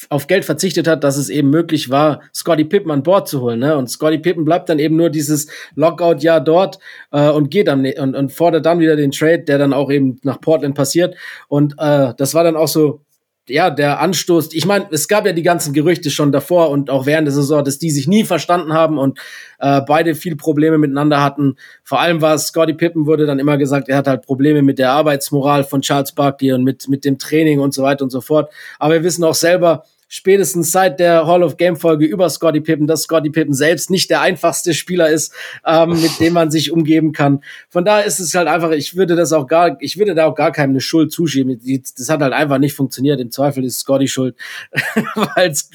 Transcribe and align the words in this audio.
auf 0.09 0.27
Geld 0.27 0.45
verzichtet 0.45 0.87
hat, 0.87 1.03
dass 1.03 1.17
es 1.17 1.29
eben 1.29 1.49
möglich 1.49 1.89
war, 1.89 2.21
Scotty 2.33 2.63
Pippen 2.63 2.91
an 2.91 3.03
Bord 3.03 3.27
zu 3.27 3.41
holen. 3.41 3.59
Ne? 3.59 3.75
Und 3.75 3.89
Scotty 3.89 4.19
Pippen 4.19 4.45
bleibt 4.45 4.69
dann 4.69 4.79
eben 4.79 4.95
nur 4.95 5.09
dieses 5.09 5.47
Lockout-Jahr 5.75 6.41
dort 6.41 6.79
äh, 7.11 7.29
und 7.29 7.51
geht 7.51 7.67
dann 7.67 7.85
und, 7.85 8.15
und 8.15 8.31
fordert 8.31 8.65
dann 8.65 8.79
wieder 8.79 8.95
den 8.95 9.11
Trade, 9.11 9.39
der 9.39 9.57
dann 9.57 9.73
auch 9.73 9.91
eben 9.91 10.19
nach 10.23 10.39
Portland 10.39 10.75
passiert. 10.75 11.15
Und 11.47 11.73
äh, 11.77 12.13
das 12.17 12.33
war 12.33 12.43
dann 12.43 12.55
auch 12.55 12.67
so 12.67 13.01
ja, 13.49 13.69
der 13.69 13.99
Anstoß, 13.99 14.53
ich 14.53 14.65
meine, 14.65 14.87
es 14.91 15.07
gab 15.07 15.25
ja 15.25 15.33
die 15.33 15.43
ganzen 15.43 15.73
Gerüchte 15.73 16.09
schon 16.09 16.31
davor 16.31 16.69
und 16.69 16.89
auch 16.89 17.05
während 17.05 17.27
der 17.27 17.33
Saison, 17.33 17.63
dass 17.63 17.79
die 17.79 17.91
sich 17.91 18.07
nie 18.07 18.23
verstanden 18.23 18.73
haben 18.73 18.97
und 18.97 19.19
äh, 19.59 19.81
beide 19.81 20.15
viel 20.15 20.35
Probleme 20.35 20.77
miteinander 20.77 21.21
hatten. 21.21 21.55
Vor 21.83 21.99
allem 21.99 22.21
war 22.21 22.35
es, 22.35 22.47
Scotty 22.47 22.73
Pippen 22.73 23.05
wurde 23.05 23.25
dann 23.25 23.39
immer 23.39 23.57
gesagt, 23.57 23.89
er 23.89 23.97
hat 23.97 24.07
halt 24.07 24.21
Probleme 24.21 24.61
mit 24.61 24.79
der 24.79 24.91
Arbeitsmoral 24.91 25.63
von 25.63 25.81
Charles 25.81 26.13
Barkley 26.13 26.53
und 26.53 26.63
mit, 26.63 26.87
mit 26.87 27.05
dem 27.05 27.17
Training 27.17 27.59
und 27.59 27.73
so 27.73 27.83
weiter 27.83 28.03
und 28.03 28.09
so 28.09 28.21
fort. 28.21 28.51
Aber 28.77 28.93
wir 28.95 29.03
wissen 29.03 29.23
auch 29.23 29.35
selber, 29.35 29.83
spätestens 30.09 30.71
seit 30.71 30.99
der 30.99 31.25
Hall 31.25 31.43
of 31.43 31.55
Game 31.55 31.77
Folge 31.77 32.05
über 32.05 32.29
Scotty 32.29 32.59
Pippen, 32.59 32.87
dass 32.87 33.03
Scotty 33.03 33.29
Pippen 33.29 33.53
selbst 33.53 33.89
nicht 33.89 34.09
der 34.09 34.21
einfachste 34.21 34.73
Spieler 34.73 35.09
ist, 35.09 35.33
ähm, 35.65 35.91
mit 36.01 36.19
dem 36.19 36.33
man 36.33 36.51
sich 36.51 36.71
umgeben 36.71 37.13
kann. 37.13 37.41
Von 37.69 37.85
daher 37.85 38.05
ist 38.05 38.19
es 38.19 38.33
halt 38.33 38.47
einfach, 38.47 38.71
ich 38.71 38.97
würde 38.97 39.15
das 39.15 39.31
auch 39.31 39.47
gar, 39.47 39.77
ich 39.79 39.97
würde 39.97 40.15
da 40.15 40.25
auch 40.25 40.35
gar 40.35 40.51
keinem 40.51 40.71
eine 40.71 40.81
Schuld 40.81 41.11
zuschieben. 41.11 41.61
Das 41.97 42.09
hat 42.09 42.21
halt 42.21 42.33
einfach 42.33 42.57
nicht 42.57 42.73
funktioniert. 42.73 43.21
Im 43.21 43.31
Zweifel 43.31 43.63
ist 43.63 43.79
Scotty 43.79 44.07
schuld, 44.07 44.35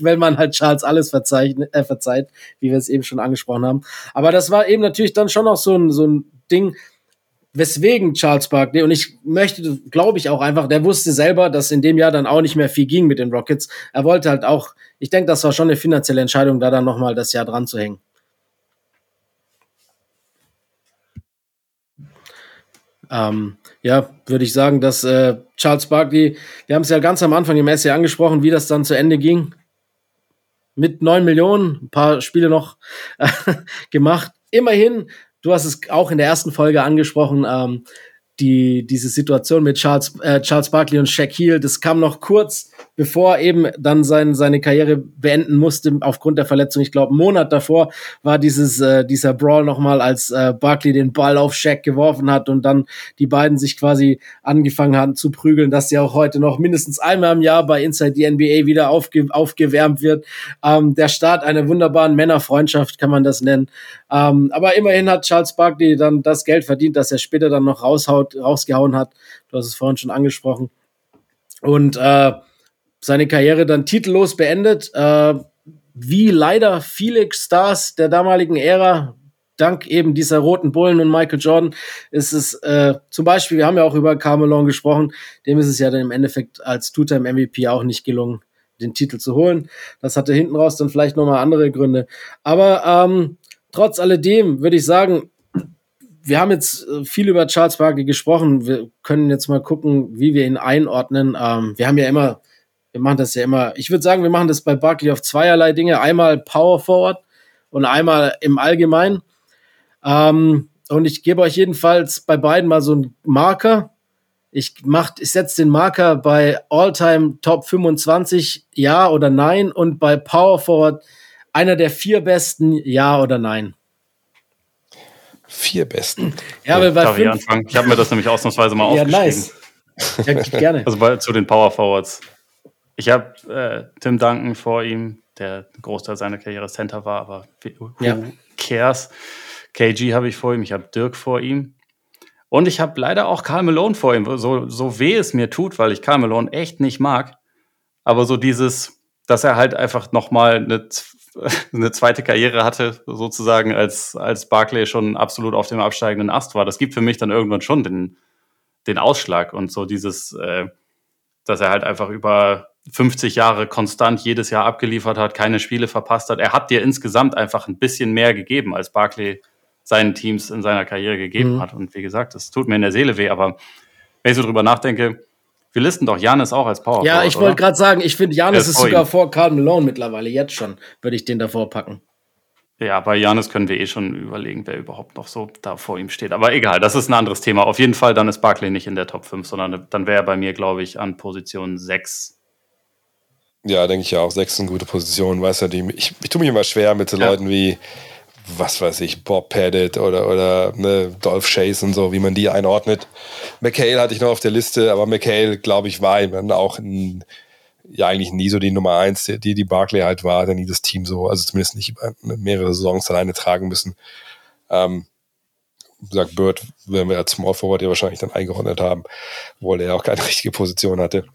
weil 0.01 0.17
man 0.17 0.37
halt 0.37 0.53
Charles 0.53 0.83
alles 0.83 1.11
verzeiht, 1.11 1.57
äh, 1.73 1.85
verzeiht, 1.85 2.29
wie 2.59 2.71
wir 2.71 2.77
es 2.77 2.89
eben 2.89 3.05
schon 3.05 3.21
angesprochen 3.21 3.65
haben. 3.65 3.83
Aber 4.13 4.33
das 4.33 4.51
war 4.51 4.67
eben 4.67 4.83
natürlich 4.83 5.13
dann 5.13 5.29
schon 5.29 5.47
auch 5.47 5.57
so 5.57 5.77
ein, 5.77 5.91
so 5.91 6.07
ein 6.07 6.25
Ding, 6.51 6.75
weswegen 7.55 8.15
Charles 8.15 8.49
Barkley, 8.49 8.83
und 8.83 8.91
ich 8.91 9.19
möchte, 9.25 9.79
glaube 9.91 10.19
ich 10.19 10.29
auch 10.29 10.41
einfach, 10.41 10.69
der 10.69 10.85
wusste 10.85 11.13
selber, 11.13 11.49
dass 11.49 11.71
in 11.71 11.83
dem 11.83 11.97
Jahr 11.97 12.11
dann 12.11 12.27
auch 12.27 12.43
nicht 12.43 12.57
mehr 12.57 12.69
viel 12.69 12.87
ging 12.87 13.07
mit 13.07 13.21
den 13.21 13.31
Rockets. 13.33 13.69
Er 13.93 14.05
wollte 14.05 14.29
halt 14.29 14.45
auch, 14.45 14.75
ich 14.99 15.09
denke, 15.09 15.29
das 15.29 15.45
war 15.45 15.53
schon 15.53 15.69
eine 15.69 15.77
finanzielle 15.77 16.21
Entscheidung, 16.21 16.59
da 16.61 16.71
dann 16.71 16.85
nochmal 16.85 17.15
das 17.15 17.33
Jahr 17.33 17.45
dran 17.45 17.67
zu 17.67 17.79
hängen. 17.79 18.01
Ähm, 23.11 23.57
ja, 23.83 24.11
würde 24.27 24.45
ich 24.45 24.53
sagen, 24.53 24.81
dass 24.81 25.05
äh, 25.05 25.37
Charles 25.57 25.87
Barkley, 25.87 26.37
wir 26.67 26.75
haben 26.75 26.83
es 26.83 26.89
ja 26.89 26.99
ganz 26.99 27.23
am 27.23 27.33
Anfang 27.33 27.57
im 27.57 27.69
Essay 27.69 27.91
angesprochen, 27.91 28.43
wie 28.43 28.51
das 28.51 28.67
dann 28.67 28.85
zu 28.85 28.97
Ende 28.97 29.19
ging. 29.19 29.55
Mit 30.75 31.03
neun 31.03 31.25
Millionen, 31.25 31.85
ein 31.85 31.91
paar 31.91 32.21
Spiele 32.21 32.49
noch 32.49 32.79
äh, 33.19 33.29
gemacht. 33.93 34.33
Immerhin 34.51 35.09
Du 35.45 35.53
hast 35.53 35.67
es 35.67 35.79
auch 35.91 36.11
in 36.11 36.17
der 36.19 36.27
ersten 36.27 36.53
Folge 36.53 36.83
angesprochen, 36.83 37.47
ähm, 37.47 37.85
die, 38.41 38.87
diese 38.87 39.11
Situation 39.11 39.63
mit 39.63 39.77
Charles, 39.77 40.19
äh, 40.23 40.41
Charles 40.41 40.71
Barkley 40.71 40.99
und 40.99 41.09
Shaquille, 41.09 41.61
das 41.61 41.81
kam 41.81 42.01
noch 42.01 42.19
kurz 42.19 42.73
bevor 42.97 43.39
eben 43.39 43.67
dann 43.79 44.05
sein, 44.05 44.35
seine 44.35 44.61
Karriere 44.61 44.97
beenden 44.97 45.57
musste 45.57 45.97
aufgrund 46.01 46.39
der 46.39 46.47
Verletzung. 46.47 46.83
Ich 46.83 46.93
glaube, 46.93 47.11
einen 47.11 47.19
Monat 47.19 47.53
davor 47.53 47.93
war 48.23 48.39
dieses, 48.39 48.81
äh, 48.81 49.05
dieser 49.05 49.35
Brawl 49.35 49.65
nochmal, 49.65 50.01
als 50.01 50.31
äh, 50.31 50.53
Barkley 50.59 50.93
den 50.93 51.13
Ball 51.13 51.37
auf 51.37 51.55
Shaq 51.55 51.83
geworfen 51.83 52.31
hat 52.31 52.49
und 52.49 52.63
dann 52.63 52.85
die 53.19 53.27
beiden 53.27 53.59
sich 53.59 53.77
quasi 53.77 54.21
angefangen 54.43 54.97
hatten 54.97 55.17
zu 55.17 55.31
prügeln, 55.31 55.71
dass 55.71 55.89
sie 55.89 55.99
auch 55.99 56.15
heute 56.15 56.39
noch 56.39 56.59
mindestens 56.59 56.99
einmal 56.99 57.35
im 57.35 57.43
Jahr 57.43 57.67
bei 57.67 57.83
Inside 57.83 58.15
the 58.15 58.31
NBA 58.31 58.67
wieder 58.67 58.91
aufge 58.91 59.27
aufgewärmt 59.31 60.03
wird. 60.03 60.25
Ähm, 60.63 60.95
der 60.95 61.09
Start 61.09 61.43
einer 61.43 61.69
wunderbaren 61.69 62.15
Männerfreundschaft 62.15 62.99
kann 62.99 63.11
man 63.11 63.25
das 63.25 63.41
nennen. 63.41 63.69
Ähm, 64.11 64.51
aber 64.53 64.77
immerhin 64.77 65.11
hat 65.11 65.25
Charles 65.25 65.57
Barkley 65.57 65.97
dann 65.97 66.23
das 66.23 66.45
Geld 66.45 66.65
verdient, 66.65 66.97
das 66.97 67.11
er 67.11 67.19
später 67.19 67.49
dann 67.49 67.65
noch 67.65 67.83
raushaut, 67.83 68.37
rausgehauen 68.37 68.97
hat. 68.97 69.13
Du 69.51 69.59
hast 69.59 69.67
es 69.67 69.75
vorhin 69.75 69.97
schon 69.97 70.11
angesprochen. 70.11 70.71
Und 71.61 71.97
äh, 71.97 72.33
seine 73.05 73.29
Karriere 73.29 73.67
dann 73.67 73.85
titellos 73.85 74.37
beendet. 74.37 74.91
Äh, 74.95 75.35
wie 75.93 76.31
leider 76.31 76.81
viele 76.81 77.29
Stars 77.31 77.95
der 77.95 78.09
damaligen 78.09 78.57
Ära, 78.57 79.15
dank 79.57 79.87
eben 79.87 80.15
dieser 80.15 80.39
roten 80.39 80.73
Bullen 80.73 81.01
und 81.01 81.11
Michael 81.11 81.39
Jordan, 81.39 81.75
ist 82.11 82.33
es 82.33 82.55
äh, 82.63 82.95
zum 83.11 83.25
Beispiel, 83.25 83.59
wir 83.59 83.67
haben 83.67 83.77
ja 83.77 83.85
auch 83.85 83.95
über 83.95 84.17
Carmelon 84.17 84.67
gesprochen, 84.67 85.13
dem 85.47 85.59
ist 85.59 85.69
es 85.69 85.79
ja 85.79 85.91
dann 85.91 86.01
im 86.01 86.11
Endeffekt 86.11 86.65
als 86.65 86.93
Two-Time-MVP 86.93 87.69
auch 87.69 87.85
nicht 87.85 88.05
gelungen, 88.05 88.41
den 88.81 88.95
Titel 88.95 89.19
zu 89.19 89.35
holen. 89.35 89.69
Das 90.01 90.17
hatte 90.17 90.33
hinten 90.33 90.57
raus 90.57 90.77
dann 90.77 90.89
vielleicht 90.89 91.17
nochmal 91.17 91.39
andere 91.39 91.71
Gründe. 91.71 92.07
Aber 92.43 92.83
ähm, 92.85 93.37
trotz 93.71 94.01
alledem 94.01 94.63
würde 94.63 94.77
ich 94.77 94.85
sagen, 94.85 95.31
wir 96.23 96.41
haben 96.41 96.51
jetzt 96.51 96.89
äh, 96.89 97.05
viel 97.05 97.29
über 97.29 97.47
Charles 97.47 97.77
Barkley 97.77 98.05
gesprochen. 98.05 98.67
Wir 98.67 98.89
können 99.03 99.29
jetzt 99.29 99.49
mal 99.49 99.63
gucken, 99.63 100.19
wie 100.19 100.33
wir 100.33 100.47
ihn 100.47 100.57
einordnen. 100.57 101.37
Ähm, 101.39 101.75
wir 101.77 101.87
haben 101.87 101.99
ja 101.99 102.09
immer 102.09 102.41
wir 102.95 103.01
machen 103.01 103.17
das 103.17 103.35
ja 103.35 103.43
immer, 103.43 103.77
ich 103.77 103.91
würde 103.91 104.03
sagen, 104.03 104.23
wir 104.23 104.31
machen 104.31 104.47
das 104.47 104.61
bei 104.61 104.77
Barkley 104.77 105.11
auf 105.11 105.21
zweierlei 105.21 105.73
Dinge. 105.73 106.01
Einmal 106.01 106.39
Power 106.39 106.79
Forward 106.79 107.25
und 107.71 107.85
einmal 107.85 108.37
im 108.41 108.57
Allgemeinen. 108.57 109.21
Ähm, 110.05 110.69
und 110.89 111.05
ich 111.05 111.25
gebe 111.25 111.43
euch 111.43 111.57
jedenfalls 111.57 112.21
bei 112.21 112.37
beiden 112.37 112.69
mal 112.69 112.83
so 112.83 112.93
einen 112.93 113.17
Marker. 113.25 113.91
Ich 114.53 114.77
mach, 114.85 115.11
ich 115.19 115.33
setze 115.33 115.63
den 115.63 115.71
Marker 115.71 116.15
bei 116.15 116.61
All-Time 116.71 117.39
Top 117.43 117.67
25, 117.67 118.67
ja 118.75 119.09
oder 119.09 119.29
nein, 119.29 119.73
und 119.73 119.99
bei 119.99 120.17
Power 120.17 120.61
Forward 120.61 121.03
einer 121.53 121.75
der 121.75 121.91
vier 121.91 122.21
besten, 122.21 122.75
ja 122.85 123.21
oder 123.21 123.39
nein. 123.39 123.75
Vier 125.49 125.85
besten. 125.85 126.33
Ja, 126.65 126.81
weil 126.81 126.93
bei 126.93 127.03
Darf 127.03 127.17
fünf, 127.17 127.27
ich 127.27 127.33
anfangen? 127.33 127.67
Ich 127.69 127.75
habe 127.75 127.89
mir 127.89 127.97
das 127.97 128.09
nämlich 128.13 128.29
ausnahmsweise 128.29 128.77
mal 128.77 128.95
ja, 128.95 129.03
aufgeschrieben. 129.03 129.25
Nice. 129.25 129.53
Ja, 130.53 130.59
gerne. 130.59 130.87
Also 130.87 130.97
bei, 130.97 131.17
zu 131.17 131.33
den 131.33 131.45
Power 131.45 131.73
Forwards. 131.73 132.21
Ich 132.97 133.09
habe 133.09 133.35
äh, 133.53 134.01
Tim 134.01 134.19
Duncan 134.19 134.55
vor 134.55 134.83
ihm, 134.83 135.23
der 135.39 135.67
Großteil 135.83 136.17
seiner 136.17 136.39
Karriere 136.39 136.69
Center 136.69 137.05
war, 137.05 137.21
aber 137.21 137.49
who 137.79 137.91
ja. 138.01 138.17
cares? 138.57 139.11
KG 139.73 140.15
habe 140.15 140.29
ich 140.29 140.37
vor 140.37 140.55
ihm, 140.55 140.63
ich 140.63 140.73
habe 140.73 140.89
Dirk 140.95 141.17
vor 141.17 141.41
ihm. 141.41 141.75
Und 142.49 142.69
ich 142.69 142.79
habe 142.79 143.01
leider 143.01 143.27
auch 143.27 143.43
Karl 143.43 143.65
Malone 143.65 143.97
vor 143.97 144.15
ihm, 144.15 144.39
so, 144.39 144.69
so 144.69 145.01
weh 145.01 145.17
es 145.17 145.35
mir 145.35 145.51
tut, 145.51 145.79
weil 145.81 145.91
ich 145.91 146.03
Karl 146.03 146.19
Malone 146.19 146.53
echt 146.53 146.79
nicht 146.79 147.01
mag. 147.01 147.37
Aber 148.05 148.27
so 148.27 148.37
dieses, 148.37 149.03
dass 149.27 149.43
er 149.43 149.57
halt 149.57 149.75
einfach 149.75 150.13
nochmal 150.13 150.57
eine, 150.57 150.89
eine 151.73 151.91
zweite 151.91 152.23
Karriere 152.23 152.63
hatte, 152.63 153.03
sozusagen, 153.07 153.75
als, 153.75 154.15
als 154.15 154.49
Barclay 154.49 154.87
schon 154.87 155.17
absolut 155.17 155.55
auf 155.55 155.67
dem 155.67 155.81
absteigenden 155.81 156.31
Ast 156.31 156.55
war, 156.55 156.65
das 156.65 156.79
gibt 156.79 156.95
für 156.95 157.01
mich 157.01 157.17
dann 157.17 157.33
irgendwann 157.33 157.61
schon 157.61 157.83
den, 157.83 158.19
den 158.87 158.99
Ausschlag. 158.99 159.53
Und 159.53 159.73
so 159.73 159.85
dieses, 159.85 160.33
äh, 160.35 160.67
dass 161.45 161.61
er 161.61 161.71
halt 161.71 161.83
einfach 161.83 162.09
über 162.09 162.69
50 162.93 163.35
Jahre 163.35 163.67
konstant 163.67 164.21
jedes 164.21 164.51
Jahr 164.51 164.65
abgeliefert 164.65 165.17
hat, 165.17 165.35
keine 165.35 165.59
Spiele 165.59 165.89
verpasst 165.89 166.29
hat. 166.31 166.39
Er 166.39 166.53
hat 166.53 166.71
dir 166.71 166.83
insgesamt 166.83 167.37
einfach 167.37 167.67
ein 167.69 167.79
bisschen 167.79 168.13
mehr 168.13 168.35
gegeben, 168.35 168.75
als 168.75 168.93
Barkley 168.93 169.43
seinen 169.83 170.15
Teams 170.15 170.51
in 170.51 170.63
seiner 170.63 170.85
Karriere 170.85 171.17
gegeben 171.17 171.57
mhm. 171.57 171.61
hat. 171.61 171.75
Und 171.75 171.95
wie 171.95 172.03
gesagt, 172.03 172.35
das 172.35 172.51
tut 172.51 172.69
mir 172.69 172.77
in 172.77 172.83
der 172.83 172.93
Seele 172.93 173.17
weh, 173.17 173.29
aber 173.29 173.57
wenn 174.23 174.33
ich 174.33 174.37
so 174.37 174.43
drüber 174.43 174.63
nachdenke, 174.63 175.21
wir 175.73 175.83
listen 175.83 176.07
doch 176.07 176.19
Janis 176.19 176.53
auch 176.53 176.67
als 176.67 176.83
Power. 176.83 177.05
Ja, 177.05 177.25
ich 177.25 177.37
wollte 177.37 177.57
gerade 177.57 177.77
sagen, 177.77 178.01
ich 178.01 178.17
finde 178.17 178.37
Janis 178.37 178.69
ist 178.69 178.79
sogar 178.79 179.03
ihm. 179.03 179.07
vor 179.07 179.31
Karl 179.31 179.51
Malone 179.51 179.87
mittlerweile, 179.87 180.31
jetzt 180.31 180.53
schon, 180.53 180.77
würde 181.03 181.17
ich 181.17 181.25
den 181.25 181.39
davor 181.39 181.69
packen. 181.69 182.01
Ja, 182.81 183.01
bei 183.01 183.17
Janis 183.17 183.51
können 183.51 183.69
wir 183.69 183.79
eh 183.79 183.87
schon 183.87 184.15
überlegen, 184.15 184.67
wer 184.67 184.77
überhaupt 184.77 185.17
noch 185.17 185.27
so 185.27 185.49
da 185.63 185.77
vor 185.77 185.99
ihm 185.99 186.09
steht. 186.09 186.33
Aber 186.33 186.53
egal, 186.53 186.81
das 186.81 186.95
ist 186.95 187.09
ein 187.09 187.15
anderes 187.15 187.41
Thema. 187.41 187.67
Auf 187.67 187.79
jeden 187.79 187.95
Fall, 187.95 188.15
dann 188.15 188.29
ist 188.29 188.41
Barkley 188.41 188.71
nicht 188.71 188.87
in 188.87 188.95
der 188.95 189.07
Top 189.07 189.25
5, 189.25 189.47
sondern 189.47 189.87
dann 189.91 190.07
wäre 190.07 190.19
er 190.19 190.25
bei 190.25 190.37
mir, 190.37 190.53
glaube 190.53 190.83
ich, 190.83 190.99
an 190.99 191.17
Position 191.17 191.79
6. 191.79 192.41
Ja, 193.65 193.87
denke 193.87 194.03
ich 194.03 194.11
ja 194.11 194.21
auch. 194.21 194.31
6 194.31 194.53
ist 194.53 194.61
eine 194.61 194.69
gute 194.69 194.85
Position. 194.85 195.41
Weißt 195.41 195.63
du, 195.63 195.69
die, 195.69 195.85
ich, 195.97 196.15
ich 196.23 196.29
tue 196.29 196.41
mich 196.41 196.49
immer 196.49 196.65
schwer 196.65 196.95
mit 196.95 197.11
so 197.11 197.17
ja. 197.17 197.27
Leuten 197.27 197.49
wie, 197.49 197.79
was 198.59 198.81
weiß 198.81 199.01
ich, 199.01 199.25
Bob 199.25 199.49
Pettit 199.49 199.97
oder, 199.97 200.29
oder 200.29 200.73
ne, 200.77 201.15
Dolph 201.21 201.49
Chase 201.49 201.85
und 201.87 201.95
so, 201.95 202.13
wie 202.13 202.19
man 202.19 202.35
die 202.35 202.51
einordnet. 202.51 203.07
McHale 203.61 204.01
hatte 204.01 204.15
ich 204.15 204.21
noch 204.21 204.29
auf 204.29 204.41
der 204.41 204.51
Liste, 204.51 204.93
aber 204.93 205.07
McHale, 205.07 205.59
glaube 205.59 205.89
ich, 205.89 206.03
war 206.03 206.27
dann 206.27 206.53
auch 206.53 206.79
ein 206.79 207.25
ja 207.91 208.09
eigentlich 208.09 208.33
nie 208.33 208.49
so 208.49 208.59
die 208.59 208.71
Nummer 208.71 208.99
eins, 208.99 209.25
die 209.25 209.55
die 209.55 209.65
Barclay 209.65 210.03
halt 210.03 210.25
war, 210.25 210.47
der 210.47 210.55
nie 210.55 210.67
das 210.67 210.83
Team 210.83 211.05
so, 211.05 211.29
also 211.29 211.45
zumindest 211.45 211.77
nicht 211.77 211.91
über 211.91 212.15
mehrere 212.23 212.75
Saisons 212.75 213.11
alleine 213.11 213.33
tragen 213.33 213.69
müssen. 213.69 213.95
Ähm, 214.71 215.07
sagt 216.11 216.35
Bird, 216.35 216.63
werden 216.87 217.09
wir 217.09 217.19
als 217.19 217.33
Small 217.33 217.55
Forward 217.55 217.83
ja 217.83 217.89
wahrscheinlich 217.89 218.21
dann 218.21 218.33
eingeordnet 218.33 218.81
haben, 218.81 219.05
obwohl 219.61 219.81
er 219.81 219.95
auch 219.95 220.03
keine 220.03 220.25
richtige 220.27 220.51
Position 220.51 221.01
hatte. 221.01 221.27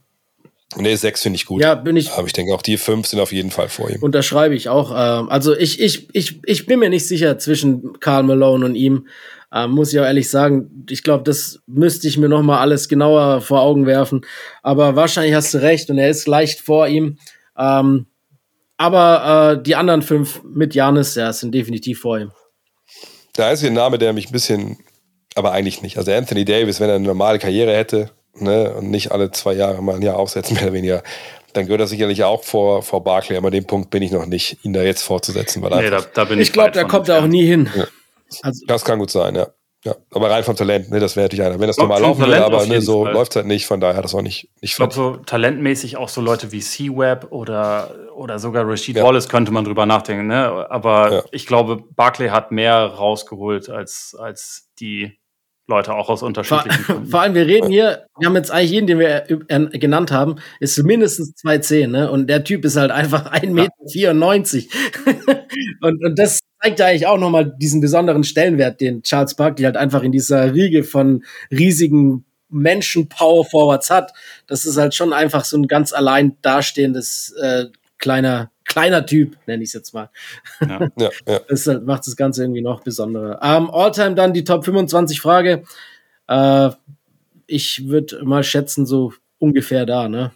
Und 0.75 0.83
der 0.83 0.95
sechs 0.97 1.23
finde 1.23 1.37
ich 1.37 1.45
gut. 1.45 1.61
Ja, 1.61 1.73
bin 1.73 1.95
ich. 1.95 2.11
Aber 2.11 2.27
ich 2.27 2.33
denke 2.33 2.53
auch 2.53 2.61
die 2.61 2.77
fünf 2.77 3.07
sind 3.07 3.19
auf 3.19 3.31
jeden 3.31 3.49
Fall 3.49 3.69
vor 3.69 3.89
ihm. 3.89 4.03
Unterschreibe 4.03 4.53
ich 4.53 4.69
auch. 4.69 4.91
Ähm, 4.91 5.29
also 5.29 5.55
ich, 5.55 5.81
ich, 5.81 6.07
ich, 6.13 6.39
ich 6.45 6.65
bin 6.67 6.79
mir 6.79 6.89
nicht 6.89 7.07
sicher 7.07 7.39
zwischen 7.39 7.99
Karl 7.99 8.23
Malone 8.23 8.65
und 8.65 8.75
ihm. 8.75 9.07
Ähm, 9.51 9.71
muss 9.71 9.91
ich 9.91 9.99
auch 9.99 10.05
ehrlich 10.05 10.29
sagen, 10.29 10.85
ich 10.87 11.01
glaube, 11.01 11.23
das 11.23 11.59
müsste 11.65 12.07
ich 12.07 12.19
mir 12.19 12.29
noch 12.29 12.43
mal 12.43 12.59
alles 12.59 12.87
genauer 12.87 13.41
vor 13.41 13.61
Augen 13.61 13.87
werfen. 13.87 14.21
Aber 14.61 14.95
wahrscheinlich 14.95 15.33
hast 15.33 15.55
du 15.55 15.57
recht 15.57 15.89
und 15.89 15.97
er 15.97 16.09
ist 16.09 16.27
leicht 16.27 16.59
vor 16.59 16.87
ihm. 16.87 17.17
Ähm, 17.57 18.05
aber 18.77 19.57
äh, 19.57 19.63
die 19.63 19.75
anderen 19.75 20.03
fünf 20.03 20.43
mit 20.43 20.75
Janis, 20.75 21.15
ja, 21.15 21.33
sind 21.33 21.53
definitiv 21.53 22.01
vor 22.01 22.19
ihm. 22.19 22.31
Der 23.37 23.47
einzige 23.47 23.71
Name, 23.71 23.97
der 23.97 24.13
mich 24.13 24.29
ein 24.29 24.33
bisschen, 24.33 24.77
aber 25.33 25.51
eigentlich 25.51 25.81
nicht. 25.81 25.97
Also 25.97 26.11
Anthony 26.11 26.45
Davis, 26.45 26.79
wenn 26.79 26.89
er 26.89 26.95
eine 26.95 27.05
normale 27.05 27.39
Karriere 27.39 27.75
hätte 27.75 28.11
ne, 28.35 28.73
und 28.75 28.89
nicht 28.89 29.11
alle 29.11 29.31
zwei 29.31 29.53
Jahre 29.53 29.81
mal 29.81 29.95
ein 29.95 30.01
Jahr 30.01 30.17
aufsetzen, 30.17 30.53
mehr 30.55 30.63
oder 30.63 30.73
weniger, 30.73 31.03
dann 31.53 31.65
gehört 31.65 31.81
er 31.81 31.87
sicherlich 31.87 32.23
auch 32.23 32.43
vor, 32.43 32.83
vor 32.83 33.03
Barclay. 33.03 33.37
Aber 33.37 33.47
an 33.47 33.53
dem 33.53 33.65
Punkt 33.65 33.89
bin 33.89 34.03
ich 34.03 34.11
noch 34.11 34.25
nicht, 34.25 34.63
ihn 34.63 34.73
da 34.73 34.81
jetzt 34.81 35.03
vorzusetzen. 35.03 35.61
Weil 35.61 35.83
nee, 35.83 35.89
da, 35.89 36.01
da 36.01 36.25
bin 36.25 36.39
ich 36.39 36.49
ich 36.49 36.53
glaube, 36.53 36.71
da 36.71 36.83
kommt 36.83 37.09
er 37.09 37.19
auch 37.19 37.27
nie 37.27 37.45
hin. 37.45 37.69
Ja. 37.75 37.85
Also, 38.43 38.65
das 38.67 38.85
kann 38.85 38.99
gut 38.99 39.09
sein, 39.09 39.35
ja. 39.35 39.47
ja. 39.83 39.95
Aber 40.11 40.29
rein 40.29 40.43
vom 40.43 40.55
Talent, 40.55 40.91
ne, 40.91 40.99
das 40.99 41.15
wäre 41.15 41.25
natürlich 41.25 41.43
einer. 41.43 41.59
Wenn 41.59 41.67
das 41.67 41.77
normal 41.77 42.01
laufen 42.01 42.21
würde, 42.21 42.45
aber 42.45 42.65
ne, 42.67 42.81
so 42.81 43.05
läuft 43.05 43.31
es 43.31 43.37
halt 43.37 43.47
nicht, 43.47 43.65
von 43.65 43.79
daher 43.79 44.01
das 44.03 44.13
auch 44.13 44.21
nicht, 44.21 44.49
nicht 44.61 44.71
Ich 44.71 44.75
glaube, 44.75 44.93
so 44.93 45.15
talentmäßig 45.15 45.97
auch 45.97 46.09
so 46.09 46.21
Leute 46.21 46.51
wie 46.51 46.59
C-Web 46.59 47.27
oder, 47.31 47.95
oder 48.15 48.37
sogar 48.37 48.67
Rashid 48.67 48.97
ja. 48.97 49.03
Wallace 49.03 49.29
könnte 49.29 49.51
man 49.51 49.65
drüber 49.65 49.87
nachdenken, 49.87 50.27
ne? 50.27 50.67
Aber 50.69 51.11
ja. 51.11 51.23
ich 51.31 51.47
glaube, 51.47 51.83
Barclay 51.95 52.29
hat 52.29 52.51
mehr 52.51 52.85
rausgeholt 52.85 53.69
als, 53.69 54.15
als 54.19 54.69
die 54.79 55.19
Leute 55.69 55.93
auch 55.93 56.09
aus 56.09 56.23
unterschiedlichen 56.23 56.83
vor, 56.83 57.05
vor 57.05 57.21
allem, 57.21 57.35
wir 57.35 57.45
reden 57.45 57.69
hier, 57.69 58.07
wir 58.17 58.27
haben 58.27 58.35
jetzt 58.35 58.51
eigentlich 58.51 58.71
jeden, 58.71 58.87
den 58.87 58.99
wir 58.99 59.23
genannt 59.71 60.11
haben, 60.11 60.35
ist 60.59 60.81
mindestens 60.83 61.35
2,10, 61.43 61.87
ne? 61.87 62.11
Und 62.11 62.27
der 62.27 62.43
Typ 62.43 62.65
ist 62.65 62.75
halt 62.75 62.91
einfach 62.91 63.31
1,94 63.31 64.67
Meter. 65.05 65.45
und, 65.81 66.03
und 66.03 66.19
das 66.19 66.39
zeigt 66.61 66.79
ja 66.79 66.87
eigentlich 66.87 67.07
auch 67.07 67.19
nochmal 67.19 67.55
diesen 67.57 67.81
besonderen 67.81 68.23
Stellenwert, 68.23 68.81
den 68.81 69.03
Charles 69.03 69.35
Barkley 69.35 69.63
halt 69.63 69.77
einfach 69.77 70.01
in 70.01 70.11
dieser 70.11 70.53
Riege 70.53 70.83
von 70.83 71.23
riesigen 71.51 72.25
Menschen-Power-Forwards 72.49 73.91
hat. 73.91 74.13
Das 74.47 74.65
ist 74.65 74.77
halt 74.77 74.95
schon 74.95 75.13
einfach 75.13 75.45
so 75.45 75.55
ein 75.55 75.67
ganz 75.67 75.93
allein 75.93 76.37
dastehendes 76.41 77.31
äh, 77.39 77.65
kleiner 77.99 78.51
kleiner 78.69 79.05
Typ, 79.05 79.35
nenne 79.47 79.63
ich 79.63 79.69
es 79.69 79.73
jetzt 79.73 79.93
mal. 79.93 80.09
Ja, 80.61 80.79
ja, 80.97 81.09
ja. 81.27 81.39
Das 81.49 81.67
halt, 81.67 81.85
macht 81.85 82.07
das 82.07 82.15
Ganze 82.15 82.43
irgendwie 82.43 82.61
noch 82.61 82.81
besonderer. 82.81 83.39
Ähm, 83.43 83.69
Alltime 83.69 84.15
dann 84.15 84.31
die 84.31 84.45
Top 84.45 84.63
25 84.63 85.19
Frage. 85.19 85.63
Äh, 86.27 86.69
ich 87.47 87.89
würde 87.89 88.23
mal 88.23 88.43
schätzen, 88.43 88.85
so 88.85 89.11
ungefähr 89.39 89.85
da, 89.85 90.07
ne? 90.07 90.31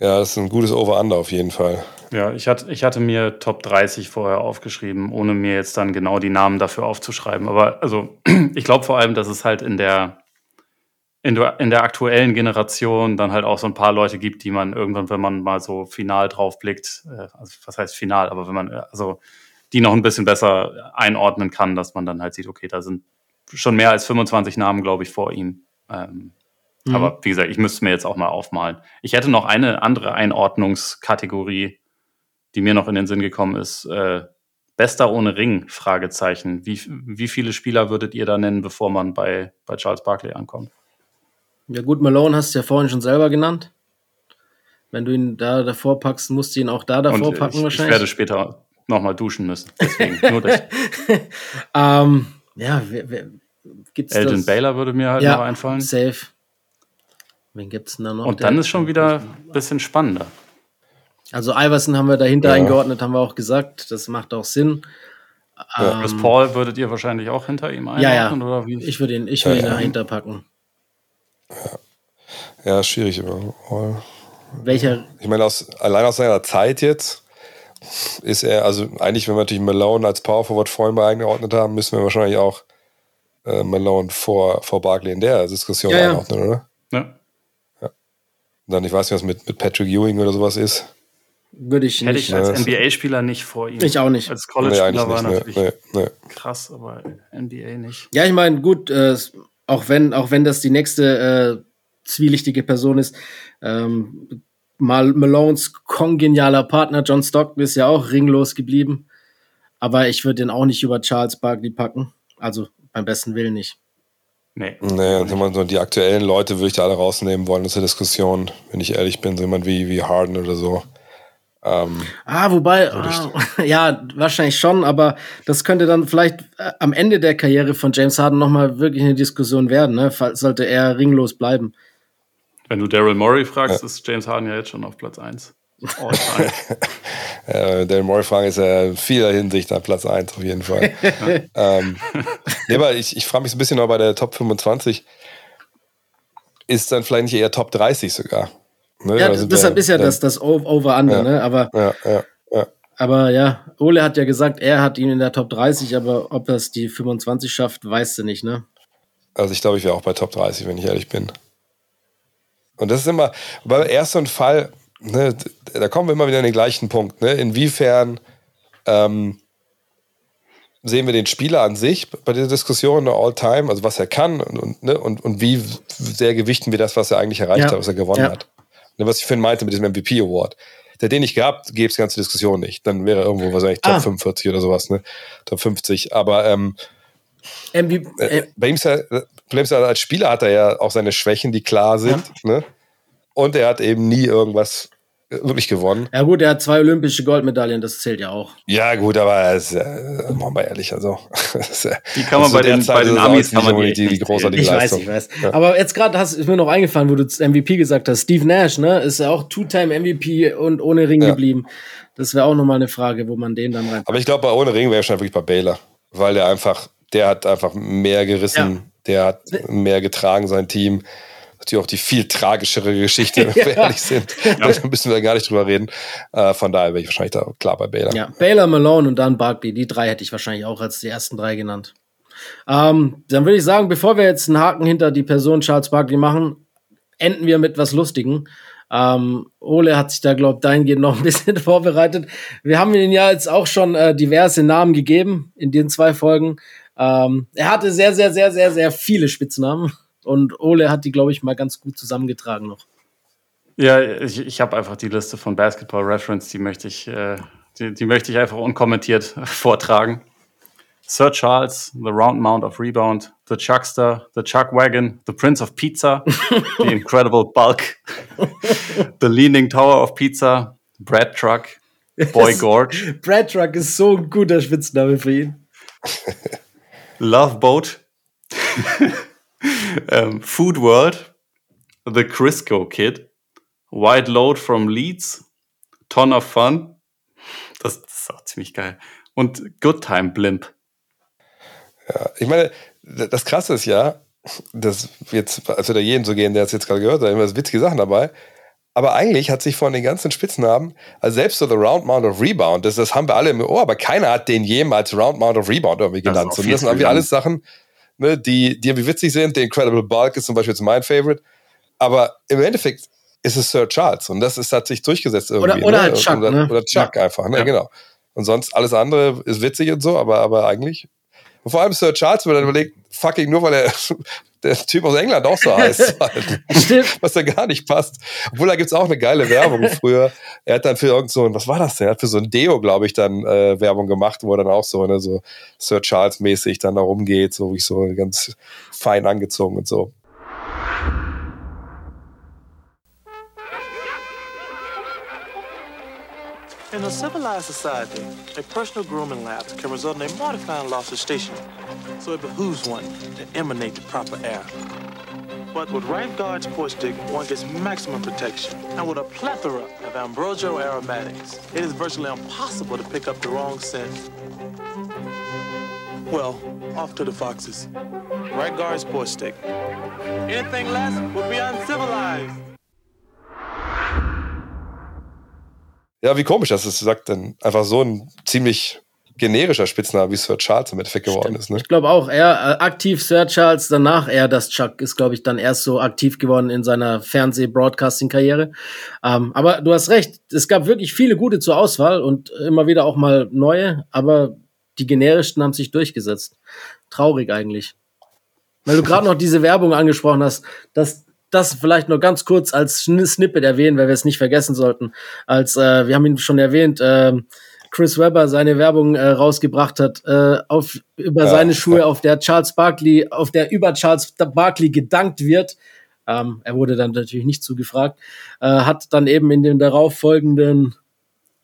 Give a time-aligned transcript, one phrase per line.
[0.00, 1.84] Ja, das ist ein gutes Over-Under auf jeden Fall.
[2.12, 6.18] Ja, ich hatte, ich hatte mir Top 30 vorher aufgeschrieben, ohne mir jetzt dann genau
[6.18, 7.48] die Namen dafür aufzuschreiben.
[7.48, 8.18] Aber also,
[8.54, 10.23] ich glaube vor allem, dass es halt in der,
[11.24, 14.52] in der, in der aktuellen Generation dann halt auch so ein paar Leute gibt, die
[14.52, 18.46] man irgendwann, wenn man mal so final drauf blickt, äh, also was heißt final, aber
[18.46, 19.20] wenn man, äh, also
[19.72, 23.02] die noch ein bisschen besser einordnen kann, dass man dann halt sieht, okay, da sind
[23.52, 25.64] schon mehr als 25 Namen, glaube ich, vor ihm.
[25.90, 26.32] Ähm,
[26.84, 26.94] Mhm.
[26.94, 28.78] Aber wie gesagt, ich müsste mir jetzt auch mal aufmalen.
[29.02, 31.78] Ich hätte noch eine andere Einordnungskategorie,
[32.54, 33.86] die mir noch in den Sinn gekommen ist.
[33.86, 34.22] Äh,
[34.76, 35.68] Bester ohne Ring?
[35.68, 36.66] Fragezeichen.
[36.66, 40.70] Wie, wie viele Spieler würdet ihr da nennen, bevor man bei, bei Charles Barkley ankommt?
[41.68, 43.72] Ja gut, Malone hast du ja vorhin schon selber genannt.
[44.90, 47.62] Wenn du ihn da davor packst, musst du ihn auch da davor Und packen ich,
[47.64, 47.94] wahrscheinlich.
[47.94, 49.70] Ich werde später nochmal duschen müssen.
[49.80, 50.62] Deswegen nur das.
[51.74, 53.26] ähm, ja, wer, wer,
[53.94, 54.46] gibt's Elgin das?
[54.46, 55.80] Baylor würde mir halt ja, noch einfallen.
[55.80, 56.14] Safe.
[57.54, 58.26] Wen gibt es denn da noch?
[58.26, 60.26] Und dann ist schon wieder ein bisschen spannender.
[61.32, 62.54] Also Iverson haben wir dahinter ja.
[62.56, 63.90] eingeordnet, haben wir auch gesagt.
[63.90, 64.82] Das macht auch Sinn.
[65.78, 65.92] Ja.
[65.92, 68.02] Ähm, Chris Paul würdet ihr wahrscheinlich auch hinter ihm einordnen?
[68.02, 68.32] Ja, ja.
[68.32, 68.82] Oder wie?
[68.84, 70.44] Ich würde ihn, ich würde ihn dahinter packen.
[72.64, 73.22] Ja, schwierig.
[74.62, 75.04] Welcher?
[75.20, 77.22] Ich meine, aus, allein aus seiner Zeit jetzt
[78.22, 81.74] ist er, also eigentlich, wenn wir natürlich Malone als Power Forward vorhin mal eingeordnet haben,
[81.74, 82.62] müssen wir wahrscheinlich auch
[83.44, 86.68] äh, Malone vor, vor Barkley in der Diskussion ja, einordnen, oder?
[86.92, 87.14] Ja.
[88.66, 90.86] Und dann, ich weiß nicht, was mit, mit Patrick Ewing oder sowas ist.
[91.52, 92.08] Würde ich nicht.
[92.08, 93.82] Hätte ich als NBA-Spieler nicht vor ihm.
[93.82, 94.30] Ich auch nicht.
[94.30, 98.08] Als College-Spieler nee, war natürlich nee, nee, krass, aber NBA nicht.
[98.12, 99.16] Ja, ich meine, gut, äh,
[99.66, 101.70] auch, wenn, auch wenn das die nächste äh,
[102.04, 103.16] zwielichtige Person ist,
[103.62, 104.42] ähm,
[104.78, 109.06] Mal Malones kongenialer Partner John Stockton ist ja auch ringlos geblieben.
[109.78, 112.12] Aber ich würde den auch nicht über Charles Barkley packen.
[112.38, 113.78] Also beim besten Willen nicht.
[114.56, 114.76] Nee.
[114.80, 117.82] Nee, und man so die aktuellen Leute würde ich da alle rausnehmen wollen aus der
[117.82, 120.82] Diskussion, wenn ich ehrlich bin, so jemand wie, wie Harden oder so.
[121.64, 123.30] Ähm, ah, wobei, ah,
[123.64, 128.18] ja, wahrscheinlich schon, aber das könnte dann vielleicht äh, am Ende der Karriere von James
[128.18, 130.12] Harden nochmal wirklich eine Diskussion werden, ne?
[130.34, 131.72] sollte er ringlos bleiben.
[132.68, 133.86] Wenn du Daryl Morey fragst, ja.
[133.86, 135.54] ist James Harden ja jetzt schon auf Platz 1.
[137.46, 140.92] äh, Daryl Morey fragen ist ja in vieler Hinsicht an Platz 1 auf jeden Fall.
[141.54, 141.96] ähm,
[142.68, 145.04] nee, aber ich, ich frage mich so ein bisschen noch bei der Top 25.
[146.66, 148.50] Ist dann vielleicht nicht eher Top 30 sogar?
[149.04, 149.18] Ne?
[149.18, 151.42] Ja, deshalb ist ja das, das Over-Under, ja, ne?
[151.42, 152.66] Aber ja, ja, ja.
[152.96, 156.48] Aber ja, Ole hat ja gesagt, er hat ihn in der Top 30, aber ob
[156.48, 158.64] es die 25 schafft, weißt du nicht, ne?
[159.34, 161.30] Also ich glaube, ich wäre auch bei Top 30, wenn ich ehrlich bin.
[162.76, 163.32] Und das ist immer,
[163.64, 165.36] weil erst so ein Fall, ne,
[165.72, 167.20] da kommen wir immer wieder an den gleichen Punkt.
[167.20, 167.32] Ne?
[167.32, 168.20] Inwiefern
[168.86, 169.40] ähm,
[170.82, 174.58] sehen wir den Spieler an sich bei der Diskussion All-Time, also was er kann und,
[174.58, 177.70] und, ne, und, und wie sehr gewichten wir das, was er eigentlich erreicht ja.
[177.70, 178.32] hat, was er gewonnen ja.
[178.32, 178.48] hat.
[178.96, 180.56] Ne, was ich vorhin meinte mit diesem MVP-Award.
[181.00, 182.86] Der den nicht gehabt, gäbe es die ganze Diskussion nicht.
[182.86, 184.00] Dann wäre irgendwo wahrscheinlich Top ah.
[184.00, 185.02] 45 oder sowas, ne?
[185.44, 186.14] Top 50.
[186.14, 186.76] Aber ähm,
[187.72, 190.90] MVP, äh, äh, bei ihm ist ja, ist ja, als Spieler hat er ja auch
[190.90, 192.24] seine Schwächen, die klar sind.
[192.44, 192.50] Ja.
[192.50, 192.64] Ne?
[193.34, 194.90] Und er hat eben nie irgendwas
[195.42, 196.08] wirklich gewonnen.
[196.12, 198.52] Ja gut, er hat zwei olympische Goldmedaillen, das zählt ja auch.
[198.66, 199.84] Ja gut, aber ist, äh,
[200.32, 201.18] machen wir ehrlich, also
[202.16, 204.68] die kann man bei den, bei den Amis kann man die, die, die großartige ich
[204.68, 205.06] Leistung.
[205.06, 205.42] Weiß, ich weiß.
[205.42, 205.54] Ja.
[205.54, 208.22] Aber jetzt gerade ist mir noch eingefallen, wo du MVP gesagt hast.
[208.22, 211.30] Steve Nash, ne, ist ja auch Two-Time MVP und ohne Ring ja.
[211.30, 211.66] geblieben.
[212.16, 214.02] Das wäre auch nochmal eine Frage, wo man den dann rein.
[214.04, 215.78] Aber ich glaube, ohne Ring wäre schon wirklich bei Baylor,
[216.12, 218.82] weil der einfach, der hat einfach mehr gerissen, ja.
[219.06, 221.02] der hat mehr getragen sein Team
[221.64, 224.34] natürlich auch die viel tragischere Geschichte, wenn wir ehrlich sind.
[224.44, 225.90] Da müssen wir gar nicht drüber reden.
[226.32, 228.14] Äh, von daher wäre ich wahrscheinlich da klar bei Baylor.
[228.14, 229.72] Ja, Baylor, Malone und dann Barkley.
[229.72, 231.94] Die drei hätte ich wahrscheinlich auch als die ersten drei genannt.
[232.68, 236.16] Ähm, dann würde ich sagen, bevor wir jetzt einen Haken hinter die Person Charles Barkley
[236.16, 236.66] machen,
[237.18, 238.46] enden wir mit was Lustigem.
[238.90, 242.26] Ähm, Ole hat sich da, glaube ich, dahingehend noch ein bisschen vorbereitet.
[242.62, 246.56] Wir haben ihm ja jetzt auch schon äh, diverse Namen gegeben in den zwei Folgen.
[246.96, 249.92] Ähm, er hatte sehr, sehr, sehr, sehr, sehr viele Spitznamen.
[250.24, 252.86] Und Ole hat die, glaube ich, mal ganz gut zusammengetragen noch.
[253.76, 257.36] Ja, ich, ich habe einfach die Liste von Basketball Reference, die möchte ich, äh,
[257.78, 260.22] die, die, möchte ich einfach unkommentiert vortragen.
[261.06, 265.74] Sir Charles, The Round Mount of Rebound, The Chuckster, The Chuck Wagon, The Prince of
[265.74, 266.24] Pizza,
[266.78, 267.96] The Incredible Bulk,
[269.20, 271.68] The Leaning Tower of Pizza, Brad Truck,
[272.32, 273.18] Boy Gorge.
[273.20, 275.66] Brad Truck ist so ein guter Spitzname für ihn.
[277.18, 278.00] Love Boat.
[280.08, 281.34] Ähm, Food World,
[282.06, 283.30] The Crisco Kid,
[283.90, 285.44] White Load from Leeds,
[286.08, 286.96] Ton of Fun.
[287.80, 288.98] Das, das ist auch ziemlich geil.
[289.34, 290.72] Und Good Time Blimp.
[292.08, 292.70] Ja, ich meine,
[293.02, 294.20] das Krasse ist ja,
[294.72, 297.56] dass jetzt, als wir da jeden so gehen, der es jetzt gerade gehört hat, immer
[297.56, 298.30] witzige Sachen dabei.
[298.96, 302.40] Aber eigentlich hat sich von den ganzen Spitznamen, also selbst so The Round Mount of
[302.40, 305.56] Rebound, das, das haben wir alle im Ohr, aber keiner hat den jemals Round Mount
[305.56, 306.52] of Rebound irgendwie genannt.
[306.56, 307.64] Das, das sind irgendwie alles Sachen,
[308.18, 309.56] ne, die, die irgendwie witzig sind.
[309.56, 311.42] Der Incredible Bulk ist zum Beispiel jetzt mein Favorite.
[311.98, 313.08] Aber im Endeffekt
[313.42, 315.82] ist es Sir Charles und das ist, hat sich durchgesetzt irgendwie.
[315.82, 316.02] Oder, oder ne?
[316.02, 316.36] halt Chuck.
[316.38, 316.68] Oder, ne?
[316.68, 317.24] oder Chuck ja.
[317.24, 317.58] einfach, ne?
[317.58, 317.64] Ja.
[317.64, 317.90] genau.
[318.32, 321.08] Und sonst alles andere ist witzig und so, aber, aber eigentlich.
[321.62, 323.92] Und vor allem Sir Charles, wenn man dann überlegt, fucking nur weil er
[324.64, 326.18] der Typ aus England auch so heißt.
[326.18, 327.18] Halt.
[327.20, 328.16] was da gar nicht passt.
[328.52, 330.32] Obwohl, da gibt es auch eine geile Werbung früher.
[330.64, 332.08] Er hat dann für irgend so ein, was war das denn?
[332.08, 334.68] Er hat für so ein Deo, glaube ich, dann äh, Werbung gemacht, wo er dann
[334.68, 335.42] auch so, ne, so
[335.78, 338.56] Sir Charles-mäßig dann da rumgeht, so wie ich so ganz
[338.90, 340.12] fein angezogen und so.
[346.94, 348.22] In a civilized society,
[348.56, 351.56] a personal grooming lapse can result in a mortifying loss of station,
[352.20, 353.02] so it behooves one
[353.34, 354.64] to emanate the proper air.
[355.74, 358.78] But with Right Guard Sport Stick, one gets maximum protection.
[358.96, 363.48] And with a plethora of ambrosial aromatics, it is virtually impossible to pick up the
[363.48, 364.30] wrong scent.
[366.30, 366.60] Well,
[366.94, 367.88] off to the foxes.
[368.52, 369.56] Right Guard Sport Stick.
[369.64, 372.63] Anything less would be uncivilized.
[376.24, 379.02] Ja, wie komisch, dass es sagt, dann einfach so ein ziemlich
[379.36, 381.58] generischer Spitzname wie Sir Charles im Endeffekt geworden Stimmt.
[381.58, 381.70] ist.
[381.70, 381.76] Ne?
[381.76, 385.42] Ich glaube auch, er äh, aktiv Sir Charles, danach er das Chuck ist, glaube ich,
[385.42, 388.72] dann erst so aktiv geworden in seiner Fernseh-Broadcasting-Karriere.
[389.22, 393.04] Ähm, aber du hast recht, es gab wirklich viele gute zur Auswahl und immer wieder
[393.04, 394.56] auch mal neue, aber
[394.98, 396.56] die generischsten haben sich durchgesetzt.
[397.10, 397.96] Traurig eigentlich.
[398.86, 400.64] Weil du gerade noch diese Werbung angesprochen hast,
[400.94, 405.12] dass das vielleicht nur ganz kurz als Snippet erwähnen, weil wir es nicht vergessen sollten.
[405.46, 407.32] Als äh, wir haben ihn schon erwähnt, äh,
[407.90, 412.04] Chris Webber seine Werbung äh, rausgebracht hat äh, auf über ja, seine Schuhe, ja.
[412.06, 415.76] auf der Charles Barkley, auf der über Charles Barkley gedankt wird.
[416.26, 418.18] Ähm, er wurde dann natürlich nicht zugefragt,
[418.60, 420.96] äh, hat dann eben in den darauffolgenden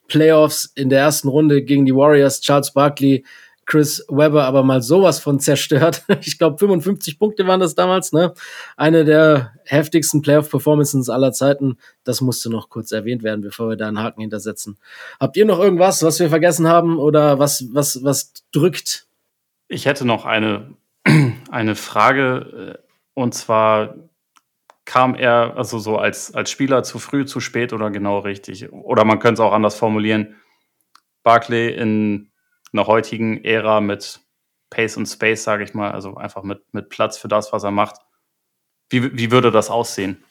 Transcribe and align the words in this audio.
Playoffs 0.06 0.70
in 0.76 0.88
der 0.88 1.00
ersten 1.00 1.28
Runde 1.28 1.62
gegen 1.62 1.84
die 1.84 1.94
Warriors 1.94 2.40
Charles 2.40 2.72
Barkley 2.72 3.24
Chris 3.70 4.04
Webber 4.08 4.46
aber 4.46 4.64
mal 4.64 4.82
sowas 4.82 5.20
von 5.20 5.38
zerstört. 5.38 6.04
Ich 6.22 6.38
glaube, 6.38 6.58
55 6.58 7.18
Punkte 7.18 7.46
waren 7.46 7.60
das 7.60 7.76
damals, 7.76 8.12
ne? 8.12 8.34
Eine 8.76 9.04
der 9.04 9.52
heftigsten 9.64 10.22
Playoff-Performances 10.22 11.08
aller 11.08 11.32
Zeiten. 11.32 11.78
Das 12.02 12.20
musste 12.20 12.50
noch 12.50 12.68
kurz 12.68 12.90
erwähnt 12.90 13.22
werden, 13.22 13.42
bevor 13.42 13.68
wir 13.68 13.76
da 13.76 13.86
einen 13.86 14.00
Haken 14.00 14.22
hintersetzen. 14.22 14.76
Habt 15.20 15.36
ihr 15.36 15.46
noch 15.46 15.60
irgendwas, 15.60 16.02
was 16.02 16.18
wir 16.18 16.28
vergessen 16.28 16.66
haben 16.66 16.98
oder 16.98 17.38
was, 17.38 17.64
was, 17.72 18.02
was 18.02 18.32
drückt? 18.52 19.06
Ich 19.68 19.86
hätte 19.86 20.04
noch 20.04 20.24
eine, 20.24 20.74
eine 21.50 21.76
Frage, 21.76 22.76
äh, 22.76 22.88
und 23.14 23.34
zwar 23.34 23.94
kam 24.84 25.14
er 25.14 25.56
also 25.56 25.78
so 25.78 25.96
als, 25.96 26.34
als 26.34 26.50
Spieler 26.50 26.82
zu 26.82 26.98
früh, 26.98 27.24
zu 27.24 27.38
spät 27.38 27.72
oder 27.72 27.90
genau 27.90 28.18
richtig? 28.18 28.72
Oder 28.72 29.04
man 29.04 29.20
könnte 29.20 29.42
es 29.42 29.46
auch 29.46 29.52
anders 29.52 29.76
formulieren 29.76 30.34
Barclay 31.22 31.74
in 31.74 32.29
einer 32.72 32.86
heutigen 32.86 33.44
Ära 33.44 33.80
mit 33.80 34.20
Pace 34.70 34.96
und 34.96 35.06
Space, 35.06 35.42
sage 35.42 35.64
ich 35.64 35.74
mal, 35.74 35.90
also 35.90 36.16
einfach 36.16 36.42
mit, 36.42 36.62
mit 36.72 36.88
Platz 36.88 37.18
für 37.18 37.28
das, 37.28 37.52
was 37.52 37.64
er 37.64 37.72
macht. 37.72 37.96
Wie, 38.88 39.16
wie 39.16 39.30
würde 39.30 39.50
das 39.50 39.70
aussehen? 39.70 40.24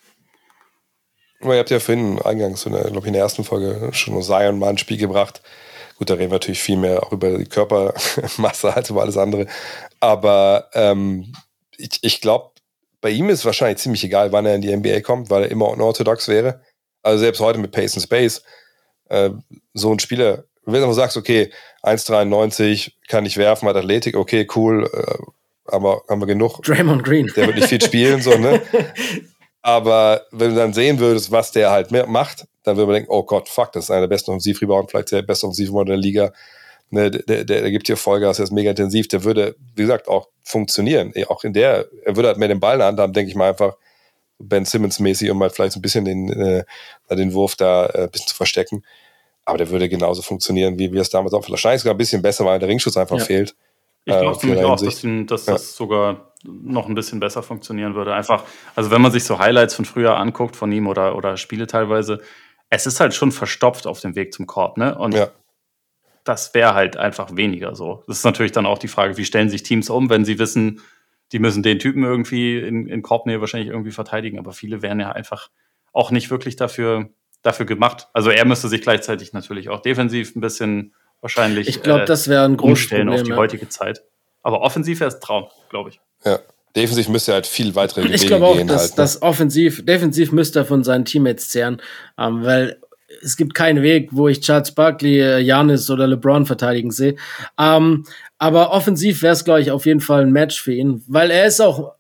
ihr 1.42 1.58
habt 1.58 1.70
ja 1.70 1.80
vorhin 1.80 2.22
eingangs, 2.22 2.66
in 2.66 2.74
der, 2.74 2.84
glaube 2.84 3.00
ich, 3.00 3.08
in 3.08 3.14
der 3.14 3.22
ersten 3.22 3.44
Folge 3.44 3.90
schon 3.94 4.22
Zion 4.22 4.60
mal 4.60 4.70
ein 4.70 4.78
Spiel 4.78 4.98
gebracht. 4.98 5.42
Gut, 5.98 6.10
da 6.10 6.16
reden 6.16 6.32
wir 6.32 6.36
natürlich 6.36 6.62
viel 6.62 6.78
mehr 6.78 7.04
auch 7.04 7.12
über 7.12 7.38
die 7.38 7.46
Körpermasse 7.46 8.74
als 8.74 8.90
über 8.90 9.02
alles 9.02 9.18
andere. 9.18 9.48
Aber 10.00 10.70
ähm, 10.74 11.34
ich, 11.78 12.00
ich 12.02 12.22
glaube, 12.22 12.52
bei 13.02 13.10
ihm 13.10 13.30
ist 13.30 13.46
wahrscheinlich 13.46 13.80
ziemlich 13.80 14.04
egal, 14.04 14.32
wann 14.32 14.46
er 14.46 14.56
in 14.56 14.62
die 14.62 14.76
NBA 14.76 15.02
kommt, 15.02 15.30
weil 15.30 15.44
er 15.44 15.52
immer 15.52 15.70
unorthodox 15.70 16.28
wäre. 16.28 16.62
Also 17.02 17.20
selbst 17.20 17.40
heute 17.40 17.60
mit 17.60 17.72
Pace 17.72 17.96
and 17.96 18.04
Space, 18.04 18.44
äh, 19.06 19.30
so 19.74 19.92
ein 19.92 20.00
Spieler, 20.00 20.44
wenn 20.66 20.82
du 20.82 20.94
sagst, 20.94 21.18
okay, 21.18 21.52
1,93 21.84 22.92
kann 23.08 23.26
ich 23.26 23.38
werfen, 23.38 23.68
hat 23.68 23.76
Athletik, 23.76 24.16
okay, 24.16 24.48
cool, 24.56 24.90
äh, 24.94 25.24
aber 25.66 26.04
haben 26.10 26.22
wir 26.22 26.28
genug. 26.28 26.62
Draymond 26.64 27.04
Green. 27.04 27.32
Der 27.36 27.48
wird 27.48 27.58
nicht 27.58 27.70
viel 27.70 27.82
spielen, 27.82 28.22
so, 28.22 28.36
ne? 28.38 28.62
Aber 29.62 30.26
wenn 30.32 30.52
du 30.52 30.56
dann 30.56 30.74
sehen 30.74 31.00
würdest, 31.00 31.32
was 31.32 31.52
der 31.52 31.70
halt 31.70 31.92
macht, 31.92 32.48
dann 32.64 32.78
würde 32.78 32.88
man 32.88 32.96
denken, 32.96 33.12
oh 33.12 33.24
Gott, 33.24 33.50
fuck, 33.50 33.72
das 33.74 33.86
ist 33.86 33.92
einer 33.92 34.02
der 34.02 34.08
besten 34.08 34.32
Offensivrebound, 34.32 34.90
vielleicht 34.90 35.12
der 35.12 35.22
beste 35.22 35.48
Offensivrebound 35.48 35.90
der 35.90 35.98
Liga. 35.98 36.32
Ne, 36.92 37.12
der, 37.12 37.44
der, 37.44 37.62
der 37.62 37.72
gibt 37.72 37.86
hier 37.86 37.98
Vollgas, 37.98 38.38
der 38.38 38.46
ist 38.46 38.52
mega 38.52 38.72
intensiv, 38.72 39.08
der 39.10 39.24
würde, 39.24 39.56
wie 39.76 39.84
gesagt, 39.84 40.08
auch 40.08 40.30
funktionieren. 40.42 41.14
Auch 41.28 41.44
in 41.44 41.54
der, 41.54 41.86
er 42.04 42.16
würde 42.16 42.30
halt 42.30 42.38
mehr 42.38 42.48
den 42.48 42.60
Ball 42.60 42.76
in 42.76 42.80
der 42.80 42.88
Hand 42.88 43.00
haben, 43.00 43.14
denke 43.14 43.30
ich 43.30 43.36
mal 43.36 43.50
einfach, 43.50 43.76
Ben 44.40 44.66
Simmons-mäßig, 44.66 45.30
um 45.30 45.42
halt 45.42 45.54
vielleicht 45.54 45.74
so 45.74 45.80
ein 45.80 45.82
bisschen 45.82 46.06
den, 46.06 46.30
äh, 46.32 46.64
den 47.12 47.34
Wurf 47.34 47.56
da 47.56 47.88
äh, 47.88 48.04
ein 48.04 48.10
bisschen 48.10 48.30
zu 48.30 48.36
verstecken. 48.36 48.84
Aber 49.46 49.58
der 49.58 49.70
würde 49.70 49.90
genauso 49.90 50.22
funktionieren, 50.22 50.78
wie 50.78 50.92
wir 50.92 51.02
es 51.02 51.10
damals 51.10 51.34
auch. 51.34 51.50
Wahrscheinlich 51.50 51.82
sogar 51.82 51.96
ein 51.96 51.98
bisschen 51.98 52.22
besser, 52.22 52.46
weil 52.46 52.60
der 52.60 52.70
Ringschutz 52.70 52.98
einfach 52.98 53.18
ja. 53.18 53.26
fehlt. 53.26 53.56
Ich 54.06 54.14
glaube 54.14 54.48
äh, 54.48 54.64
auch, 54.64 54.80
dass, 54.80 55.04
ihm, 55.04 55.28
dass 55.28 55.46
ja. 55.46 55.54
das 55.54 55.76
sogar 55.76 56.34
noch 56.44 56.88
ein 56.88 56.96
bisschen 56.96 57.20
besser 57.20 57.44
funktionieren 57.44 57.96
würde. 57.96 58.14
Einfach, 58.14 58.44
also 58.76 58.92
wenn 58.92 59.02
man 59.02 59.12
sich 59.12 59.24
so 59.24 59.40
Highlights 59.40 59.76
von 59.76 59.86
früher 59.86 60.18
anguckt 60.18 60.56
von 60.56 60.72
ihm 60.72 60.88
oder, 60.88 61.16
oder 61.16 61.38
Spiele 61.38 61.68
teilweise, 61.68 62.22
es 62.70 62.86
ist 62.86 63.00
halt 63.00 63.14
schon 63.14 63.32
verstopft 63.32 63.88
auf 63.88 64.00
dem 64.00 64.16
Weg 64.16 64.34
zum 64.34 64.46
Korb, 64.46 64.78
ne? 64.78 64.98
Und 64.98 65.16
ja. 65.16 65.30
das 66.24 66.54
wäre 66.54 66.76
halt 66.76 66.98
einfach 66.98 67.36
weniger 67.36 67.76
so. 67.76 68.04
Das 68.08 68.18
ist 68.18 68.24
natürlich 68.24 68.52
dann 68.52 68.66
auch 68.66 68.78
die 68.78 68.88
Frage, 68.88 69.18
wie 69.18 69.26
stellen 69.26 69.50
sich 69.50 69.64
Teams 69.64 69.90
um, 69.90 70.10
wenn 70.10 70.26
sie 70.26 70.40
wissen, 70.40 70.82
die 71.32 71.40
müssen 71.40 71.64
den 71.64 71.80
Typen 71.80 72.04
irgendwie 72.04 72.58
in, 72.58 72.88
in 72.88 73.02
Korbnähe 73.02 73.42
wahrscheinlich 73.42 73.70
irgendwie 73.70 73.92
verteidigen, 73.92 74.40
aber 74.40 74.54
viele 74.54 74.82
wären 74.82 75.00
ja 75.00 75.12
einfach 75.12 75.50
auch 75.92 76.12
nicht 76.12 76.30
wirklich 76.30 76.56
dafür, 76.56 77.10
dafür 77.42 77.66
gemacht. 77.66 78.08
Also 78.14 78.30
er 78.30 78.46
müsste 78.46 78.68
sich 78.68 78.82
gleichzeitig 78.82 79.34
natürlich 79.34 79.70
auch 79.70 79.82
defensiv 79.82 80.36
ein 80.36 80.42
bisschen 80.42 80.94
wahrscheinlich 81.22 81.68
ich 81.68 81.82
glaube, 81.82 82.04
äh, 82.04 82.06
das 82.06 82.28
wäre 82.28 82.46
ein 82.46 82.58
großes 82.58 82.72
umstellen 82.72 83.08
Problem, 83.08 83.22
auf 83.22 83.26
die 83.26 83.32
ja. 83.32 83.38
heutige 83.38 83.70
Zeit. 83.70 84.04
Aber 84.42 84.62
offensiv 84.62 85.00
wäre 85.00 85.10
es 85.10 85.20
Traum, 85.20 85.48
glaube 85.70 85.90
ich. 85.90 86.00
Ja. 86.24 86.40
Defensiv 86.76 87.10
müsste 87.10 87.32
er 87.32 87.36
halt 87.36 87.48
viel 87.48 87.76
weitere 87.76 88.04
Wege 88.04 88.14
Ich 88.14 88.28
glaube 88.28 88.46
auch, 88.46 88.56
dass, 88.66 88.82
halt, 88.82 88.90
ne? 88.92 88.96
dass 88.98 89.22
offensiv, 89.22 89.86
defensiv 89.86 90.32
müsste 90.32 90.60
er 90.60 90.66
von 90.66 90.84
seinen 90.84 91.04
Teammates 91.04 91.50
zehren, 91.50 91.82
ähm, 92.18 92.44
weil 92.44 92.80
es 93.22 93.38
gibt 93.38 93.56
keinen 93.56 93.82
Weg, 93.82 94.10
wo 94.12 94.28
ich 94.28 94.40
Charles 94.42 94.72
Barkley, 94.74 95.42
Janis 95.42 95.90
oder 95.90 96.08
LeBron 96.08 96.46
verteidigen 96.46 96.92
sehe. 96.92 97.16
Ähm, 97.60 98.06
aber 98.38 98.72
offensiv 98.72 99.24
wäre 99.24 99.34
es, 99.34 99.44
glaube 99.44 99.62
ich, 99.62 99.72
auf 99.72 99.86
jeden 99.86 100.00
Fall 100.00 100.22
ein 100.22 100.32
Match 100.32 100.62
für 100.62 100.74
ihn, 100.74 101.04
weil 101.08 101.32
er 101.32 101.48
ist 101.48 101.60
auch 101.60 101.96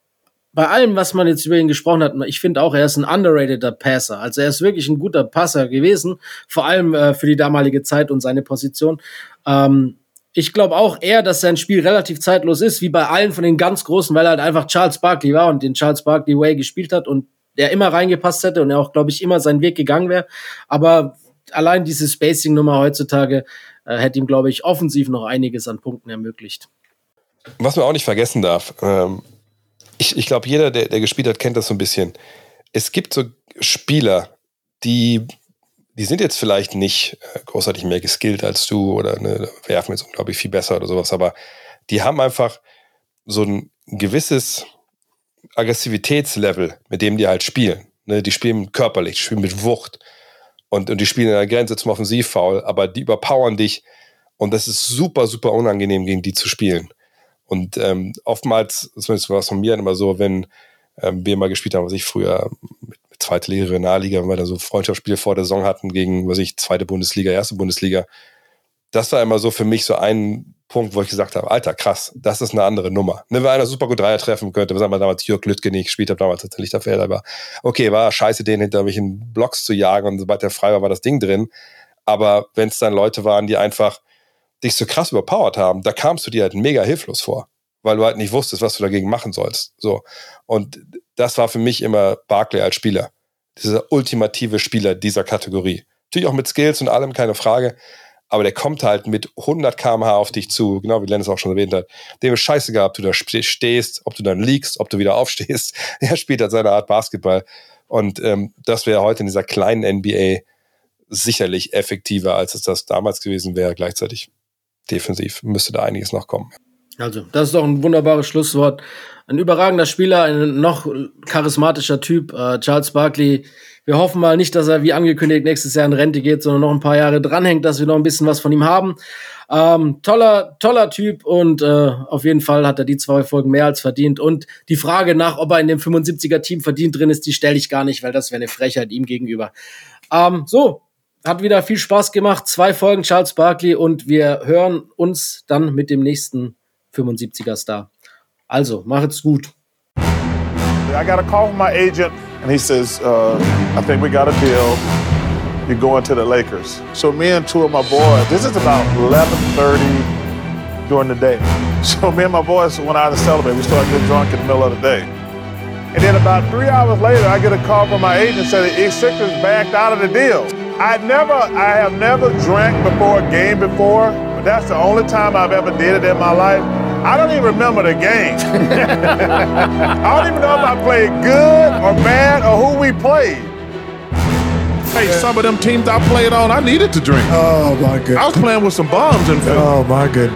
bei 0.53 0.67
allem, 0.67 0.95
was 0.95 1.13
man 1.13 1.27
jetzt 1.27 1.45
über 1.45 1.57
ihn 1.57 1.67
gesprochen 1.67 2.03
hat, 2.03 2.13
ich 2.25 2.39
finde 2.39 2.61
auch, 2.61 2.73
er 2.73 2.85
ist 2.85 2.97
ein 2.97 3.05
underrateder 3.05 3.71
Passer. 3.71 4.19
Also 4.19 4.41
er 4.41 4.47
ist 4.47 4.61
wirklich 4.61 4.87
ein 4.89 4.99
guter 4.99 5.23
Passer 5.23 5.67
gewesen, 5.67 6.19
vor 6.47 6.65
allem 6.65 6.93
äh, 6.93 7.13
für 7.13 7.27
die 7.27 7.35
damalige 7.35 7.83
Zeit 7.83 8.09
und 8.09 8.21
seine 8.21 8.41
Position. 8.41 9.01
Ähm, 9.45 9.99
ich 10.33 10.53
glaube 10.53 10.75
auch 10.75 10.97
eher, 11.01 11.21
dass 11.21 11.41
sein 11.41 11.57
Spiel 11.57 11.81
relativ 11.81 12.19
zeitlos 12.19 12.61
ist, 12.61 12.81
wie 12.81 12.89
bei 12.89 13.07
allen 13.07 13.31
von 13.31 13.43
den 13.43 13.57
ganz 13.57 13.83
Großen, 13.83 14.15
weil 14.15 14.25
er 14.25 14.31
halt 14.31 14.39
einfach 14.39 14.67
Charles 14.67 14.99
Barkley 14.99 15.33
war 15.33 15.49
und 15.49 15.63
den 15.63 15.73
Charles 15.73 16.03
Barkley 16.03 16.37
Way 16.37 16.55
gespielt 16.55 16.93
hat 16.93 17.07
und 17.07 17.27
der 17.57 17.71
immer 17.71 17.91
reingepasst 17.91 18.43
hätte 18.43 18.61
und 18.61 18.69
er 18.71 18.79
auch, 18.79 18.91
glaube 18.91 19.09
ich, 19.09 19.21
immer 19.21 19.39
seinen 19.39 19.61
Weg 19.61 19.75
gegangen 19.75 20.09
wäre. 20.09 20.27
Aber 20.67 21.17
allein 21.51 21.83
diese 21.83 22.07
Spacing-Nummer 22.07 22.79
heutzutage 22.79 23.43
äh, 23.85 23.97
hätte 23.97 24.19
ihm, 24.19 24.27
glaube 24.27 24.49
ich, 24.49 24.63
offensiv 24.63 25.09
noch 25.09 25.25
einiges 25.25 25.67
an 25.67 25.79
Punkten 25.79 26.09
ermöglicht. 26.09 26.69
Was 27.57 27.75
man 27.75 27.85
auch 27.85 27.93
nicht 27.93 28.05
vergessen 28.05 28.41
darf, 28.41 28.73
ähm, 28.81 29.21
ich, 29.99 30.17
ich 30.17 30.25
glaube, 30.25 30.47
jeder, 30.47 30.71
der, 30.71 30.89
der 30.89 30.99
gespielt 30.99 31.27
hat, 31.27 31.37
kennt 31.37 31.57
das 31.57 31.67
so 31.67 31.75
ein 31.75 31.77
bisschen. 31.77 32.13
Es 32.73 32.91
gibt 32.91 33.13
so 33.13 33.25
Spieler, 33.59 34.37
die 34.83 35.27
die 35.99 36.05
sind 36.05 36.21
jetzt 36.21 36.37
vielleicht 36.37 36.75
nicht 36.75 37.17
äh, 37.33 37.39
großartig 37.45 37.83
mehr 37.83 37.99
geskillt 37.99 38.45
als 38.45 38.65
du 38.67 38.93
oder 38.93 39.19
ne, 39.19 39.49
werfen 39.67 39.91
jetzt 39.91 40.03
unglaublich 40.03 40.37
viel 40.37 40.49
besser 40.49 40.77
oder 40.77 40.87
sowas, 40.87 41.11
aber 41.11 41.33
die 41.89 42.01
haben 42.01 42.21
einfach 42.21 42.61
so 43.25 43.43
ein 43.43 43.69
gewisses 43.85 44.65
Aggressivitätslevel, 45.55 46.79
mit 46.87 47.01
dem 47.01 47.17
die 47.17 47.27
halt 47.27 47.43
spielen. 47.43 47.91
Ne, 48.05 48.23
die 48.23 48.31
spielen 48.31 48.71
körperlich, 48.71 49.21
spielen 49.21 49.41
mit 49.41 49.61
Wucht 49.61 49.99
und, 50.69 50.89
und 50.89 51.01
die 51.01 51.05
spielen 51.05 51.27
in 51.27 51.33
der 51.33 51.47
Grenze 51.47 51.75
zum 51.75 51.91
Offensivfoul, 51.91 52.63
aber 52.63 52.87
die 52.87 53.01
überpowern 53.01 53.57
dich 53.57 53.83
und 54.37 54.53
das 54.53 54.69
ist 54.69 54.87
super, 54.87 55.27
super 55.27 55.51
unangenehm, 55.51 56.05
gegen 56.05 56.21
die 56.21 56.33
zu 56.33 56.47
spielen. 56.47 56.87
Und 57.49 57.77
ähm, 57.77 58.13
oftmals, 58.25 58.91
zumindest 58.95 59.29
war 59.31 59.39
es 59.39 59.47
von 59.47 59.59
mir 59.59 59.73
immer 59.73 59.95
so, 59.95 60.19
wenn 60.19 60.45
ähm, 61.01 61.25
wir 61.25 61.35
mal 61.35 61.49
gespielt 61.49 61.73
haben, 61.73 61.85
was 61.85 61.93
ich 61.93 62.05
früher 62.05 62.49
mit 62.87 62.99
zweite 63.17 63.51
Liga, 63.51 63.65
Regionalliga, 63.65 64.21
wenn 64.21 64.29
wir 64.29 64.37
da 64.37 64.45
so 64.45 64.59
Freundschaftsspiele 64.59 65.17
vor 65.17 65.33
der 65.33 65.45
Saison 65.45 65.63
hatten 65.63 65.89
gegen, 65.89 66.27
was 66.27 66.37
ich, 66.37 66.57
zweite 66.57 66.85
Bundesliga, 66.85 67.31
erste 67.31 67.55
Bundesliga. 67.55 68.05
Das 68.91 69.11
war 69.11 69.21
immer 69.23 69.39
so 69.39 69.49
für 69.49 69.65
mich 69.65 69.83
so 69.83 69.95
ein 69.95 70.53
Punkt, 70.67 70.93
wo 70.93 71.01
ich 71.01 71.09
gesagt 71.09 71.35
habe, 71.35 71.49
Alter, 71.49 71.73
krass, 71.73 72.11
das 72.15 72.41
ist 72.41 72.51
eine 72.51 72.63
andere 72.63 72.91
Nummer. 72.91 73.23
Ne, 73.29 73.41
wenn 73.41 73.49
einer 73.49 73.65
super 73.65 73.87
gut 73.87 73.99
Dreier 73.99 74.19
treffen 74.19 74.53
könnte, 74.53 74.75
was 74.75 74.83
haben 74.83 74.91
wir 74.91 74.99
damals 74.99 75.25
Jörg 75.25 75.43
Lüttke 75.45 75.71
nicht 75.71 75.85
gespielt 75.85 76.11
habe, 76.11 76.19
damals 76.19 76.43
tatsächlich 76.43 76.69
der 76.69 76.81
Feld, 76.81 76.99
aber 76.99 77.23
okay, 77.63 77.91
war 77.91 78.11
scheiße, 78.11 78.43
den 78.43 78.61
hinter 78.61 78.83
mich 78.83 78.95
in 78.97 79.33
Blocks 79.33 79.63
zu 79.63 79.73
jagen 79.73 80.07
und 80.07 80.19
sobald 80.19 80.43
der 80.43 80.51
frei 80.51 80.71
war, 80.71 80.83
war 80.83 80.89
das 80.89 81.01
Ding 81.01 81.19
drin. 81.19 81.49
Aber 82.05 82.45
wenn 82.53 82.69
es 82.69 82.77
dann 82.77 82.93
Leute 82.93 83.23
waren, 83.23 83.47
die 83.47 83.57
einfach 83.57 84.01
dich 84.63 84.75
so 84.75 84.85
krass 84.85 85.11
überpowert 85.11 85.57
haben, 85.57 85.81
da 85.81 85.91
kamst 85.91 86.25
du 86.27 86.31
dir 86.31 86.43
halt 86.43 86.53
mega 86.53 86.83
hilflos 86.83 87.21
vor, 87.21 87.47
weil 87.81 87.97
du 87.97 88.03
halt 88.03 88.17
nicht 88.17 88.31
wusstest, 88.31 88.61
was 88.61 88.77
du 88.77 88.83
dagegen 88.83 89.09
machen 89.09 89.33
sollst. 89.33 89.73
So. 89.77 90.01
Und 90.45 90.79
das 91.15 91.37
war 91.37 91.47
für 91.47 91.59
mich 91.59 91.81
immer 91.81 92.17
Barclay 92.27 92.61
als 92.61 92.75
Spieler. 92.75 93.11
Dieser 93.61 93.91
ultimative 93.91 94.59
Spieler 94.59 94.95
dieser 94.95 95.23
Kategorie. 95.23 95.83
Natürlich 96.05 96.27
auch 96.27 96.33
mit 96.33 96.47
Skills 96.47 96.81
und 96.81 96.89
allem, 96.89 97.13
keine 97.13 97.35
Frage. 97.35 97.75
Aber 98.29 98.43
der 98.43 98.51
kommt 98.51 98.83
halt 98.83 99.07
mit 99.07 99.31
100 99.37 99.75
km/h 99.75 100.15
auf 100.15 100.31
dich 100.31 100.51
zu, 100.51 100.81
genau 100.81 101.01
wie 101.01 101.07
Lennis 101.07 101.27
auch 101.27 101.39
schon 101.39 101.51
erwähnt 101.51 101.73
hat. 101.73 101.87
Dem 102.21 102.35
ist 102.35 102.41
scheißegal, 102.41 102.85
ob 102.85 102.93
du 102.93 103.01
da 103.01 103.11
stehst, 103.11 104.01
ob 104.05 104.13
du 104.15 104.23
dann 104.23 104.39
liegst, 104.39 104.79
ob 104.79 104.89
du 104.89 104.99
wieder 104.99 105.15
aufstehst. 105.17 105.73
Er 105.99 106.15
spielt 106.15 106.41
halt 106.41 106.51
seine 106.51 106.71
Art 106.71 106.87
Basketball. 106.87 107.43
Und 107.87 108.19
ähm, 108.23 108.53
das 108.65 108.85
wäre 108.85 109.01
heute 109.01 109.21
in 109.21 109.25
dieser 109.25 109.43
kleinen 109.43 109.97
NBA 109.97 110.41
sicherlich 111.09 111.73
effektiver, 111.73 112.35
als 112.35 112.53
es 112.53 112.61
das 112.61 112.85
damals 112.85 113.19
gewesen 113.19 113.55
wäre. 113.55 113.73
Gleichzeitig 113.73 114.31
defensiv 114.91 115.43
müsste 115.43 115.73
da 115.73 115.83
einiges 115.83 116.13
noch 116.13 116.27
kommen. 116.27 116.51
Also, 116.97 117.21
das 117.31 117.47
ist 117.47 117.55
doch 117.55 117.63
ein 117.63 117.81
wunderbares 117.81 118.27
Schlusswort. 118.27 118.81
Ein 119.25 119.37
überragender 119.37 119.85
Spieler, 119.85 120.23
ein 120.23 120.59
noch 120.59 120.85
charismatischer 121.25 122.01
Typ, 122.01 122.33
äh, 122.33 122.59
Charles 122.59 122.91
Barkley. 122.91 123.45
Wir 123.85 123.97
hoffen 123.97 124.19
mal 124.19 124.37
nicht, 124.37 124.53
dass 124.53 124.67
er 124.67 124.83
wie 124.83 124.91
angekündigt 124.91 125.45
nächstes 125.45 125.73
Jahr 125.75 125.85
in 125.85 125.93
Rente 125.93 126.21
geht, 126.21 126.43
sondern 126.43 126.61
noch 126.61 126.71
ein 126.71 126.79
paar 126.79 126.97
Jahre 126.97 127.21
dranhängt, 127.21 127.63
dass 127.63 127.79
wir 127.79 127.87
noch 127.87 127.95
ein 127.95 128.03
bisschen 128.03 128.27
was 128.27 128.39
von 128.39 128.51
ihm 128.51 128.65
haben. 128.65 128.95
Ähm, 129.49 130.01
toller, 130.03 130.57
toller 130.59 130.89
Typ 130.89 131.25
und 131.25 131.61
äh, 131.61 131.65
auf 131.65 132.23
jeden 132.23 132.41
Fall 132.41 132.67
hat 132.67 132.77
er 132.79 132.85
die 132.85 132.97
zwei 132.97 133.23
Folgen 133.23 133.49
mehr 133.49 133.65
als 133.65 133.81
verdient. 133.81 134.19
Und 134.19 134.45
die 134.67 134.75
Frage 134.75 135.15
nach, 135.15 135.37
ob 135.37 135.51
er 135.51 135.59
in 135.59 135.67
dem 135.67 135.79
75er-Team 135.79 136.61
verdient 136.61 136.99
drin 136.99 137.09
ist, 137.09 137.25
die 137.25 137.33
stelle 137.33 137.57
ich 137.57 137.69
gar 137.69 137.83
nicht, 137.83 138.03
weil 138.03 138.11
das 138.11 138.29
wäre 138.29 138.39
eine 138.39 138.47
Frechheit 138.47 138.91
ihm 138.91 139.05
gegenüber. 139.05 139.53
Ähm, 140.11 140.43
so, 140.45 140.81
hat 141.25 141.41
wieder 141.41 141.61
viel 141.63 141.77
Spaß 141.77 142.11
gemacht. 142.11 142.47
Zwei 142.47 142.73
Folgen 142.73 143.03
Charles 143.03 143.33
Barkley 143.33 143.75
und 143.75 144.07
wir 144.07 144.41
hören 144.45 144.83
uns 144.95 145.43
dann 145.47 145.73
mit 145.73 145.89
dem 145.89 146.01
nächsten 146.01 146.55
75er 146.95 147.55
Star. 147.55 147.91
Also, 148.47 148.83
macht's 148.85 149.21
gut. 149.21 149.49
I 149.97 151.03
got 151.05 151.19
a 151.19 151.23
call 151.23 151.47
from 151.49 151.57
my 151.57 151.69
agent, 151.69 152.11
and 152.41 152.51
he 152.51 152.57
says, 152.57 152.99
uh, 153.01 153.37
I 153.77 153.81
think 153.81 154.01
we 154.01 154.09
got 154.09 154.27
a 154.27 154.31
deal. 154.41 154.75
You're 155.67 155.79
going 155.79 156.03
to 156.05 156.15
the 156.15 156.25
Lakers. 156.25 156.81
So 156.93 157.11
me 157.11 157.31
and 157.31 157.47
two 157.47 157.63
of 157.63 157.71
my 157.71 157.83
boys, 157.83 158.27
this 158.29 158.43
is 158.43 158.55
about 158.57 158.83
11.30 158.97 160.89
during 160.89 161.07
the 161.09 161.15
day. 161.15 161.39
So 161.81 162.11
me 162.11 162.23
and 162.25 162.33
my 162.33 162.41
boys 162.41 162.77
went 162.77 162.97
out 162.97 163.11
to 163.11 163.17
celebrate. 163.17 163.55
We 163.55 163.63
started 163.63 163.89
getting 163.89 164.07
drunk 164.07 164.33
in 164.33 164.39
the 164.39 164.45
middle 164.47 164.65
of 164.65 164.75
the 164.75 164.81
day. 164.81 165.01
And 165.95 166.03
then 166.03 166.15
about 166.17 166.49
three 166.51 166.67
hours 166.67 166.99
later, 166.99 167.25
I 167.25 167.39
get 167.39 167.53
a 167.53 167.57
call 167.65 167.87
from 167.87 168.01
my 168.01 168.17
agent 168.17 168.47
saying 168.47 168.75
the 168.75 168.91
Sixers 168.91 169.31
backed 169.41 169.73
out 169.73 169.93
of 169.93 169.99
the 169.99 170.09
deal. 170.09 170.43
I 170.79 170.95
never, 170.95 171.33
I 171.33 171.75
have 171.75 171.91
never 171.99 172.29
drank 172.39 172.81
before 172.85 173.19
a 173.19 173.29
game 173.29 173.59
before, 173.59 174.11
but 174.11 174.43
that's 174.43 174.69
the 174.69 174.77
only 174.77 175.03
time 175.03 175.35
I've 175.35 175.51
ever 175.51 175.71
did 175.77 175.95
it 176.01 176.05
in 176.05 176.17
my 176.17 176.31
life. 176.31 176.63
I 177.03 177.17
don't 177.17 177.31
even 177.31 177.43
remember 177.43 177.83
the 177.83 177.93
game. 177.93 178.35
I 178.39 180.15
don't 180.15 180.27
even 180.31 180.41
know 180.41 180.55
if 180.55 180.63
I 180.65 180.81
played 180.81 181.09
good 181.21 181.73
or 181.83 181.93
bad 182.03 182.43
or 182.43 182.55
who 182.73 182.79
we 182.79 182.93
played. 182.93 183.43
Hey, 184.93 185.11
some 185.19 185.37
of 185.37 185.43
them 185.43 185.57
teams 185.57 185.89
I 185.89 185.99
played 186.07 186.31
on, 186.31 186.49
I 186.49 186.61
needed 186.61 186.93
to 186.93 187.01
drink. 187.01 187.25
Oh 187.29 187.75
my 187.81 187.99
god. 187.99 188.15
I 188.15 188.25
was 188.27 188.35
playing 188.37 188.63
with 188.63 188.73
some 188.73 188.87
bombs 188.87 189.27
in 189.27 189.39
Philly. 189.41 189.57
Oh 189.57 189.83
my 189.83 190.07
god. 190.07 190.29